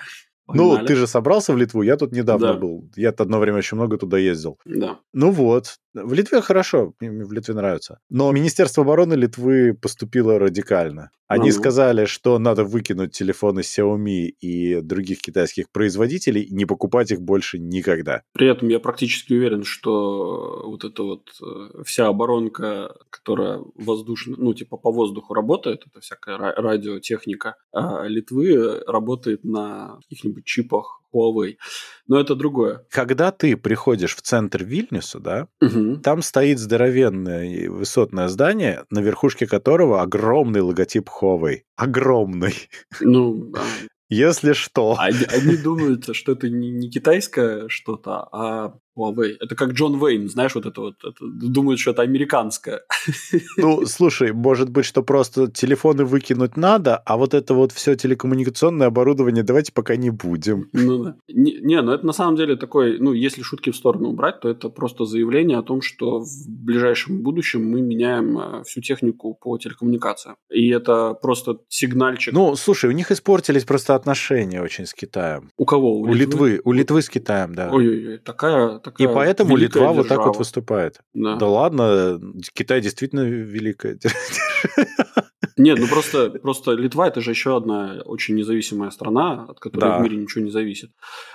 Ну, 0.49 0.71
Погнали. 0.71 0.87
ты 0.87 0.97
же 0.97 1.07
собрался 1.07 1.53
в 1.53 1.57
Литву, 1.57 1.83
я 1.83 1.97
тут 1.97 2.13
недавно 2.13 2.49
Да. 2.49 2.59
был. 2.59 2.91
Я 2.97 3.11
одно 3.11 3.39
время 3.39 3.59
очень 3.59 3.77
много 3.77 3.97
туда 3.97 4.19
ездил. 4.19 4.59
Да. 4.65 4.99
Ну 5.13 5.31
вот, 5.31 5.77
в 5.95 6.13
Литве 6.13 6.41
хорошо, 6.41 6.95
мне 7.01 7.25
в 7.25 7.33
Литве 7.33 7.55
нравится. 7.55 7.99
Но 8.11 8.31
Министерство 8.33 8.83
обороны 8.83 9.15
Литвы 9.15 9.75
поступило 9.75 10.39
радикально. 10.39 11.11
Они 11.27 11.49
Ну-ну. 11.51 11.61
сказали, 11.61 12.05
что 12.05 12.39
надо 12.39 12.65
выкинуть 12.65 13.13
телефоны 13.13 13.61
Xiaomi 13.61 14.27
и 14.41 14.81
других 14.83 15.21
китайских 15.21 15.71
производителей 15.71 16.43
и 16.43 16.55
не 16.55 16.67
покупать 16.67 17.11
их 17.13 17.23
больше 17.23 17.59
никогда. 17.59 18.23
При 18.33 18.47
этом 18.47 18.69
я 18.69 18.79
практически 18.79 19.33
уверен, 19.33 19.65
что 19.65 20.63
вот 20.67 20.85
эта 20.85 21.03
вот 21.03 21.31
э, 21.43 21.83
вся 21.85 22.09
оборонка, 22.09 22.95
которая 23.11 23.61
воздушно, 23.75 24.37
ну, 24.39 24.53
типа 24.53 24.77
по 24.77 24.93
воздуху 24.93 25.33
работает, 25.33 25.85
это 25.87 26.01
всякая 26.01 26.37
ра- 26.37 26.55
радиотехника, 26.57 27.57
а 27.73 28.07
Литвы 28.07 28.81
работает 28.87 29.45
на 29.45 29.99
каких-нибудь 30.03 30.45
чипах 30.45 31.01
Huawei. 31.15 31.57
Но 32.07 32.21
это 32.21 32.35
другое. 32.35 32.85
Когда 32.91 33.31
ты 33.31 33.57
приходишь 33.57 34.17
в 34.17 34.23
центр 34.23 34.65
Вильнюса, 34.65 35.21
да, 35.21 35.49
Мгм. 35.61 36.01
там 36.03 36.23
стоит 36.23 36.59
здоровенное 36.59 37.71
высотное 37.71 38.29
здание, 38.29 38.85
на 38.91 39.01
верхушке 39.01 39.47
которого 39.47 40.03
огромный 40.03 40.61
логотип 40.61 41.09
Huawei. 41.09 41.61
Огромный. 41.77 42.55
Ну, 43.01 43.51
да. 43.53 43.63
Если 44.11 44.53
что. 44.53 44.97
Они, 44.99 45.25
они 45.33 45.57
думают, 45.57 46.15
что 46.15 46.33
это 46.33 46.49
не, 46.51 46.71
не 46.71 46.91
китайское 46.91 47.69
что-то, 47.69 48.29
а 48.33 48.75
Huawei. 48.97 49.37
Это 49.41 49.55
как 49.55 49.73
Джон 49.73 50.01
Уэйн, 50.01 50.29
знаешь, 50.29 50.55
вот 50.55 50.67
это 50.67 50.81
вот. 50.81 50.95
Это, 51.05 51.17
думают, 51.21 51.81
что 51.81 51.91
это 51.91 52.03
американское. 52.03 52.83
Ну, 53.57 53.87
слушай, 53.87 54.33
может 54.33 54.71
быть, 54.71 54.85
что 54.85 55.03
просто 55.03 55.51
телефоны 55.51 56.05
выкинуть 56.05 56.57
надо, 56.57 56.97
а 56.97 57.17
вот 57.17 57.35
это 57.35 57.55
вот 57.55 57.73
все 57.73 57.95
телекоммуникационное 57.95 58.89
оборудование 58.89 59.43
давайте 59.43 59.73
пока 59.73 59.97
не 59.97 60.11
будем. 60.11 60.69
Ну 60.73 61.05
да. 61.05 61.17
Не, 61.29 61.61
не, 61.61 61.83
ну 61.83 61.93
это 61.93 62.07
на 62.07 62.13
самом 62.13 62.37
деле 62.37 62.57
такой, 62.57 62.99
ну, 62.99 63.13
если 63.13 63.43
шутки 63.43 63.71
в 63.71 63.77
сторону 63.77 64.09
убрать, 64.09 64.41
то 64.41 64.49
это 64.49 64.69
просто 64.69 65.05
заявление 65.05 65.59
о 65.59 65.63
том, 65.63 65.83
что 65.83 66.21
в 66.21 66.49
ближайшем 66.49 67.23
будущем 67.23 67.65
мы 67.65 67.81
меняем 67.81 68.39
э, 68.39 68.63
всю 68.65 68.81
технику 68.81 69.35
по 69.35 69.59
телекоммуникациям. 69.59 70.37
И 70.51 70.69
это 70.69 71.15
просто 71.15 71.59
сигнальчик. 71.69 72.35
Ну, 72.35 72.57
слушай, 72.57 72.91
у 72.91 72.93
них 72.93 73.11
испортились 73.11 73.65
просто 73.65 73.95
отношения 73.95 74.63
очень 74.63 74.87
с 74.87 74.95
Китаем. 74.95 75.51
у 75.57 75.65
кого? 75.65 76.01
У 76.01 76.13
Литвы, 76.13 76.61
у 76.65 76.73
Литвы 76.73 77.03
с 77.03 77.09
Китаем, 77.09 77.55
да. 77.55 77.71
Ой-ой-ой, 77.71 78.19
такая, 78.19 78.79
И 78.91 79.05
такая 79.05 79.15
поэтому 79.15 79.57
великая 79.57 79.81
Литва 79.81 79.93
вот 79.93 80.03
так 80.09 80.19
держава. 80.19 80.27
вот 80.29 80.39
выступает. 80.39 81.01
Да. 81.15 81.37
Да 81.37 81.47
ладно, 81.49 82.21
Китай 82.55 82.81
действительно 82.81 83.23
великая. 83.23 83.99
Нет, 85.57 85.79
ну 85.79 85.87
просто, 85.87 86.31
просто 86.31 86.73
Литва 86.73 87.07
это 87.07 87.21
же 87.21 87.31
еще 87.31 87.57
одна 87.57 88.01
очень 88.05 88.35
независимая 88.35 88.91
страна, 88.91 89.45
от 89.49 89.61
которой 89.61 89.83
Да. 89.83 89.99
в 89.99 90.03
мире 90.03 90.17
ничего 90.17 90.43
не 90.45 90.51
зависит. 90.51 90.91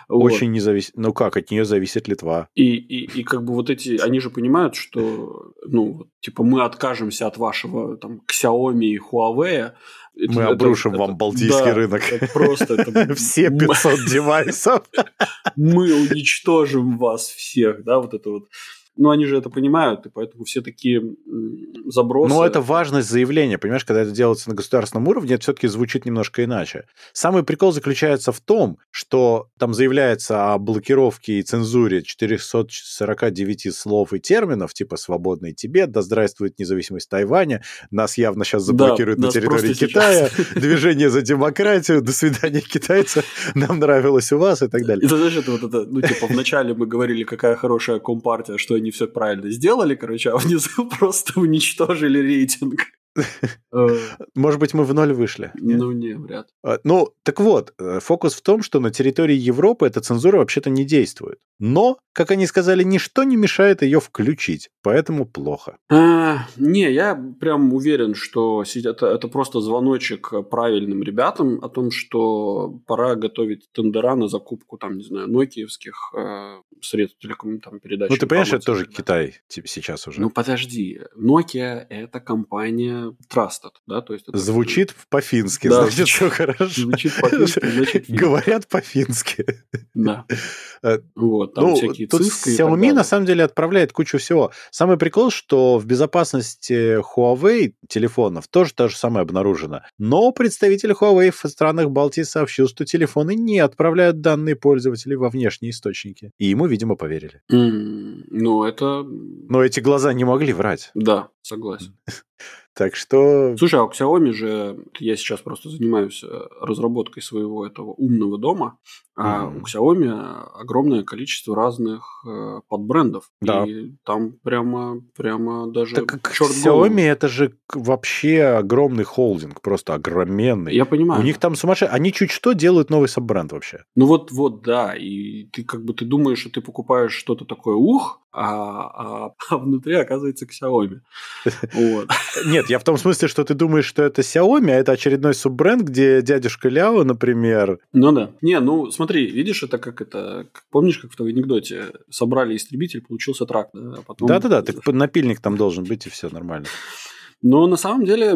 Вот. 0.10 0.24
Очень 0.24 0.52
независимо. 0.52 1.04
Ну 1.04 1.14
как, 1.14 1.38
от 1.38 1.52
нее 1.52 1.64
зависит 1.64 2.08
Литва. 2.10 2.50
И, 2.54 2.76
и, 2.76 3.20
и 3.20 3.24
как 3.24 3.44
бы 3.46 3.54
вот 3.54 3.70
эти, 3.70 3.98
они 4.02 4.20
же 4.20 4.30
понимают, 4.30 4.76
что, 4.76 5.54
ну, 5.66 5.94
вот, 5.94 6.08
типа, 6.20 6.44
мы 6.44 6.64
откажемся 6.64 7.28
от 7.28 7.38
вашего 7.38 7.96
там 7.98 8.22
Xiaomi 8.30 8.86
и 8.86 9.00
Huawei. 9.00 9.72
Это- 10.16 10.34
Мы 10.34 10.44
обрушим 10.44 10.92
это- 10.94 11.00
вам 11.00 11.18
балтийский 11.18 11.66
да, 11.66 11.74
рынок. 11.74 12.02
это 12.12 12.28
просто 12.28 12.74
это- 12.76 13.14
Все 13.16 13.46
м- 13.46 13.58
500 13.58 14.06
девайсов. 14.06 14.84
мы 15.56 15.94
уничтожим 15.94 16.98
вас 16.98 17.28
всех, 17.30 17.84
да, 17.84 18.00
вот 18.00 18.14
это 18.14 18.30
вот. 18.30 18.50
Ну, 19.02 19.12
они 19.12 19.26
же 19.26 19.38
это 19.38 19.50
понимают, 19.50 20.06
и 20.06 20.10
поэтому 20.10 20.44
все 20.44 20.62
такие 20.62 21.02
забросы. 21.86 22.36
Но 22.36 22.46
это 22.46 22.60
важность 22.60 23.10
заявления, 23.10 23.58
понимаешь, 23.58 23.86
когда 23.86 24.02
это 24.02 24.12
делается 24.12 24.50
на 24.50 24.56
государственном 24.56 25.08
уровне, 25.08 25.36
это 25.36 25.44
все-таки 25.44 25.68
звучит 25.68 26.06
немножко 26.06 26.44
иначе. 26.44 26.84
Самый 27.14 27.44
прикол 27.44 27.72
заключается 27.72 28.34
в 28.34 28.42
том, 28.42 28.78
что 28.92 29.48
там 29.58 29.74
заявляется 29.74 30.54
о 30.54 30.58
блокировке 30.58 31.40
и 31.40 31.44
цензуре 31.44 32.02
449 32.02 33.74
слов 33.74 34.12
и 34.12 34.20
терминов, 34.20 34.74
типа 34.74 34.98
«свободный 34.98 35.54
Тибет», 35.54 35.92
«да 35.92 36.02
здравствует 36.02 36.60
независимость 36.60 37.10
Тайваня», 37.10 37.64
«нас 37.92 38.18
явно 38.18 38.44
сейчас 38.44 38.66
Да, 38.66 38.74
заблокируют 38.74 39.20
на 39.20 39.28
нас 39.28 39.34
территории 39.34 39.76
Китая», 39.76 40.28
сейчас. 40.28 40.62
«движение 40.62 41.10
за 41.10 41.22
демократию», 41.22 42.02
«до 42.02 42.12
свидания, 42.12 42.60
китайцы», 42.60 43.24
«нам 43.56 43.80
нравилось 43.80 44.34
у 44.34 44.38
вас» 44.40 44.62
и 44.62 44.68
так 44.68 44.86
далее. 44.86 45.06
И 45.06 45.08
ты 45.08 45.16
знаешь, 45.16 45.38
это 45.38 45.52
вот 45.52 45.64
это, 45.64 45.86
ну, 45.86 46.02
типа, 46.02 46.28
вначале 46.30 46.74
мы 46.74 46.86
говорили, 46.86 47.24
какая 47.24 47.56
хорошая 47.56 48.00
компартия, 48.00 48.58
что 48.58 48.76
они 48.76 48.89
все 48.92 49.08
правильно 49.08 49.50
сделали, 49.52 49.96
короче, 49.96 50.32
а 50.32 50.38
внизу 50.38 50.90
просто 51.00 51.40
уничтожили 51.40 52.20
рейтинг. 52.20 52.82
Э, 53.72 53.88
Может 54.34 54.60
быть, 54.60 54.74
мы 54.74 54.84
в 54.84 54.94
ноль 54.96 55.14
вышли? 55.14 55.52
Ну, 55.54 55.92
не, 55.92 56.14
вряд 56.14 56.48
ли. 56.48 56.54
А, 56.64 56.80
Ну, 56.84 57.14
так 57.22 57.40
вот, 57.40 57.74
э, 57.78 58.00
фокус 58.00 58.34
в 58.34 58.42
том, 58.42 58.64
что 58.64 58.80
на 58.80 58.90
территории 58.90 59.36
Европы 59.36 59.86
эта 59.86 60.02
цензура 60.02 60.38
вообще-то 60.38 60.72
не 60.72 60.86
действует. 60.86 61.38
Но, 61.60 62.00
как 62.14 62.32
они 62.32 62.48
сказали, 62.48 62.84
ничто 62.84 63.24
не 63.24 63.36
мешает 63.36 63.84
ее 63.84 64.00
включить, 64.00 64.70
поэтому 64.82 65.26
плохо. 65.26 65.78
А, 65.92 66.48
не, 66.58 66.92
я 66.92 67.16
прям 67.40 67.74
уверен, 67.74 68.16
что 68.16 68.64
это, 68.64 69.06
это 69.06 69.28
просто 69.28 69.62
звоночек 69.62 70.32
правильным 70.50 71.04
ребятам 71.04 71.64
о 71.64 71.70
том, 71.70 71.92
что 71.92 72.80
пора 72.88 73.16
готовить 73.16 73.70
тендера 73.72 74.16
на 74.16 74.28
закупку, 74.28 74.78
там, 74.78 74.98
не 74.98 75.04
знаю, 75.04 75.28
нокиевских 75.28 76.12
э, 76.18 76.62
средств 76.82 77.20
телеком, 77.20 77.60
там, 77.60 77.80
передачи. 77.80 78.12
Ну, 78.12 78.18
ты 78.18 78.26
понимаешь, 78.26 78.54
это 78.54 78.66
тоже. 78.66 78.88
Китай 78.88 79.36
типа, 79.48 79.68
сейчас 79.68 80.08
уже. 80.08 80.22
Ну, 80.22 80.30
подожди. 80.30 81.02
Nokia– 81.16 81.86
это 81.90 82.20
компания 82.20 83.09
Trusted, 83.34 83.72
да? 83.88 84.02
То 84.02 84.14
есть 84.14 84.28
это 84.28 84.38
Звучит 84.38 84.96
по-фински, 85.10 85.68
Да, 85.68 85.84
значит, 85.84 86.08
все 86.08 86.30
хорошо. 86.30 86.68
звучит 86.68 87.14
по-фински, 87.20 87.66
значит, 87.66 88.06
фин. 88.08 88.16
Говорят 88.16 88.68
по-фински. 88.68 89.46
Да. 89.94 90.26
Э, 90.84 91.00
Вот, 91.16 91.54
там 91.54 91.66
ну, 91.70 91.76
всякие 91.76 92.08
тут 92.08 92.22
Xiaomi 92.22 92.94
на 92.94 93.04
самом 93.04 93.26
деле 93.26 93.44
отправляет 93.44 93.92
кучу 93.92 94.18
всего. 94.18 94.52
Самый 94.72 94.98
прикол, 94.98 95.30
что 95.32 95.78
в 95.78 95.86
безопасности 95.86 97.00
Huawei 97.02 97.74
телефонов 97.88 98.48
тоже 98.48 98.74
то 98.74 98.88
же 98.88 98.96
самое 98.96 99.24
обнаружено. 99.24 99.82
Но 99.98 100.32
представитель 100.32 100.92
Huawei 100.92 101.32
в 101.32 101.50
странах 101.50 101.90
Балтии 101.90 102.22
сообщил, 102.24 102.68
что 102.68 102.86
телефоны 102.86 103.36
не 103.36 103.60
отправляют 103.60 104.22
данные 104.22 104.56
пользователей 104.56 105.16
во 105.16 105.30
внешние 105.30 105.72
источники. 105.72 106.32
И 106.38 106.46
ему, 106.48 106.66
видимо, 106.68 106.96
поверили. 106.96 107.42
М, 107.52 108.24
Ну, 108.30 108.64
это... 108.64 109.04
Но 109.04 109.64
эти 109.64 109.80
глаза 109.80 110.14
не 110.14 110.24
могли 110.24 110.54
врать. 110.54 110.92
Да, 110.94 111.30
согласен. 111.42 111.96
Так 112.80 112.96
что... 112.96 113.58
Слушай, 113.58 113.82
а 113.82 113.84
у 113.84 113.90
Xiaomi 113.90 114.32
же, 114.32 114.86
я 115.00 115.18
сейчас 115.18 115.42
просто 115.42 115.70
занимаюсь 115.70 116.24
э, 116.24 116.28
разработкой 116.62 117.22
своего 117.22 117.68
этого 117.68 117.92
умного 117.92 118.38
дома, 118.38 118.78
а 119.22 119.46
Мгм. 119.48 119.58
у 119.58 119.66
Xiaomi 119.66 120.44
огромное 120.62 121.04
количество 121.04 121.54
разных 121.54 122.24
э, 122.26 122.62
подбрендов. 122.70 123.30
Да. 123.42 123.66
И 123.66 123.92
там 124.06 124.32
прямо, 124.44 125.02
прямо 125.18 125.68
даже 125.70 125.96
Так 125.96 126.06
как 126.06 126.34
голову. 126.40 126.54
Xiaomi 126.54 127.02
это 127.02 127.28
же 127.28 127.52
вообще 127.74 128.44
огромный 128.44 129.04
холдинг, 129.04 129.60
просто 129.62 129.94
огроменный. 129.94 130.74
Я 130.74 130.86
понимаю. 130.86 131.20
У 131.20 131.24
них 131.26 131.38
там 131.38 131.56
сумасшедшие... 131.56 131.94
Они 131.94 132.14
чуть 132.14 132.32
что 132.32 132.54
делают 132.54 132.90
новый 132.90 133.10
саббренд 133.10 133.52
вообще. 133.52 133.84
Ну 133.96 134.06
вот, 134.06 134.32
вот, 134.32 134.62
да, 134.64 134.96
и 134.96 135.44
ты 135.52 135.64
как 135.66 135.84
бы 135.84 135.94
ты 135.94 136.06
думаешь, 136.06 136.40
что 136.40 136.50
ты 136.50 136.62
покупаешь 136.62 137.12
что-то 137.14 137.44
такое 137.44 137.76
ух, 137.76 138.22
а, 138.32 139.26
а- 139.26 139.34
а 139.50 139.58
внутри 139.58 139.96
оказывается 139.96 140.46
Xiaomi. 140.46 141.00
Вот. 141.74 142.08
Нет, 142.46 142.70
я 142.70 142.78
в 142.80 142.84
том 142.84 142.98
смысле, 142.98 143.28
что 143.28 143.44
ты 143.44 143.54
думаешь, 143.56 143.86
что 143.86 144.04
это 144.04 144.22
Xiaomi, 144.22 144.70
а 144.72 144.76
это 144.76 144.92
очередной 144.92 145.34
суббренд, 145.34 145.82
где 145.82 146.22
дядюшка 146.22 146.70
Ляо, 146.70 147.04
например... 147.04 147.80
Ну 147.92 148.12
да. 148.12 148.32
Не, 148.42 148.60
ну 148.60 148.92
смотри, 148.92 149.09
видишь, 149.18 149.64
это 149.64 149.78
как 149.78 150.02
это... 150.02 150.48
Помнишь, 150.72 151.00
как 151.00 151.12
в 151.12 151.16
том 151.16 151.28
анекдоте? 151.28 151.94
Собрали 152.10 152.56
истребитель, 152.56 153.02
получился 153.02 153.46
трак, 153.46 153.70
да? 153.74 153.96
А 153.98 154.02
потом... 154.02 154.28
Да-да-да, 154.28 154.62
так 154.62 154.86
напильник 154.88 155.40
там 155.42 155.58
должен 155.58 155.84
быть, 155.84 156.08
и 156.08 156.10
все 156.10 156.30
нормально. 156.30 156.68
Но 157.42 157.68
на 157.68 157.78
самом 157.78 158.06
деле, 158.06 158.36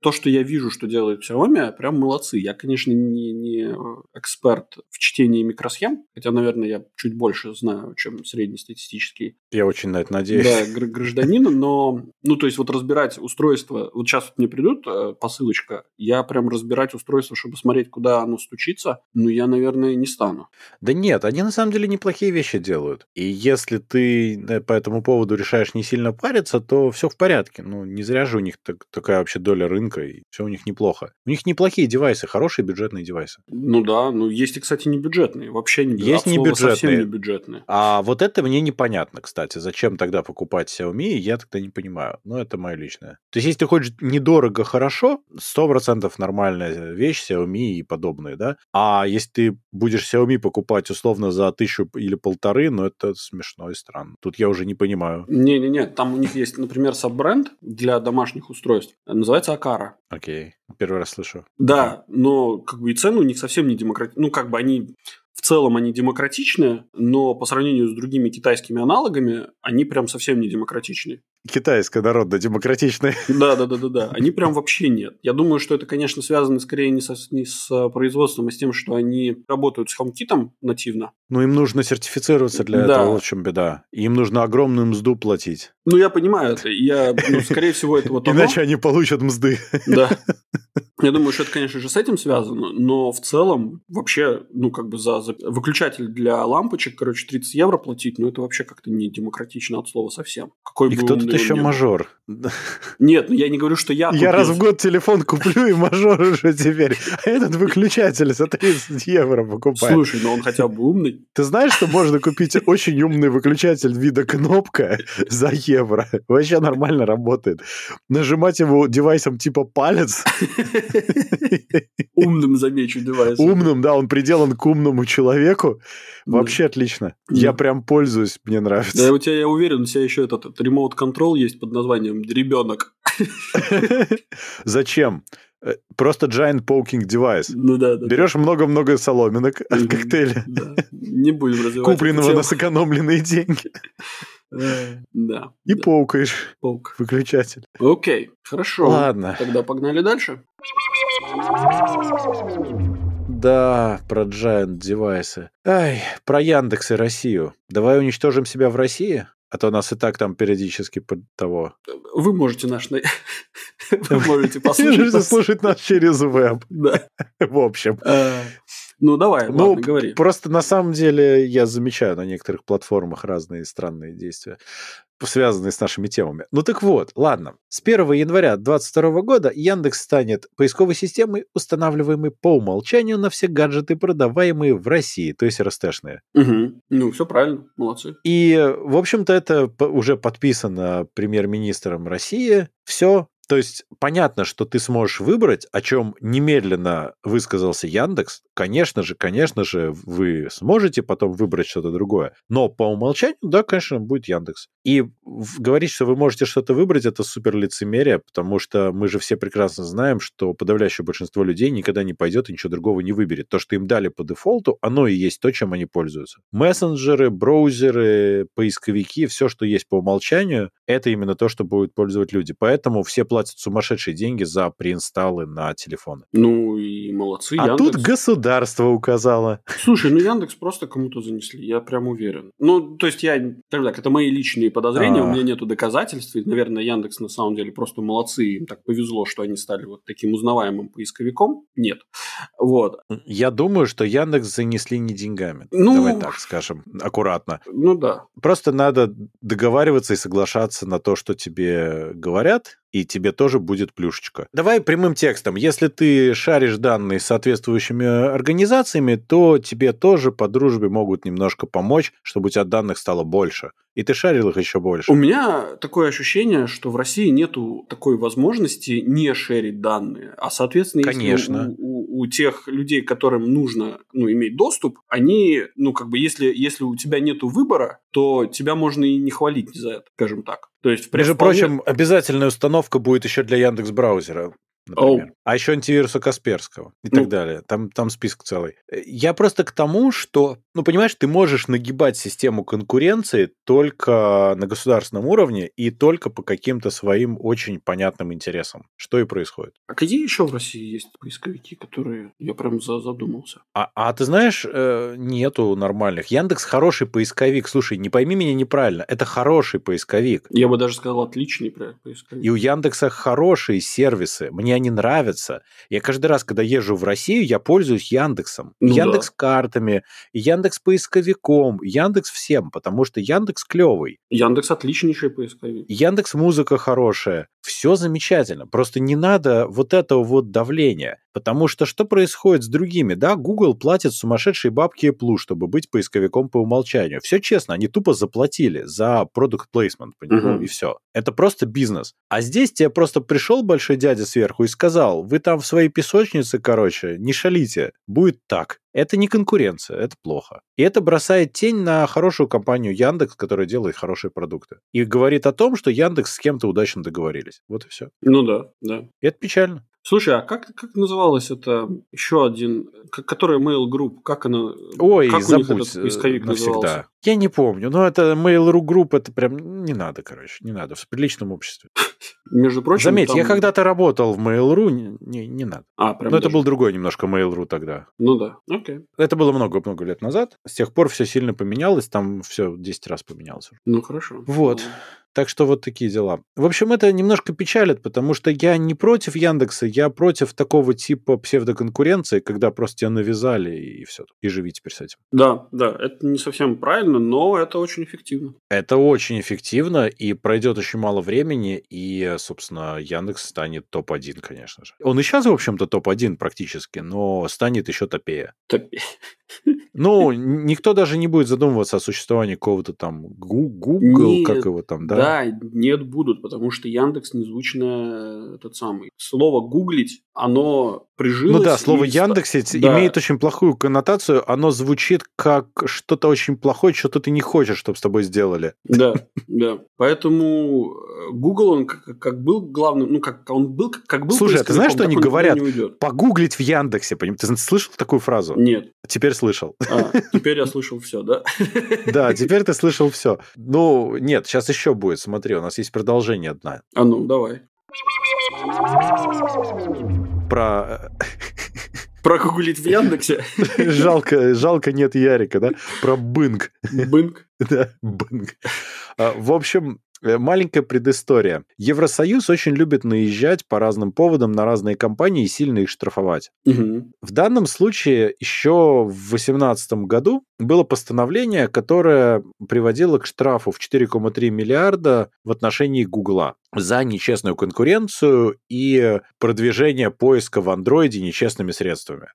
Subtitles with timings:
[0.00, 2.38] то, что я вижу, что делает Xiaomi, прям молодцы.
[2.38, 3.74] Я, конечно, не, не
[4.14, 9.98] эксперт в чтении микросхем, хотя, наверное, я чуть больше знаю, чем среднестатистический Я очень на
[10.00, 10.44] это надеюсь.
[10.44, 14.86] да, гр- гражданин, но, ну, то есть вот разбирать устройство, вот сейчас вот мне придут
[14.86, 20.06] э, посылочка, я прям разбирать устройство, чтобы смотреть, куда оно стучится, ну, я, наверное, не
[20.06, 20.48] стану.
[20.80, 23.06] Да нет, они на самом деле неплохие вещи делают.
[23.14, 27.62] И если ты э, по этому поводу решаешь не сильно париться, то все в порядке.
[27.62, 30.48] Ну, не зря же у них так- такая вообще доля рынка рынка, и все у
[30.48, 31.12] них неплохо.
[31.26, 33.40] У них неплохие девайсы, хорошие бюджетные девайсы.
[33.48, 35.50] Ну да, ну есть и, кстати, не бюджетные.
[35.50, 36.70] Вообще не Есть не бюджетные.
[36.70, 37.64] совсем не бюджетные.
[37.66, 39.58] А вот это мне непонятно, кстати.
[39.58, 42.18] Зачем тогда покупать Xiaomi, я тогда не понимаю.
[42.24, 43.18] Но это мое личное.
[43.30, 48.56] То есть, если ты хочешь недорого, хорошо, 100% нормальная вещь, Xiaomi и подобные, да?
[48.72, 53.74] А если ты будешь Xiaomi покупать условно за тысячу или полторы, ну это смешно и
[53.74, 54.14] странно.
[54.20, 55.24] Тут я уже не понимаю.
[55.28, 58.94] Не-не-не, там у них есть, например, саббренд для домашних устройств.
[59.06, 59.77] Называется Акара.
[60.08, 61.44] Окей, первый раз слышу.
[61.58, 64.24] Да, но как бы и цены у них совсем не демократичные.
[64.24, 64.94] Ну, как бы они
[65.34, 70.48] в целом они демократичные, но по сравнению с другими китайскими аналогами, они прям совсем не
[70.48, 71.22] демократичные.
[71.50, 73.14] Китайская народно-демократичная.
[73.28, 74.10] Да, да, да, да, да.
[74.12, 75.14] Они прям вообще нет.
[75.22, 78.72] Я думаю, что это, конечно, связано скорее не, со, не с производством, а с тем,
[78.72, 81.12] что они работают с HomeKit нативно.
[81.28, 82.94] Ну, им нужно сертифицироваться для Да.
[82.94, 83.84] этого, вот в чем беда.
[83.92, 85.72] Им нужно огромную мзду платить.
[85.84, 86.68] Ну, я понимаю это.
[86.68, 88.28] Я, ну, скорее всего, это вот.
[88.28, 89.58] Иначе они получат мзды.
[89.86, 90.10] Да.
[91.00, 94.88] Я думаю, что это, конечно же, с этим связано, но в целом вообще, ну, как
[94.88, 99.08] бы за, за выключатель для лампочек, короче, 30 евро платить, ну, это вообще как-то не
[99.08, 100.52] демократично от слова совсем.
[100.64, 101.62] Какой И бы кто он еще был.
[101.64, 102.08] мажор?
[102.98, 104.30] Нет, ну я не говорю, что я Я купил.
[104.32, 106.96] раз в год телефон куплю, и мажор уже теперь.
[107.24, 109.94] А этот выключатель за 30 евро покупает.
[109.94, 111.24] Слушай, ну он хотя бы умный.
[111.32, 114.98] Ты знаешь, что можно купить очень умный выключатель вида кнопка
[115.28, 116.06] за евро?
[116.28, 117.60] Вообще нормально работает.
[118.10, 120.22] Нажимать его девайсом типа палец,
[122.14, 123.44] Умным, замечу, девайсом.
[123.46, 125.80] умным, да, он приделан к умному человеку.
[126.26, 127.14] Вообще отлично.
[127.30, 127.56] Я Да.
[127.56, 129.12] прям пользуюсь, мне Да, нравится.
[129.12, 130.60] у тебя, я уверен, у тебя еще этот, этот
[131.18, 132.94] контрол есть под названием ребенок.
[134.64, 135.24] Зачем?
[135.64, 137.50] Э, Просто giant poking device.
[137.54, 138.06] Ну да, да.
[138.06, 140.76] Берешь много-много соломинок от коктейля, Да.
[140.92, 141.84] Не будем развивать.
[141.92, 143.70] купленного на сэкономленные деньги,
[144.52, 145.50] Э, Да.
[145.66, 145.82] и да.
[145.82, 146.94] поукаешь Паук.
[146.98, 147.64] выключатель.
[147.80, 148.88] Окей, хорошо.
[148.88, 149.34] Ладно.
[149.38, 150.42] Тогда погнали дальше.
[153.28, 155.50] Да, про giant девайсы.
[155.66, 157.52] Ай, про Яндекс и Россию.
[157.68, 159.26] Давай уничтожим себя в России?
[159.50, 161.74] А то нас и так там периодически под того.
[162.14, 162.90] Вы можете наш...
[162.90, 163.00] на-
[163.90, 165.24] Вы можете послушать.
[165.24, 166.64] слушать нас через веб.
[166.68, 167.08] Да.
[167.40, 167.98] В общем.
[168.04, 168.42] Э,
[169.00, 170.12] Ну, давай, Ну, ладно, говори.
[170.12, 174.58] Просто на самом деле я замечаю на некоторых платформах разные странные действия,
[175.26, 176.44] связанные с нашими темами.
[176.52, 177.56] Ну так вот, ладно.
[177.68, 183.96] С 1 января 2022 года Яндекс станет поисковой системой, устанавливаемой по умолчанию на все гаджеты,
[183.96, 186.22] продаваемые в России, то есть РСТшные.
[186.34, 186.82] Мгм.
[186.90, 188.16] Ну, все правильно, молодцы.
[188.24, 192.68] И, в общем-то, это уже подписано премьер-министром России.
[192.84, 193.28] Все.
[193.48, 198.42] То есть понятно, что ты сможешь выбрать, о чем немедленно высказался Яндекс.
[198.52, 202.34] Конечно же, конечно же, вы сможете потом выбрать что-то другое.
[202.50, 204.68] Но по умолчанию, да, конечно, будет Яндекс.
[204.84, 209.36] И говорить, что вы можете что-то выбрать, это супер лицемерие, потому что мы же все
[209.36, 213.48] прекрасно знаем, что подавляющее большинство людей никогда не пойдет и ничего другого не выберет.
[213.48, 216.40] То, что им дали по дефолту, оно и есть то, чем они пользуются.
[216.52, 222.54] Мессенджеры, браузеры, поисковики, все, что есть по умолчанию, это именно то, что будут пользовать люди.
[222.58, 226.24] Поэтому все платят сумасшедшие деньги за преинсталлы на телефоны.
[226.32, 227.78] Ну и молодцы, А Яндекс.
[227.92, 229.60] тут государство указало.
[229.80, 232.50] Слушай, ну Яндекс просто кому-то занесли, я прям уверен.
[232.58, 233.34] Ну, то есть я,
[233.68, 235.24] скажем так, это мои личные подозрения, А.
[235.24, 239.24] у меня нету доказательств, и, наверное, Яндекс на самом деле просто молодцы, им так повезло,
[239.24, 241.62] что они стали вот таким узнаваемым поисковиком.
[241.76, 241.98] Нет.
[242.58, 242.98] Вот.
[243.24, 245.68] Я думаю, что Яндекс занесли не деньгами.
[245.70, 247.60] Ну- Давай так скажем, аккуратно.
[247.66, 248.24] Ну да.
[248.42, 254.46] Просто надо договариваться и соглашаться на то, что тебе говорят, и тебе тоже будет плюшечка.
[254.52, 255.56] Давай прямым текстом.
[255.56, 262.12] Если ты шаришь данные с соответствующими организациями, то тебе тоже по дружбе могут немножко помочь,
[262.22, 263.72] чтобы у тебя данных стало больше.
[263.98, 265.10] И ты шарил их еще больше.
[265.10, 270.34] У меня такое ощущение, что в России нету такой возможности не шерить данные.
[270.36, 271.74] А, соответственно, если Конечно.
[271.78, 276.46] у, у- у тех людей, которым нужно ну, иметь доступ, они, ну, как бы, если,
[276.54, 280.68] если у тебя нету выбора, то тебя можно и не хвалить за это, скажем так.
[280.80, 284.52] То есть, Между вполне- прочим, обязательная установка будет еще для Яндекс браузера.
[284.88, 285.32] Например.
[285.44, 287.26] А еще антивируса Касперского и так Ну.
[287.28, 287.62] далее.
[287.66, 288.74] Там, там список целый.
[289.06, 295.26] Я просто к тому, что, ну, понимаешь, ты можешь нагибать систему конкуренции только на государственном
[295.26, 298.86] уровне и только по каким-то своим очень понятным интересам.
[298.96, 299.74] Что и происходит.
[299.86, 303.60] А какие еще в России есть поисковики, которые я прям за- задумался?
[303.74, 306.26] А, а ты знаешь, э, нету нормальных.
[306.28, 307.68] Яндекс хороший поисковик.
[307.68, 309.04] Слушай, не пойми меня неправильно.
[309.08, 310.46] Это хороший поисковик.
[310.50, 312.44] Я бы даже сказал, отличный поисковик.
[312.44, 314.50] И у Яндекса хорошие сервисы.
[314.50, 315.62] Мне они нравятся.
[315.90, 318.74] Я каждый раз, когда езжу в Россию, я пользуюсь Яндексом.
[318.80, 319.02] Ну да.
[319.04, 320.02] Яндекс картами,
[320.32, 324.18] Яндекс поисковиком, Яндекс всем, потому что Яндекс клевый.
[324.30, 325.84] Яндекс отличнейший поисковик.
[325.88, 327.48] Яндекс музыка хорошая.
[327.60, 328.66] все замечательно.
[328.66, 331.18] Просто не надо вот этого вот давления.
[331.34, 333.12] Потому что что происходит с другими?
[333.14, 337.20] Да, Google платит сумасшедшие бабки Apple, чтобы быть поисковиком по умолчанию.
[337.22, 340.62] Все честно, они тупо заплатили за product placement, понимаешь, Мгм.
[340.62, 340.96] и все.
[341.18, 342.14] Это просто бизнес.
[342.28, 346.60] А здесь тебе просто пришел большой дядя сверху и сказал, вы там в своей песочнице,
[346.60, 348.78] короче, не шалите, будет так.
[348.92, 350.60] Это не конкуренция, это плохо.
[350.76, 354.76] И это бросает тень на хорошую компанию Яндекс, которая делает хорошие продукты.
[354.92, 357.62] И говорит о том, что Яндекс с кем-то удачно договорились.
[357.68, 358.10] Вот и все.
[358.22, 359.08] Ну да, да.
[359.20, 359.87] И это печально.
[360.08, 365.34] Слушай, а как, как называлось это еще один, который Mail Group, как она, Ой, как
[365.34, 366.72] у них забудь этот э, поисковик навсегда.
[366.72, 367.06] назывался?
[367.24, 371.06] Я не помню, но это Mail.ru Group, это прям не надо, короче, не надо в
[371.10, 371.90] приличном обществе.
[372.50, 375.84] Между прочим, Заметь, там- я когда-то работал в Mail.ru, не, не, не надо.
[375.98, 376.54] А, прям Но это даже.
[376.54, 378.06] был другой немножко Mail.ru тогда.
[378.18, 379.00] Ну да, окей.
[379.18, 380.56] Это было много-много лет назад.
[380.66, 383.70] С тех пор все сильно поменялось, там все 10 раз поменялось.
[383.84, 384.42] Ну хорошо.
[384.46, 384.82] Вот.
[385.34, 386.42] Так что вот такие дела.
[386.56, 391.36] В общем, это немножко печалит, потому что я не против Яндекса, я против такого типа
[391.36, 394.24] псевдоконкуренции, когда просто тебя навязали и все.
[394.40, 395.18] И живи теперь с этим.
[395.32, 398.54] Да, да, это не совсем правильно, но это очень эффективно.
[398.70, 404.94] Это очень эффективно, и пройдет очень мало времени, и, собственно, Яндекс станет топ-1, конечно же.
[405.02, 408.54] Он и сейчас, в общем-то, топ-1 практически, но станет еще топее.
[408.70, 408.98] Топе-
[409.94, 415.06] Ну, никто даже не будет задумываться о существовании какого-то там Google, Нет, как его там,
[415.06, 415.16] да?
[415.16, 419.10] Да, нет, будут, потому что Яндекс незвучно этот самый.
[419.16, 421.56] Слово гуглить, оно прижилось.
[421.58, 422.94] Ну да, слово и Яндексить Да.
[422.96, 424.48] имеет очень плохую коннотацию.
[424.50, 428.74] Оно звучит как что-то очень плохое, что-то ты не хочешь, чтобы с тобой сделали.
[428.84, 429.14] Да,
[429.48, 429.80] да.
[429.96, 434.60] Поэтому э, Google, он как, как был главным, ну, как он был, как, был Слушай,
[434.60, 435.58] а ты знаешь, что они говорят?
[435.98, 438.54] Погуглить в Яндексе, поним- ты слышал такую фразу?
[438.56, 438.92] Нет.
[439.08, 439.76] Теперь слышал.
[439.90, 441.42] А, теперь я слышал все, да?
[442.06, 443.38] Да, теперь ты слышал все.
[443.56, 445.20] Ну, нет, сейчас еще будет.
[445.20, 446.82] Смотри, у нас есть продолжение одна.
[446.94, 447.62] А ну, давай.
[450.50, 451.10] Про
[452.22, 453.44] Прогуглить в Яндексе.
[453.78, 455.70] э, жалко, жалко нет Ярика, да?
[456.02, 456.72] Про Бынг.
[456.92, 457.46] Бынк.
[457.58, 458.50] Да, Бынг.
[459.16, 461.64] А, В общем, э, маленькая предыстория.
[461.76, 466.50] Евросоюз очень любит наезжать по разным поводам на разные компании и сильно их штрафовать.
[466.64, 467.12] Мгм.
[467.22, 474.50] В данном случае еще в 2018 году было постановление, которое приводило к штрафу в 4,3
[474.50, 482.28] миллиарда в отношении Гугла за нечестную конкуренцию и продвижение поиска в андроиде нечестными средствами.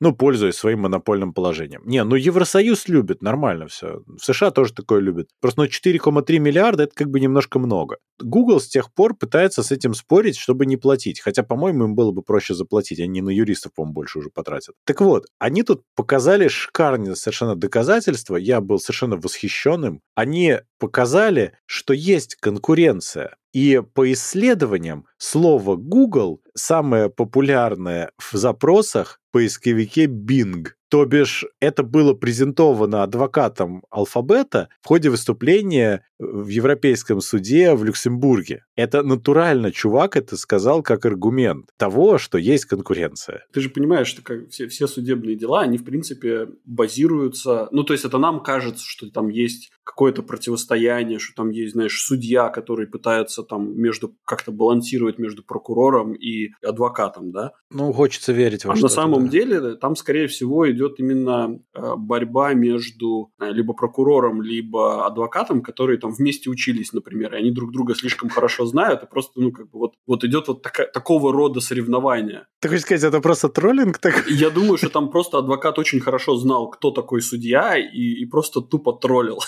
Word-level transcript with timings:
Ну, 0.00 0.14
пользуясь 0.14 0.54
своим 0.54 0.80
монопольным 0.80 1.32
положением. 1.32 1.82
Не, 1.84 2.04
ну 2.04 2.14
Евросоюз 2.14 2.86
любит, 2.88 3.20
нормально 3.20 3.66
все. 3.66 4.02
В 4.06 4.18
США 4.24 4.50
тоже 4.52 4.72
такое 4.72 5.00
любят. 5.00 5.28
Просто 5.40 5.62
ну, 5.62 5.66
4,3 5.66 6.38
миллиарда 6.38 6.84
это 6.84 6.94
как 6.94 7.10
бы 7.10 7.18
немножко 7.18 7.58
много. 7.58 7.98
Google 8.20 8.60
с 8.60 8.68
тех 8.68 8.92
пор 8.92 9.16
пытается 9.16 9.62
с 9.62 9.72
этим 9.72 9.94
спорить, 9.94 10.36
чтобы 10.36 10.66
не 10.66 10.76
платить. 10.76 11.20
Хотя, 11.20 11.42
по-моему, 11.42 11.84
им 11.84 11.94
было 11.94 12.12
бы 12.12 12.22
проще 12.22 12.54
заплатить. 12.54 13.00
Они 13.00 13.20
на 13.20 13.30
юристов, 13.30 13.72
по-моему, 13.74 13.94
больше 13.94 14.18
уже 14.20 14.30
потратят. 14.30 14.74
Так 14.84 15.00
вот, 15.00 15.26
они 15.38 15.62
тут 15.64 15.82
показали 15.96 16.48
шикарные 16.48 17.16
совершенно 17.16 17.56
доказательства. 17.56 18.36
Я 18.36 18.60
был 18.60 18.78
совершенно 18.78 19.16
восхищенным. 19.16 20.00
Они 20.14 20.58
показали, 20.78 21.52
что 21.66 21.92
есть 21.92 22.36
конкуренция. 22.36 23.36
И 23.52 23.82
по 23.94 24.12
исследованиям 24.12 25.06
слово 25.16 25.76
Google 25.76 26.40
самое 26.54 27.08
популярное 27.08 28.12
в 28.18 28.36
запросах 28.36 29.20
в 29.28 29.32
поисковике 29.32 30.04
Bing. 30.06 30.68
То 30.90 31.04
бишь, 31.04 31.44
это 31.60 31.82
было 31.82 32.14
презентовано 32.14 33.02
адвокатом 33.02 33.84
алфабета 33.90 34.68
в 34.80 34.88
ходе 34.88 35.10
выступления 35.10 36.04
в 36.18 36.48
Европейском 36.48 37.20
суде 37.20 37.74
в 37.74 37.84
Люксембурге. 37.84 38.64
Это 38.76 39.02
натурально 39.02 39.72
чувак 39.72 40.16
это 40.16 40.36
сказал 40.36 40.82
как 40.82 41.06
аргумент 41.06 41.66
того, 41.76 42.18
что 42.18 42.38
есть 42.38 42.64
конкуренция. 42.64 43.44
Ты 43.52 43.60
же 43.60 43.70
понимаешь, 43.70 44.08
что 44.08 44.22
как 44.22 44.48
все, 44.48 44.68
все 44.68 44.86
судебные 44.86 45.36
дела, 45.36 45.60
они, 45.60 45.78
в 45.78 45.84
принципе, 45.84 46.48
базируются... 46.64 47.68
Ну, 47.70 47.84
то 47.84 47.92
есть, 47.92 48.04
это 48.04 48.18
нам 48.18 48.42
кажется, 48.42 48.84
что 48.84 49.10
там 49.10 49.28
есть 49.28 49.70
какое-то 49.84 50.22
противостояние, 50.22 51.18
что 51.18 51.34
там 51.34 51.50
есть, 51.50 51.72
знаешь, 51.72 52.02
судья, 52.02 52.48
который 52.50 52.86
пытается 52.86 53.42
там 53.42 53.76
между 53.80 54.14
как-то 54.24 54.52
балансировать 54.52 55.18
между 55.18 55.42
прокурором 55.42 56.12
и 56.12 56.50
адвокатом, 56.62 57.32
да? 57.32 57.52
Ну, 57.70 57.92
хочется 57.92 58.32
верить 58.32 58.64
во 58.64 58.72
А 58.72 58.74
на 58.74 58.78
что-то, 58.78 58.94
самом 58.94 59.24
да. 59.24 59.30
деле 59.30 59.74
там, 59.76 59.96
скорее 59.96 60.26
всего, 60.26 60.70
идет 60.70 60.98
именно 60.98 61.58
э, 61.74 61.94
борьба 61.96 62.52
между 62.54 63.32
э, 63.40 63.50
либо 63.50 63.72
прокурором, 63.72 64.42
либо 64.42 65.06
адвокатом, 65.06 65.62
которые 65.62 65.98
там 65.98 66.07
вместе 66.10 66.50
учились, 66.50 66.92
например, 66.92 67.34
и 67.34 67.38
они 67.38 67.50
друг 67.50 67.72
друга 67.72 67.94
слишком 67.94 68.28
хорошо 68.28 68.66
знают, 68.66 69.02
и 69.02 69.06
просто, 69.06 69.32
ну, 69.40 69.52
как 69.52 69.70
бы 69.70 69.78
вот, 69.78 69.94
вот 70.06 70.24
идет 70.24 70.48
вот 70.48 70.62
така- 70.62 70.86
такого 70.86 71.32
рода 71.32 71.60
соревнование. 71.60 72.46
Ты 72.60 72.68
хочешь 72.68 72.82
сказать, 72.82 73.04
это 73.04 73.20
просто 73.20 73.48
троллинг 73.48 73.98
такой? 73.98 74.32
И 74.32 74.34
Я 74.34 74.50
думаю, 74.50 74.76
что 74.78 74.88
там 74.88 75.10
просто 75.10 75.38
адвокат 75.38 75.78
очень 75.78 76.00
хорошо 76.00 76.36
знал, 76.36 76.70
кто 76.70 76.90
такой 76.90 77.22
судья, 77.22 77.76
и, 77.76 78.22
и 78.22 78.26
просто 78.26 78.60
тупо 78.60 78.92
троллил. 78.92 79.40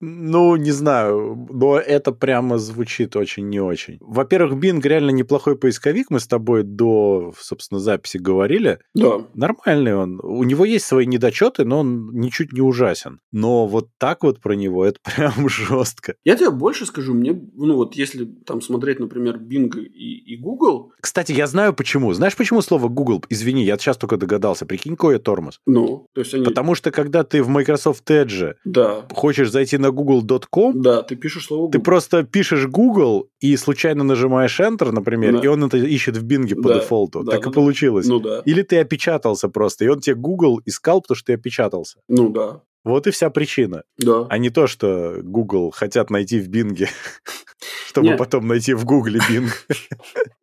Ну, 0.00 0.56
не 0.56 0.70
знаю, 0.72 1.46
но 1.50 1.78
это 1.78 2.12
прямо 2.12 2.58
звучит 2.58 3.16
очень 3.16 3.48
не 3.48 3.60
очень. 3.60 3.98
Во-первых, 4.00 4.58
Bing 4.58 4.80
реально 4.82 5.10
неплохой 5.10 5.56
поисковик, 5.56 6.06
мы 6.10 6.20
с 6.20 6.26
тобой 6.26 6.62
до, 6.62 7.34
собственно, 7.38 7.80
записи 7.80 8.16
говорили. 8.16 8.78
Да. 8.94 9.26
Нормальный 9.34 9.94
он. 9.94 10.20
У 10.22 10.42
него 10.44 10.64
есть 10.64 10.86
свои 10.86 11.06
недочеты, 11.06 11.64
но 11.64 11.80
он 11.80 12.10
ничуть 12.12 12.52
не 12.52 12.60
ужасен. 12.62 13.20
Но 13.32 13.66
вот 13.66 13.88
так 13.98 14.22
вот 14.22 14.40
про 14.40 14.54
него 14.54 14.84
это 14.84 14.98
прям 15.04 15.32
жестко. 15.48 15.69
Я 16.24 16.36
тебе 16.36 16.50
больше 16.50 16.86
скажу, 16.86 17.14
мне, 17.14 17.32
ну 17.54 17.76
вот 17.76 17.94
если 17.94 18.24
там 18.24 18.60
смотреть, 18.60 19.00
например, 19.00 19.36
Bing 19.38 19.78
и, 19.78 20.34
и 20.34 20.36
Google, 20.36 20.92
Кстати, 21.00 21.32
я 21.32 21.46
знаю 21.46 21.72
почему. 21.74 22.12
Знаешь, 22.12 22.36
почему 22.36 22.62
слово 22.62 22.88
Google? 22.88 23.22
Извини, 23.28 23.64
я 23.64 23.78
сейчас 23.78 23.96
только 23.96 24.16
догадался. 24.16 24.66
Прикинь, 24.66 24.96
какой 24.96 25.14
я 25.14 25.18
тормоз. 25.20 25.60
ну, 25.66 26.06
то 26.14 26.20
есть 26.20 26.34
они... 26.34 26.44
Потому 26.44 26.74
что 26.74 26.90
когда 26.90 27.22
ты 27.24 27.42
в 27.42 27.48
Microsoft 27.48 28.08
Edge 28.10 28.54
Да, 28.64 29.06
хочешь 29.12 29.50
зайти 29.50 29.78
на 29.78 29.90
google.com, 29.90 30.80
да, 30.82 31.02
ты 31.02 31.16
пишешь 31.16 31.46
слово 31.46 31.70
Ты 31.70 31.78
Google. 31.78 31.84
просто 31.84 32.22
пишешь 32.24 32.66
Google 32.66 33.28
и 33.40 33.56
случайно 33.56 34.04
нажимаешь 34.04 34.60
Enter, 34.60 34.90
например, 34.92 35.34
Да. 35.34 35.40
и 35.40 35.46
он 35.46 35.64
это 35.64 35.76
ищет 35.78 36.16
в 36.16 36.24
Бинге 36.24 36.56
по 36.56 36.68
Да, 36.68 36.74
дефолту. 36.76 37.22
да, 37.22 37.32
так 37.32 37.44
да, 37.44 37.50
и 37.50 37.52
получилось. 37.52 38.06
Ну 38.06 38.20
да, 38.20 38.42
Или 38.44 38.62
ты 38.62 38.78
опечатался 38.78 39.48
просто, 39.48 39.84
и 39.84 39.88
он 39.88 40.00
тебе 40.00 40.16
Google 40.16 40.60
искал, 40.66 41.00
потому 41.00 41.16
что 41.16 41.26
ты 41.26 41.32
опечатался. 41.34 41.98
ну 42.08 42.28
да, 42.30 42.62
Вот 42.84 43.06
и 43.06 43.10
вся 43.10 43.30
причина. 43.30 43.84
да. 43.98 44.26
А 44.28 44.38
не 44.38 44.50
то, 44.50 44.66
что 44.66 45.20
Google 45.22 45.70
хотят 45.70 46.10
найти 46.10 46.40
в 46.40 46.48
Бинге, 46.48 46.88
чтобы 47.88 48.16
потом 48.16 48.46
найти 48.46 48.74
в 48.74 48.84
Гугле 48.84 49.20
Бинг. 49.28 49.66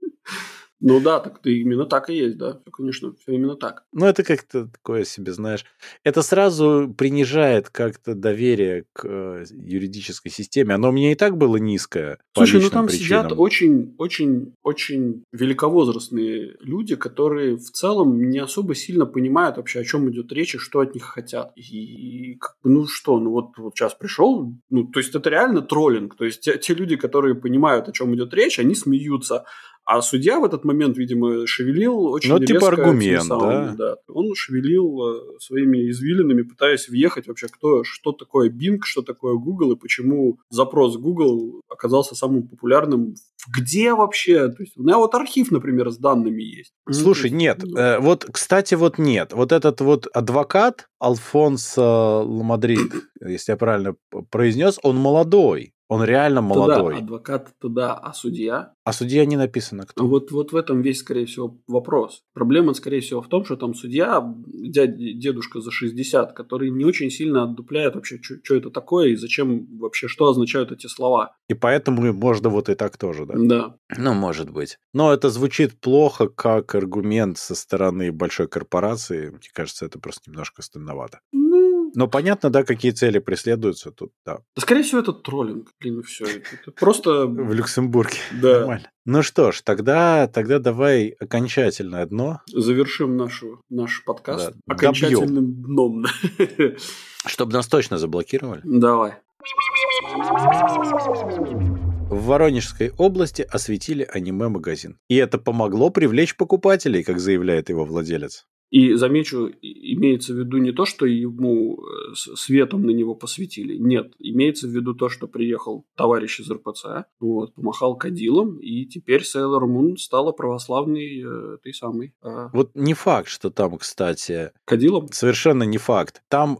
Ну 0.80 1.00
да, 1.00 1.20
так 1.20 1.42
ты 1.42 1.60
именно 1.60 1.86
так 1.86 2.10
и 2.10 2.16
есть, 2.16 2.38
да. 2.38 2.60
Все, 2.62 2.72
конечно, 2.72 3.14
все 3.14 3.34
именно 3.34 3.56
так. 3.56 3.84
Ну, 3.94 4.06
это 4.06 4.24
как-то 4.24 4.68
такое 4.68 5.06
себе, 5.06 5.34
знаешь. 5.34 5.66
Это 6.04 6.22
сразу 6.22 6.94
принижает 6.96 7.70
как-то 7.70 8.14
доверие 8.14 8.86
к 8.94 9.06
э, 9.06 9.46
юридической 9.50 10.30
системе. 10.30 10.76
Оно 10.76 10.90
у 10.90 10.92
меня 10.92 11.12
и 11.12 11.16
так 11.16 11.38
было 11.38 11.58
низкое. 11.58 12.20
Слушай, 12.36 12.62
ну 12.62 12.70
там 12.70 12.88
причинам. 12.88 13.06
сидят 13.06 13.40
очень, 13.40 13.96
очень, 13.98 14.54
очень 14.62 15.24
великовозрастные 15.32 16.58
люди, 16.60 16.96
которые 16.96 17.58
в 17.58 17.72
целом 17.72 18.30
не 18.30 18.40
особо 18.40 18.76
сильно 18.76 19.06
понимают 19.08 19.58
вообще, 19.58 19.80
о 19.80 19.84
чем 19.84 20.10
идет 20.12 20.32
речь 20.32 20.56
и 20.56 20.60
что 20.60 20.82
от 20.82 20.94
них 20.94 21.04
хотят. 21.04 21.54
И 21.56 22.36
как 22.40 22.56
бы, 22.62 22.70
ну 22.70 22.88
что, 22.88 23.20
ну 23.20 23.32
вот, 23.32 23.58
вот 23.58 23.76
сейчас 23.76 23.96
пришел, 23.96 24.54
ну 24.70 24.84
то 24.84 25.00
есть 25.00 25.16
это 25.16 25.30
реально 25.30 25.62
троллинг. 25.62 26.16
То 26.16 26.26
есть 26.26 26.42
те, 26.42 26.58
те 26.60 26.76
люди, 26.76 26.96
которые 26.98 27.34
понимают, 27.34 27.88
о 27.88 27.92
чем 27.92 28.14
идет 28.14 28.34
речь, 28.34 28.60
они 28.60 28.76
смеются. 28.76 29.46
А 29.88 30.02
судья 30.02 30.42
в 30.42 30.44
этот 30.44 30.66
момент, 30.66 30.98
видимо, 30.98 31.48
шевелил 31.48 32.08
очень 32.08 32.30
Ну, 32.30 32.40
типа 32.40 32.54
резко 32.56 32.68
аргумент, 32.68 33.24
этими 33.24 33.28
самыми, 33.30 33.76
да. 33.78 33.96
Он 34.10 34.36
шевелил 34.36 35.00
э, 35.00 35.40
своими 35.40 35.90
извилинами, 35.90 36.42
пытаясь 36.42 36.90
въехать 36.90 37.28
вообще, 37.28 37.48
кто, 37.48 37.86
что 37.86 38.12
такое 38.12 38.50
Bing, 38.50 38.80
что 38.84 39.02
такое 39.02 39.36
Google 39.36 39.72
и 39.72 39.76
почему 39.78 40.40
запрос 40.50 40.98
Google 40.98 41.62
оказался 41.70 42.16
самым 42.16 42.50
популярным. 42.50 43.16
Где 43.48 43.94
вообще? 43.94 44.50
То 44.50 44.62
есть 44.64 44.76
у 44.76 44.84
меня 44.84 44.98
вот 44.98 45.16
архив, 45.16 45.52
например, 45.52 45.90
с 45.90 45.98
данными 45.98 46.44
есть. 46.44 46.74
Ну, 46.86 46.92
Слушай, 46.92 47.30
нет. 47.30 47.62
ну, 47.64 47.78
э, 47.78 48.00
вот, 48.00 48.26
кстати, 48.30 48.76
вот 48.76 48.98
нет. 48.98 49.32
Вот 49.32 49.54
этот 49.54 49.80
вот 49.80 50.08
адвокат 50.08 50.90
Алфонсо 51.00 52.24
Ламадрид, 52.24 52.92
если 53.26 53.54
я 53.54 53.58
правильно 53.58 53.96
произнес, 54.32 54.80
он 54.84 54.98
молодой. 54.98 55.72
Он 55.90 56.04
реально 56.04 56.42
молодой. 56.42 56.96
Да, 56.96 57.00
адвокат 57.00 57.54
это 57.58 57.70
да, 57.70 57.94
а 57.94 58.14
судья? 58.14 58.74
А 58.84 58.94
судья 58.94 59.26
не 59.26 59.38
написано 59.38 59.86
кто. 59.86 60.06
Вот, 60.06 60.32
вот 60.32 60.52
в 60.52 60.56
этом 60.56 60.82
весь, 60.82 61.00
скорее 61.00 61.26
всего, 61.26 61.60
вопрос. 61.68 62.24
Проблема, 62.34 62.74
скорее 62.74 63.00
всего, 63.00 63.22
в 63.22 63.28
том, 63.28 63.46
что 63.46 63.56
там 63.56 63.74
судья, 63.74 64.22
дядь, 64.46 64.98
дедушка 64.98 65.62
за 65.62 65.72
60, 65.72 66.34
который 66.34 66.72
не 66.72 66.84
очень 66.86 67.10
сильно 67.10 67.44
отдупляет 67.44 67.96
вообще, 67.96 68.20
что 68.22 68.56
это 68.56 68.70
такое 68.70 69.10
и 69.10 69.16
зачем 69.16 69.66
вообще, 69.78 70.08
что 70.08 70.28
означают 70.28 70.72
эти 70.72 70.88
слова. 70.88 71.36
И 71.48 71.54
поэтому 71.54 72.14
можно 72.14 72.50
вот 72.50 72.70
и 72.70 72.76
так 72.76 72.98
тоже, 72.98 73.26
да? 73.26 73.36
Да. 73.38 73.76
Ну, 73.98 74.14
может 74.14 74.50
быть. 74.50 74.78
Но 74.94 75.14
это 75.14 75.30
звучит 75.30 75.80
плохо 75.80 76.28
как 76.28 76.76
аргумент 76.76 77.38
со 77.38 77.56
стороны 77.56 78.12
большой 78.12 78.48
корпорации. 78.48 79.30
Мне 79.30 79.50
кажется, 79.54 79.86
это 79.86 80.00
просто 80.00 80.30
немножко 80.30 80.62
стыдновато. 80.62 81.20
Но 81.98 82.08
понятно, 82.08 82.52
да, 82.52 82.64
какие 82.64 82.92
цели 82.92 83.18
преследуются 83.18 83.90
тут, 83.90 84.12
да. 84.24 84.38
да, 84.56 84.62
скорее 84.62 84.84
всего, 84.84 85.00
это 85.00 85.14
троллинг. 85.14 85.72
Блин, 85.80 86.04
все. 86.04 86.26
Это 86.28 86.72
просто... 86.80 87.26
В 87.26 87.52
Люксембурге. 87.52 88.20
Да. 88.40 88.60
Нормально. 88.60 88.92
Ну 89.06 89.24
что 89.24 89.52
ж, 89.52 89.64
тогда, 89.64 90.28
тогда 90.28 90.60
давай 90.60 91.08
окончательное 91.20 92.06
дно, 92.06 92.42
Завершим 92.54 93.18
нашу, 93.18 93.64
наш 93.72 94.04
подкаст 94.06 94.54
Да, 94.68 94.76
окончательным 94.76 95.64
дном. 95.64 96.06
чтобы 97.26 97.54
нас 97.54 97.66
точно 97.66 97.98
заблокировали. 97.98 98.62
Давай. 98.64 99.16
В 102.12 102.26
Воронежской 102.26 102.92
области 103.00 103.42
осветили 103.42 104.08
аниме-магазин. 104.08 105.00
И 105.08 105.16
это 105.16 105.40
помогло 105.40 105.90
привлечь 105.90 106.36
покупателей, 106.36 107.04
как 107.04 107.20
заявляет 107.20 107.70
его 107.70 107.86
владелец. 107.86 108.46
И 108.70 108.94
замечу, 108.94 109.50
имеется 109.62 110.34
в 110.34 110.38
виду 110.38 110.58
не 110.58 110.72
то, 110.72 110.86
что 110.86 111.06
ему 111.06 111.78
э, 111.78 112.16
светом 112.16 112.86
на 112.86 112.92
него 112.92 113.16
посветили. 113.16 113.78
Нет, 113.78 114.14
имеется 114.20 114.68
в 114.68 114.72
виду 114.72 114.94
то, 114.94 115.08
что 115.10 115.28
приехал 115.28 115.86
товарищ 115.96 116.40
из 116.42 116.52
РПЦ, 116.52 117.06
вот, 117.20 117.54
помахал 117.54 117.96
кадилом, 117.96 118.58
и 118.60 118.86
теперь 118.86 119.24
Сейлор 119.24 119.68
Мун 119.68 119.98
стала 119.98 120.32
православной 120.32 121.22
э, 121.22 121.56
этой 121.56 121.74
самой 121.74 122.14
э, 122.22 122.50
Вот 122.52 122.72
не 122.76 122.94
факт, 122.94 123.30
что 123.30 123.50
там, 123.50 123.78
кстати, 123.78 124.52
кадилом. 124.66 125.08
совершенно 125.12 125.64
не 125.64 125.78
факт. 125.78 126.22
Там 126.28 126.60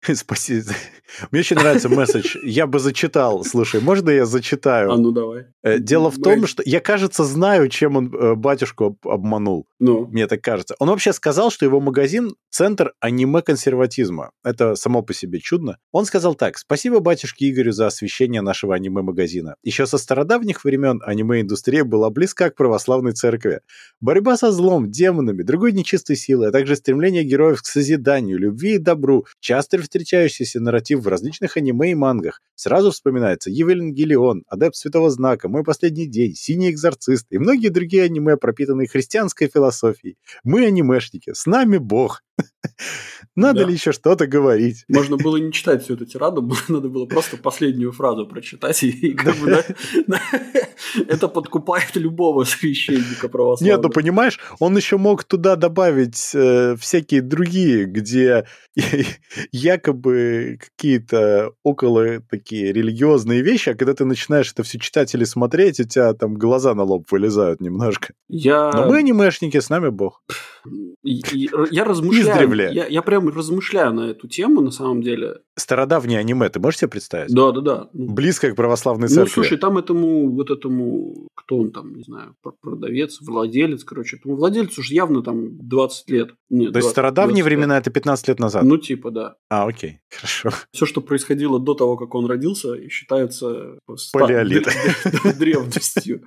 Спасибо. 0.14 0.72
Мне 1.30 1.40
очень 1.40 1.56
нравится 1.56 1.88
месседж. 1.88 2.36
Я 2.42 2.66
бы 2.66 2.78
зачитал. 2.78 3.44
Слушай, 3.44 3.80
можно 3.80 4.10
я 4.10 4.26
зачитаю? 4.26 4.92
А 4.92 4.96
ну 4.96 5.10
давай. 5.10 5.46
Э, 5.62 5.78
Дело 5.78 6.10
в 6.10 6.18
том, 6.20 6.46
что 6.46 6.62
я, 6.66 6.80
кажется, 6.80 7.24
знаю, 7.24 7.68
чем 7.68 7.96
он 7.96 8.14
э, 8.14 8.34
батюшку 8.34 8.84
об- 8.86 9.08
обманул. 9.08 9.66
Ну, 9.78 10.06
Мне 10.06 10.26
так 10.26 10.42
кажется. 10.42 10.74
Он 10.78 10.88
вообще 10.88 11.12
сказал, 11.12 11.50
что 11.50 11.64
его 11.64 11.80
магазин– 11.80 12.34
центр 12.50 12.92
аниме-консерватизма. 13.00 14.30
Это 14.44 14.74
само 14.74 15.02
по 15.02 15.14
себе 15.14 15.38
чудно. 15.40 15.78
Он 15.92 16.04
сказал 16.04 16.34
так. 16.34 16.58
Спасибо 16.58 17.00
батюшке 17.00 17.48
Игорю 17.50 17.72
за 17.72 17.86
освещение 17.86 18.42
нашего 18.42 18.74
аниме-магазина. 18.74 19.56
Еще 19.62 19.86
со 19.86 19.98
стародавних 19.98 20.64
времен 20.64 21.00
аниме-индустрия 21.04 21.84
была 21.84 22.10
близка 22.10 22.50
к 22.50 22.56
православной 22.56 23.12
церкви. 23.12 23.60
Борьба 24.00 24.36
со 24.36 24.52
злом, 24.52 24.90
демонами, 24.90 25.42
другой 25.42 25.72
нечистой 25.72 26.16
силой, 26.16 26.48
а 26.48 26.52
также 26.52 26.76
стремление 26.76 27.24
героев 27.24 27.62
к 27.62 27.66
созиданию, 27.66 28.38
любви 28.38 28.74
и 28.74 28.78
добру, 28.78 29.26
часто 29.40 29.78
встречающийся 29.88 30.60
нарратив 30.60 31.00
в 31.00 31.08
различных 31.08 31.56
аниме 31.56 31.90
и 31.90 31.94
мангах. 31.94 32.40
Сразу 32.54 32.90
вспоминается 32.90 33.50
Евангелион, 33.50 34.44
Адепт 34.46 34.76
Святого 34.76 35.10
Знака, 35.10 35.48
Мой 35.48 35.64
Последний 35.64 36.06
День, 36.06 36.34
Синий 36.34 36.70
Экзорцист 36.70 37.26
и 37.30 37.38
многие 37.38 37.68
другие 37.68 38.04
аниме, 38.04 38.36
пропитанные 38.36 38.88
христианской 38.88 39.48
философией. 39.48 40.16
Мы 40.44 40.66
анимешники, 40.66 41.32
с 41.32 41.46
нами 41.46 41.78
Бог. 41.78 42.22
Надо 43.34 43.60
Да. 43.60 43.66
ли 43.66 43.74
еще 43.74 43.92
что-то 43.92 44.26
говорить? 44.26 44.84
можно 44.88 45.16
было 45.16 45.36
не 45.36 45.52
читать 45.52 45.84
всю 45.84 45.94
эту 45.94 46.06
тираду, 46.06 46.42
надо 46.68 46.88
было 46.88 47.06
просто 47.06 47.36
последнюю 47.36 47.92
фразу 47.92 48.26
прочитать, 48.26 48.82
и, 48.82 49.12
как 49.12 49.36
бы, 49.36 49.46
да, 49.46 49.64
да, 50.08 50.20
это 51.06 51.28
подкупает 51.28 51.94
любого 51.94 52.42
священника 52.44 53.28
православного. 53.28 53.76
Нет, 53.76 53.84
ну 53.84 53.90
понимаешь, 53.90 54.40
он 54.58 54.76
еще 54.76 54.96
мог 54.96 55.22
туда 55.22 55.54
добавить 55.54 56.32
э, 56.34 56.74
всякие 56.80 57.22
другие, 57.22 57.84
где 57.84 58.44
якобы 59.52 60.58
какие-то 60.60 61.52
около 61.62 62.20
такие 62.20 62.72
религиозные 62.72 63.42
вещи, 63.42 63.70
а 63.70 63.74
когда 63.74 63.94
ты 63.94 64.04
начинаешь 64.04 64.50
это 64.52 64.62
все 64.62 64.78
читать 64.78 65.14
или 65.14 65.24
смотреть, 65.24 65.78
у 65.80 65.84
тебя 65.84 66.12
там 66.14 66.34
глаза 66.34 66.74
на 66.74 66.82
лоб 66.82 67.06
вылезают 67.10 67.60
немножко. 67.60 68.14
Я... 68.28 68.72
Но 68.72 68.86
мы 68.86 68.98
анимешники, 68.98 69.60
с 69.60 69.70
нами 69.70 69.90
Бог. 69.90 70.22
Я 71.02 71.84
размышляю, 71.84 72.27
Издревле. 72.32 72.70
я, 72.72 72.86
я 72.86 73.02
прям 73.02 73.28
размышляю 73.28 73.92
на 73.92 74.10
эту 74.10 74.28
тему, 74.28 74.60
на 74.60 74.70
самом 74.70 75.02
деле. 75.02 75.38
Стародавнее 75.56 76.18
аниме, 76.20 76.48
ты 76.48 76.60
можешь 76.60 76.80
себе 76.80 76.88
представить? 76.88 77.34
Да, 77.34 77.50
да, 77.52 77.60
да. 77.60 77.88
Ну, 77.92 78.12
Близко 78.12 78.50
к 78.50 78.56
православной 78.56 79.08
ну, 79.08 79.14
церкви. 79.14 79.32
слушай, 79.32 79.58
там 79.58 79.76
этому, 79.78 80.30
вот 80.30 80.50
этому, 80.50 81.28
кто 81.34 81.58
он 81.58 81.72
там, 81.72 81.94
не 81.94 82.02
знаю, 82.02 82.34
пр- 82.42 82.54
продавец, 82.60 83.18
владелец, 83.20 83.84
короче, 83.84 84.16
этому 84.16 84.36
владельцу 84.36 84.82
же 84.82 84.94
явно 84.94 85.22
там 85.22 85.58
20 85.68 86.10
лет. 86.10 86.28
Нет, 86.50 86.72
То 86.72 86.78
есть 86.78 86.86
20, 86.86 86.90
стародавние 86.92 87.42
25. 87.42 87.44
времена 87.44 87.78
это 87.78 87.90
15 87.90 88.28
лет 88.28 88.38
назад. 88.38 88.62
Ну, 88.64 88.76
типа, 88.78 89.10
да. 89.10 89.34
А, 89.50 89.66
окей, 89.66 90.00
хорошо. 90.10 90.50
Все, 90.72 90.86
что 90.86 91.00
происходило 91.00 91.58
до 91.58 91.74
того, 91.74 91.96
как 91.96 92.14
он 92.14 92.26
родился, 92.26 92.88
считается 92.88 93.78
Палеолит. 94.12 94.64
д- 95.24 95.32
древностью. 95.34 96.22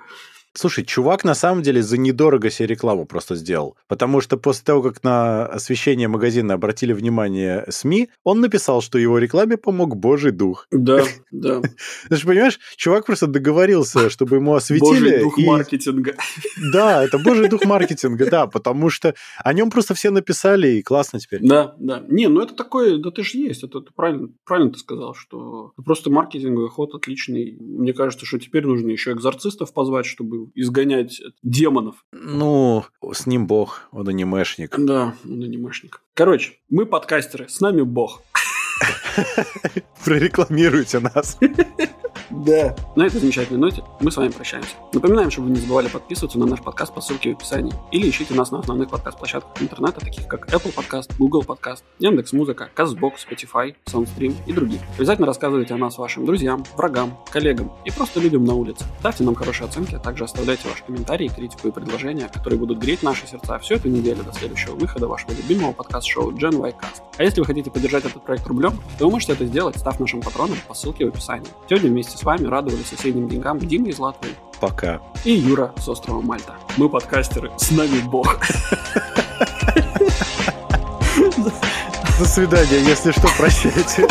Слушай, 0.54 0.84
чувак 0.84 1.24
на 1.24 1.34
самом 1.34 1.62
деле 1.64 1.82
за 1.82 1.98
недорого 1.98 2.50
себе 2.50 2.68
рекламу 2.68 3.06
просто 3.06 3.36
сделал. 3.36 3.78
Потому 3.88 4.20
что 4.20 4.38
после 4.38 4.64
того, 4.66 4.82
как 4.82 5.02
на 5.04 5.46
освещение 5.46 6.10
магазина 6.10 6.56
обратили 6.56 6.92
внимание 6.92 7.66
СМИ, 7.70 8.10
он 8.26 8.42
написал, 8.42 8.82
что 8.82 8.98
его 8.98 9.18
рекламе 9.18 9.56
помог 9.56 9.96
Божий 9.96 10.32
дух. 10.32 10.68
Да, 10.72 11.04
да. 11.32 11.62
Ты 12.10 12.16
же 12.16 12.26
понимаешь, 12.28 12.60
чувак 12.76 13.06
просто 13.06 13.28
договорился, 13.28 14.10
чтобы 14.10 14.36
ему 14.36 14.54
осветили. 14.54 14.90
Божий 14.90 15.20
дух 15.20 15.40
и- 15.40 15.46
маркетинга. 15.46 16.16
Да, 16.74 17.04
это 17.04 17.18
божий 17.18 17.50
дух 17.50 17.66
маркетинга, 17.66 18.30
да, 18.30 18.48
потому 18.48 18.90
что 18.90 19.14
о 19.44 19.54
нем 19.54 19.70
просто 19.70 19.94
все 19.94 20.10
написали, 20.12 20.68
и 20.68 20.82
классно 20.82 21.20
теперь. 21.20 21.40
Да, 21.42 21.76
да. 21.80 22.04
Не, 22.08 22.28
ну 22.28 22.42
это 22.42 22.54
такое, 22.56 22.98
да 22.98 23.10
ты 23.12 23.24
же 23.24 23.38
есть. 23.38 23.64
Это, 23.64 23.80
это 23.80 23.92
правильно, 23.96 24.30
правильно 24.46 24.72
ты 24.72 24.80
сказал, 24.80 25.16
что 25.16 25.72
просто 25.84 26.10
маркетинговый 26.10 26.70
ход 26.70 26.94
отличный. 26.94 27.58
Мне 27.60 27.94
кажется, 27.94 28.26
что 28.26 28.38
теперь 28.40 28.66
нужно 28.66 28.90
еще 28.90 29.12
экзорцистов 29.12 29.74
позвать, 29.74 30.06
чтобы 30.06 30.41
изгонять 30.56 31.22
демонов. 31.44 32.06
Ну, 32.12 32.86
с 33.14 33.26
ним 33.26 33.48
бог, 33.48 33.88
он 33.92 34.08
анимешник. 34.08 34.76
Да, 34.78 35.16
он 35.26 35.44
анимешник. 35.44 36.02
Короче, 36.14 36.54
мы 36.70 36.86
подкастеры, 36.86 37.48
с 37.50 37.60
нами 37.62 37.82
бог. 37.82 38.22
Прорекламируйте 40.06 41.00
нас. 41.00 41.38
Да. 42.30 42.76
На 42.96 43.06
этой 43.06 43.20
замечательной 43.20 43.60
ноте 43.60 43.84
мы 44.00 44.12
с 44.12 44.18
вами 44.18 44.30
прощаемся. 44.30 44.76
Напоминаем, 44.94 45.32
чтобы 45.32 45.48
вы 45.48 45.56
не 45.56 45.60
забывали 45.60 45.88
подписываться 45.88 46.40
на 46.40 46.46
наш 46.46 46.62
подкаст 46.62 46.94
по 46.94 47.02
ссылке 47.02 47.34
в 47.34 47.38
описании. 47.38 47.74
Или 47.92 48.10
ищите 48.10 48.34
нас 48.34 48.52
на 48.52 48.60
основных 48.60 48.90
подкаст-площадках 48.90 49.62
интернета, 49.62 50.00
таких 50.00 50.28
как 50.28 50.48
Apple 50.54 50.74
Podcast, 50.74 51.14
Google 51.18 51.42
Podcast, 51.42 51.84
Яндекс.Музыка, 52.00 52.70
Castbox, 52.76 53.14
Spotify, 53.30 53.76
Soundstream 53.86 54.36
и 54.46 54.54
других. 54.54 54.82
Обязательно 54.98 55.28
рассказывайте 55.28 55.74
о 55.74 55.78
нас 55.78 55.98
вашим 55.98 56.26
друзьям, 56.26 56.64
врагам, 56.76 57.18
коллегам 57.30 57.72
и 57.86 57.92
просто 57.92 58.20
людям 58.20 58.46
на 58.46 58.54
улице. 58.54 58.86
Ставьте 59.00 59.24
нам 59.24 59.36
хорошие 59.36 59.68
оценки, 59.68 59.96
а 59.96 60.00
также 60.00 60.24
оставляйте 60.24 60.68
ваши 60.68 60.84
комментарии, 60.84 61.28
критику 61.28 61.68
и 61.68 61.72
предложения, 61.72 62.30
которые 62.30 62.60
будут 62.60 62.80
греть 62.80 63.04
наши 63.04 63.28
сердца 63.28 63.60
всю 63.60 63.76
эту 63.76 63.90
неделю 63.90 64.24
до 64.24 64.34
следующего 64.34 64.76
выхода 64.76 65.08
вашего 65.08 65.32
любимого 65.32 65.72
подкаст-шоу 65.74 66.32
Gen 66.32 66.60
Y 66.60 66.72
Cast. 66.72 67.02
А 67.18 67.24
если 67.24 67.40
вы 67.40 67.46
хотите 67.46 67.70
поддержать 67.70 68.06
этот 68.06 68.24
проект 68.24 68.48
рублем, 68.48 68.74
то 68.98 69.06
вы 69.06 69.12
можете 69.12 69.34
это 69.34 69.46
сделать, 69.46 69.78
став 69.78 70.00
нашим 70.00 70.22
патроном 70.22 70.58
по 70.68 70.74
ссылке 70.74 71.06
в 71.06 71.10
описании. 71.10 71.48
Сегодня 71.70 71.90
вместе 72.02 72.18
с 72.18 72.24
вами 72.24 72.48
радовали 72.48 72.82
соседним 72.82 73.30
деньгам 73.30 73.60
Дима 73.60 73.90
из 73.90 74.00
Латвии, 74.00 74.34
Пока. 74.60 75.00
И 75.24 75.34
Юра 75.34 75.72
с 75.78 75.88
острова 75.88 76.20
Мальта. 76.20 76.56
Мы 76.78 76.90
подкастеры, 76.90 77.52
с 77.58 77.70
нами 77.70 78.00
Бог. 78.00 78.40
До 82.18 82.26
свидания, 82.26 82.80
если 82.80 83.12
что, 83.12 83.28
прощайте. 83.38 84.08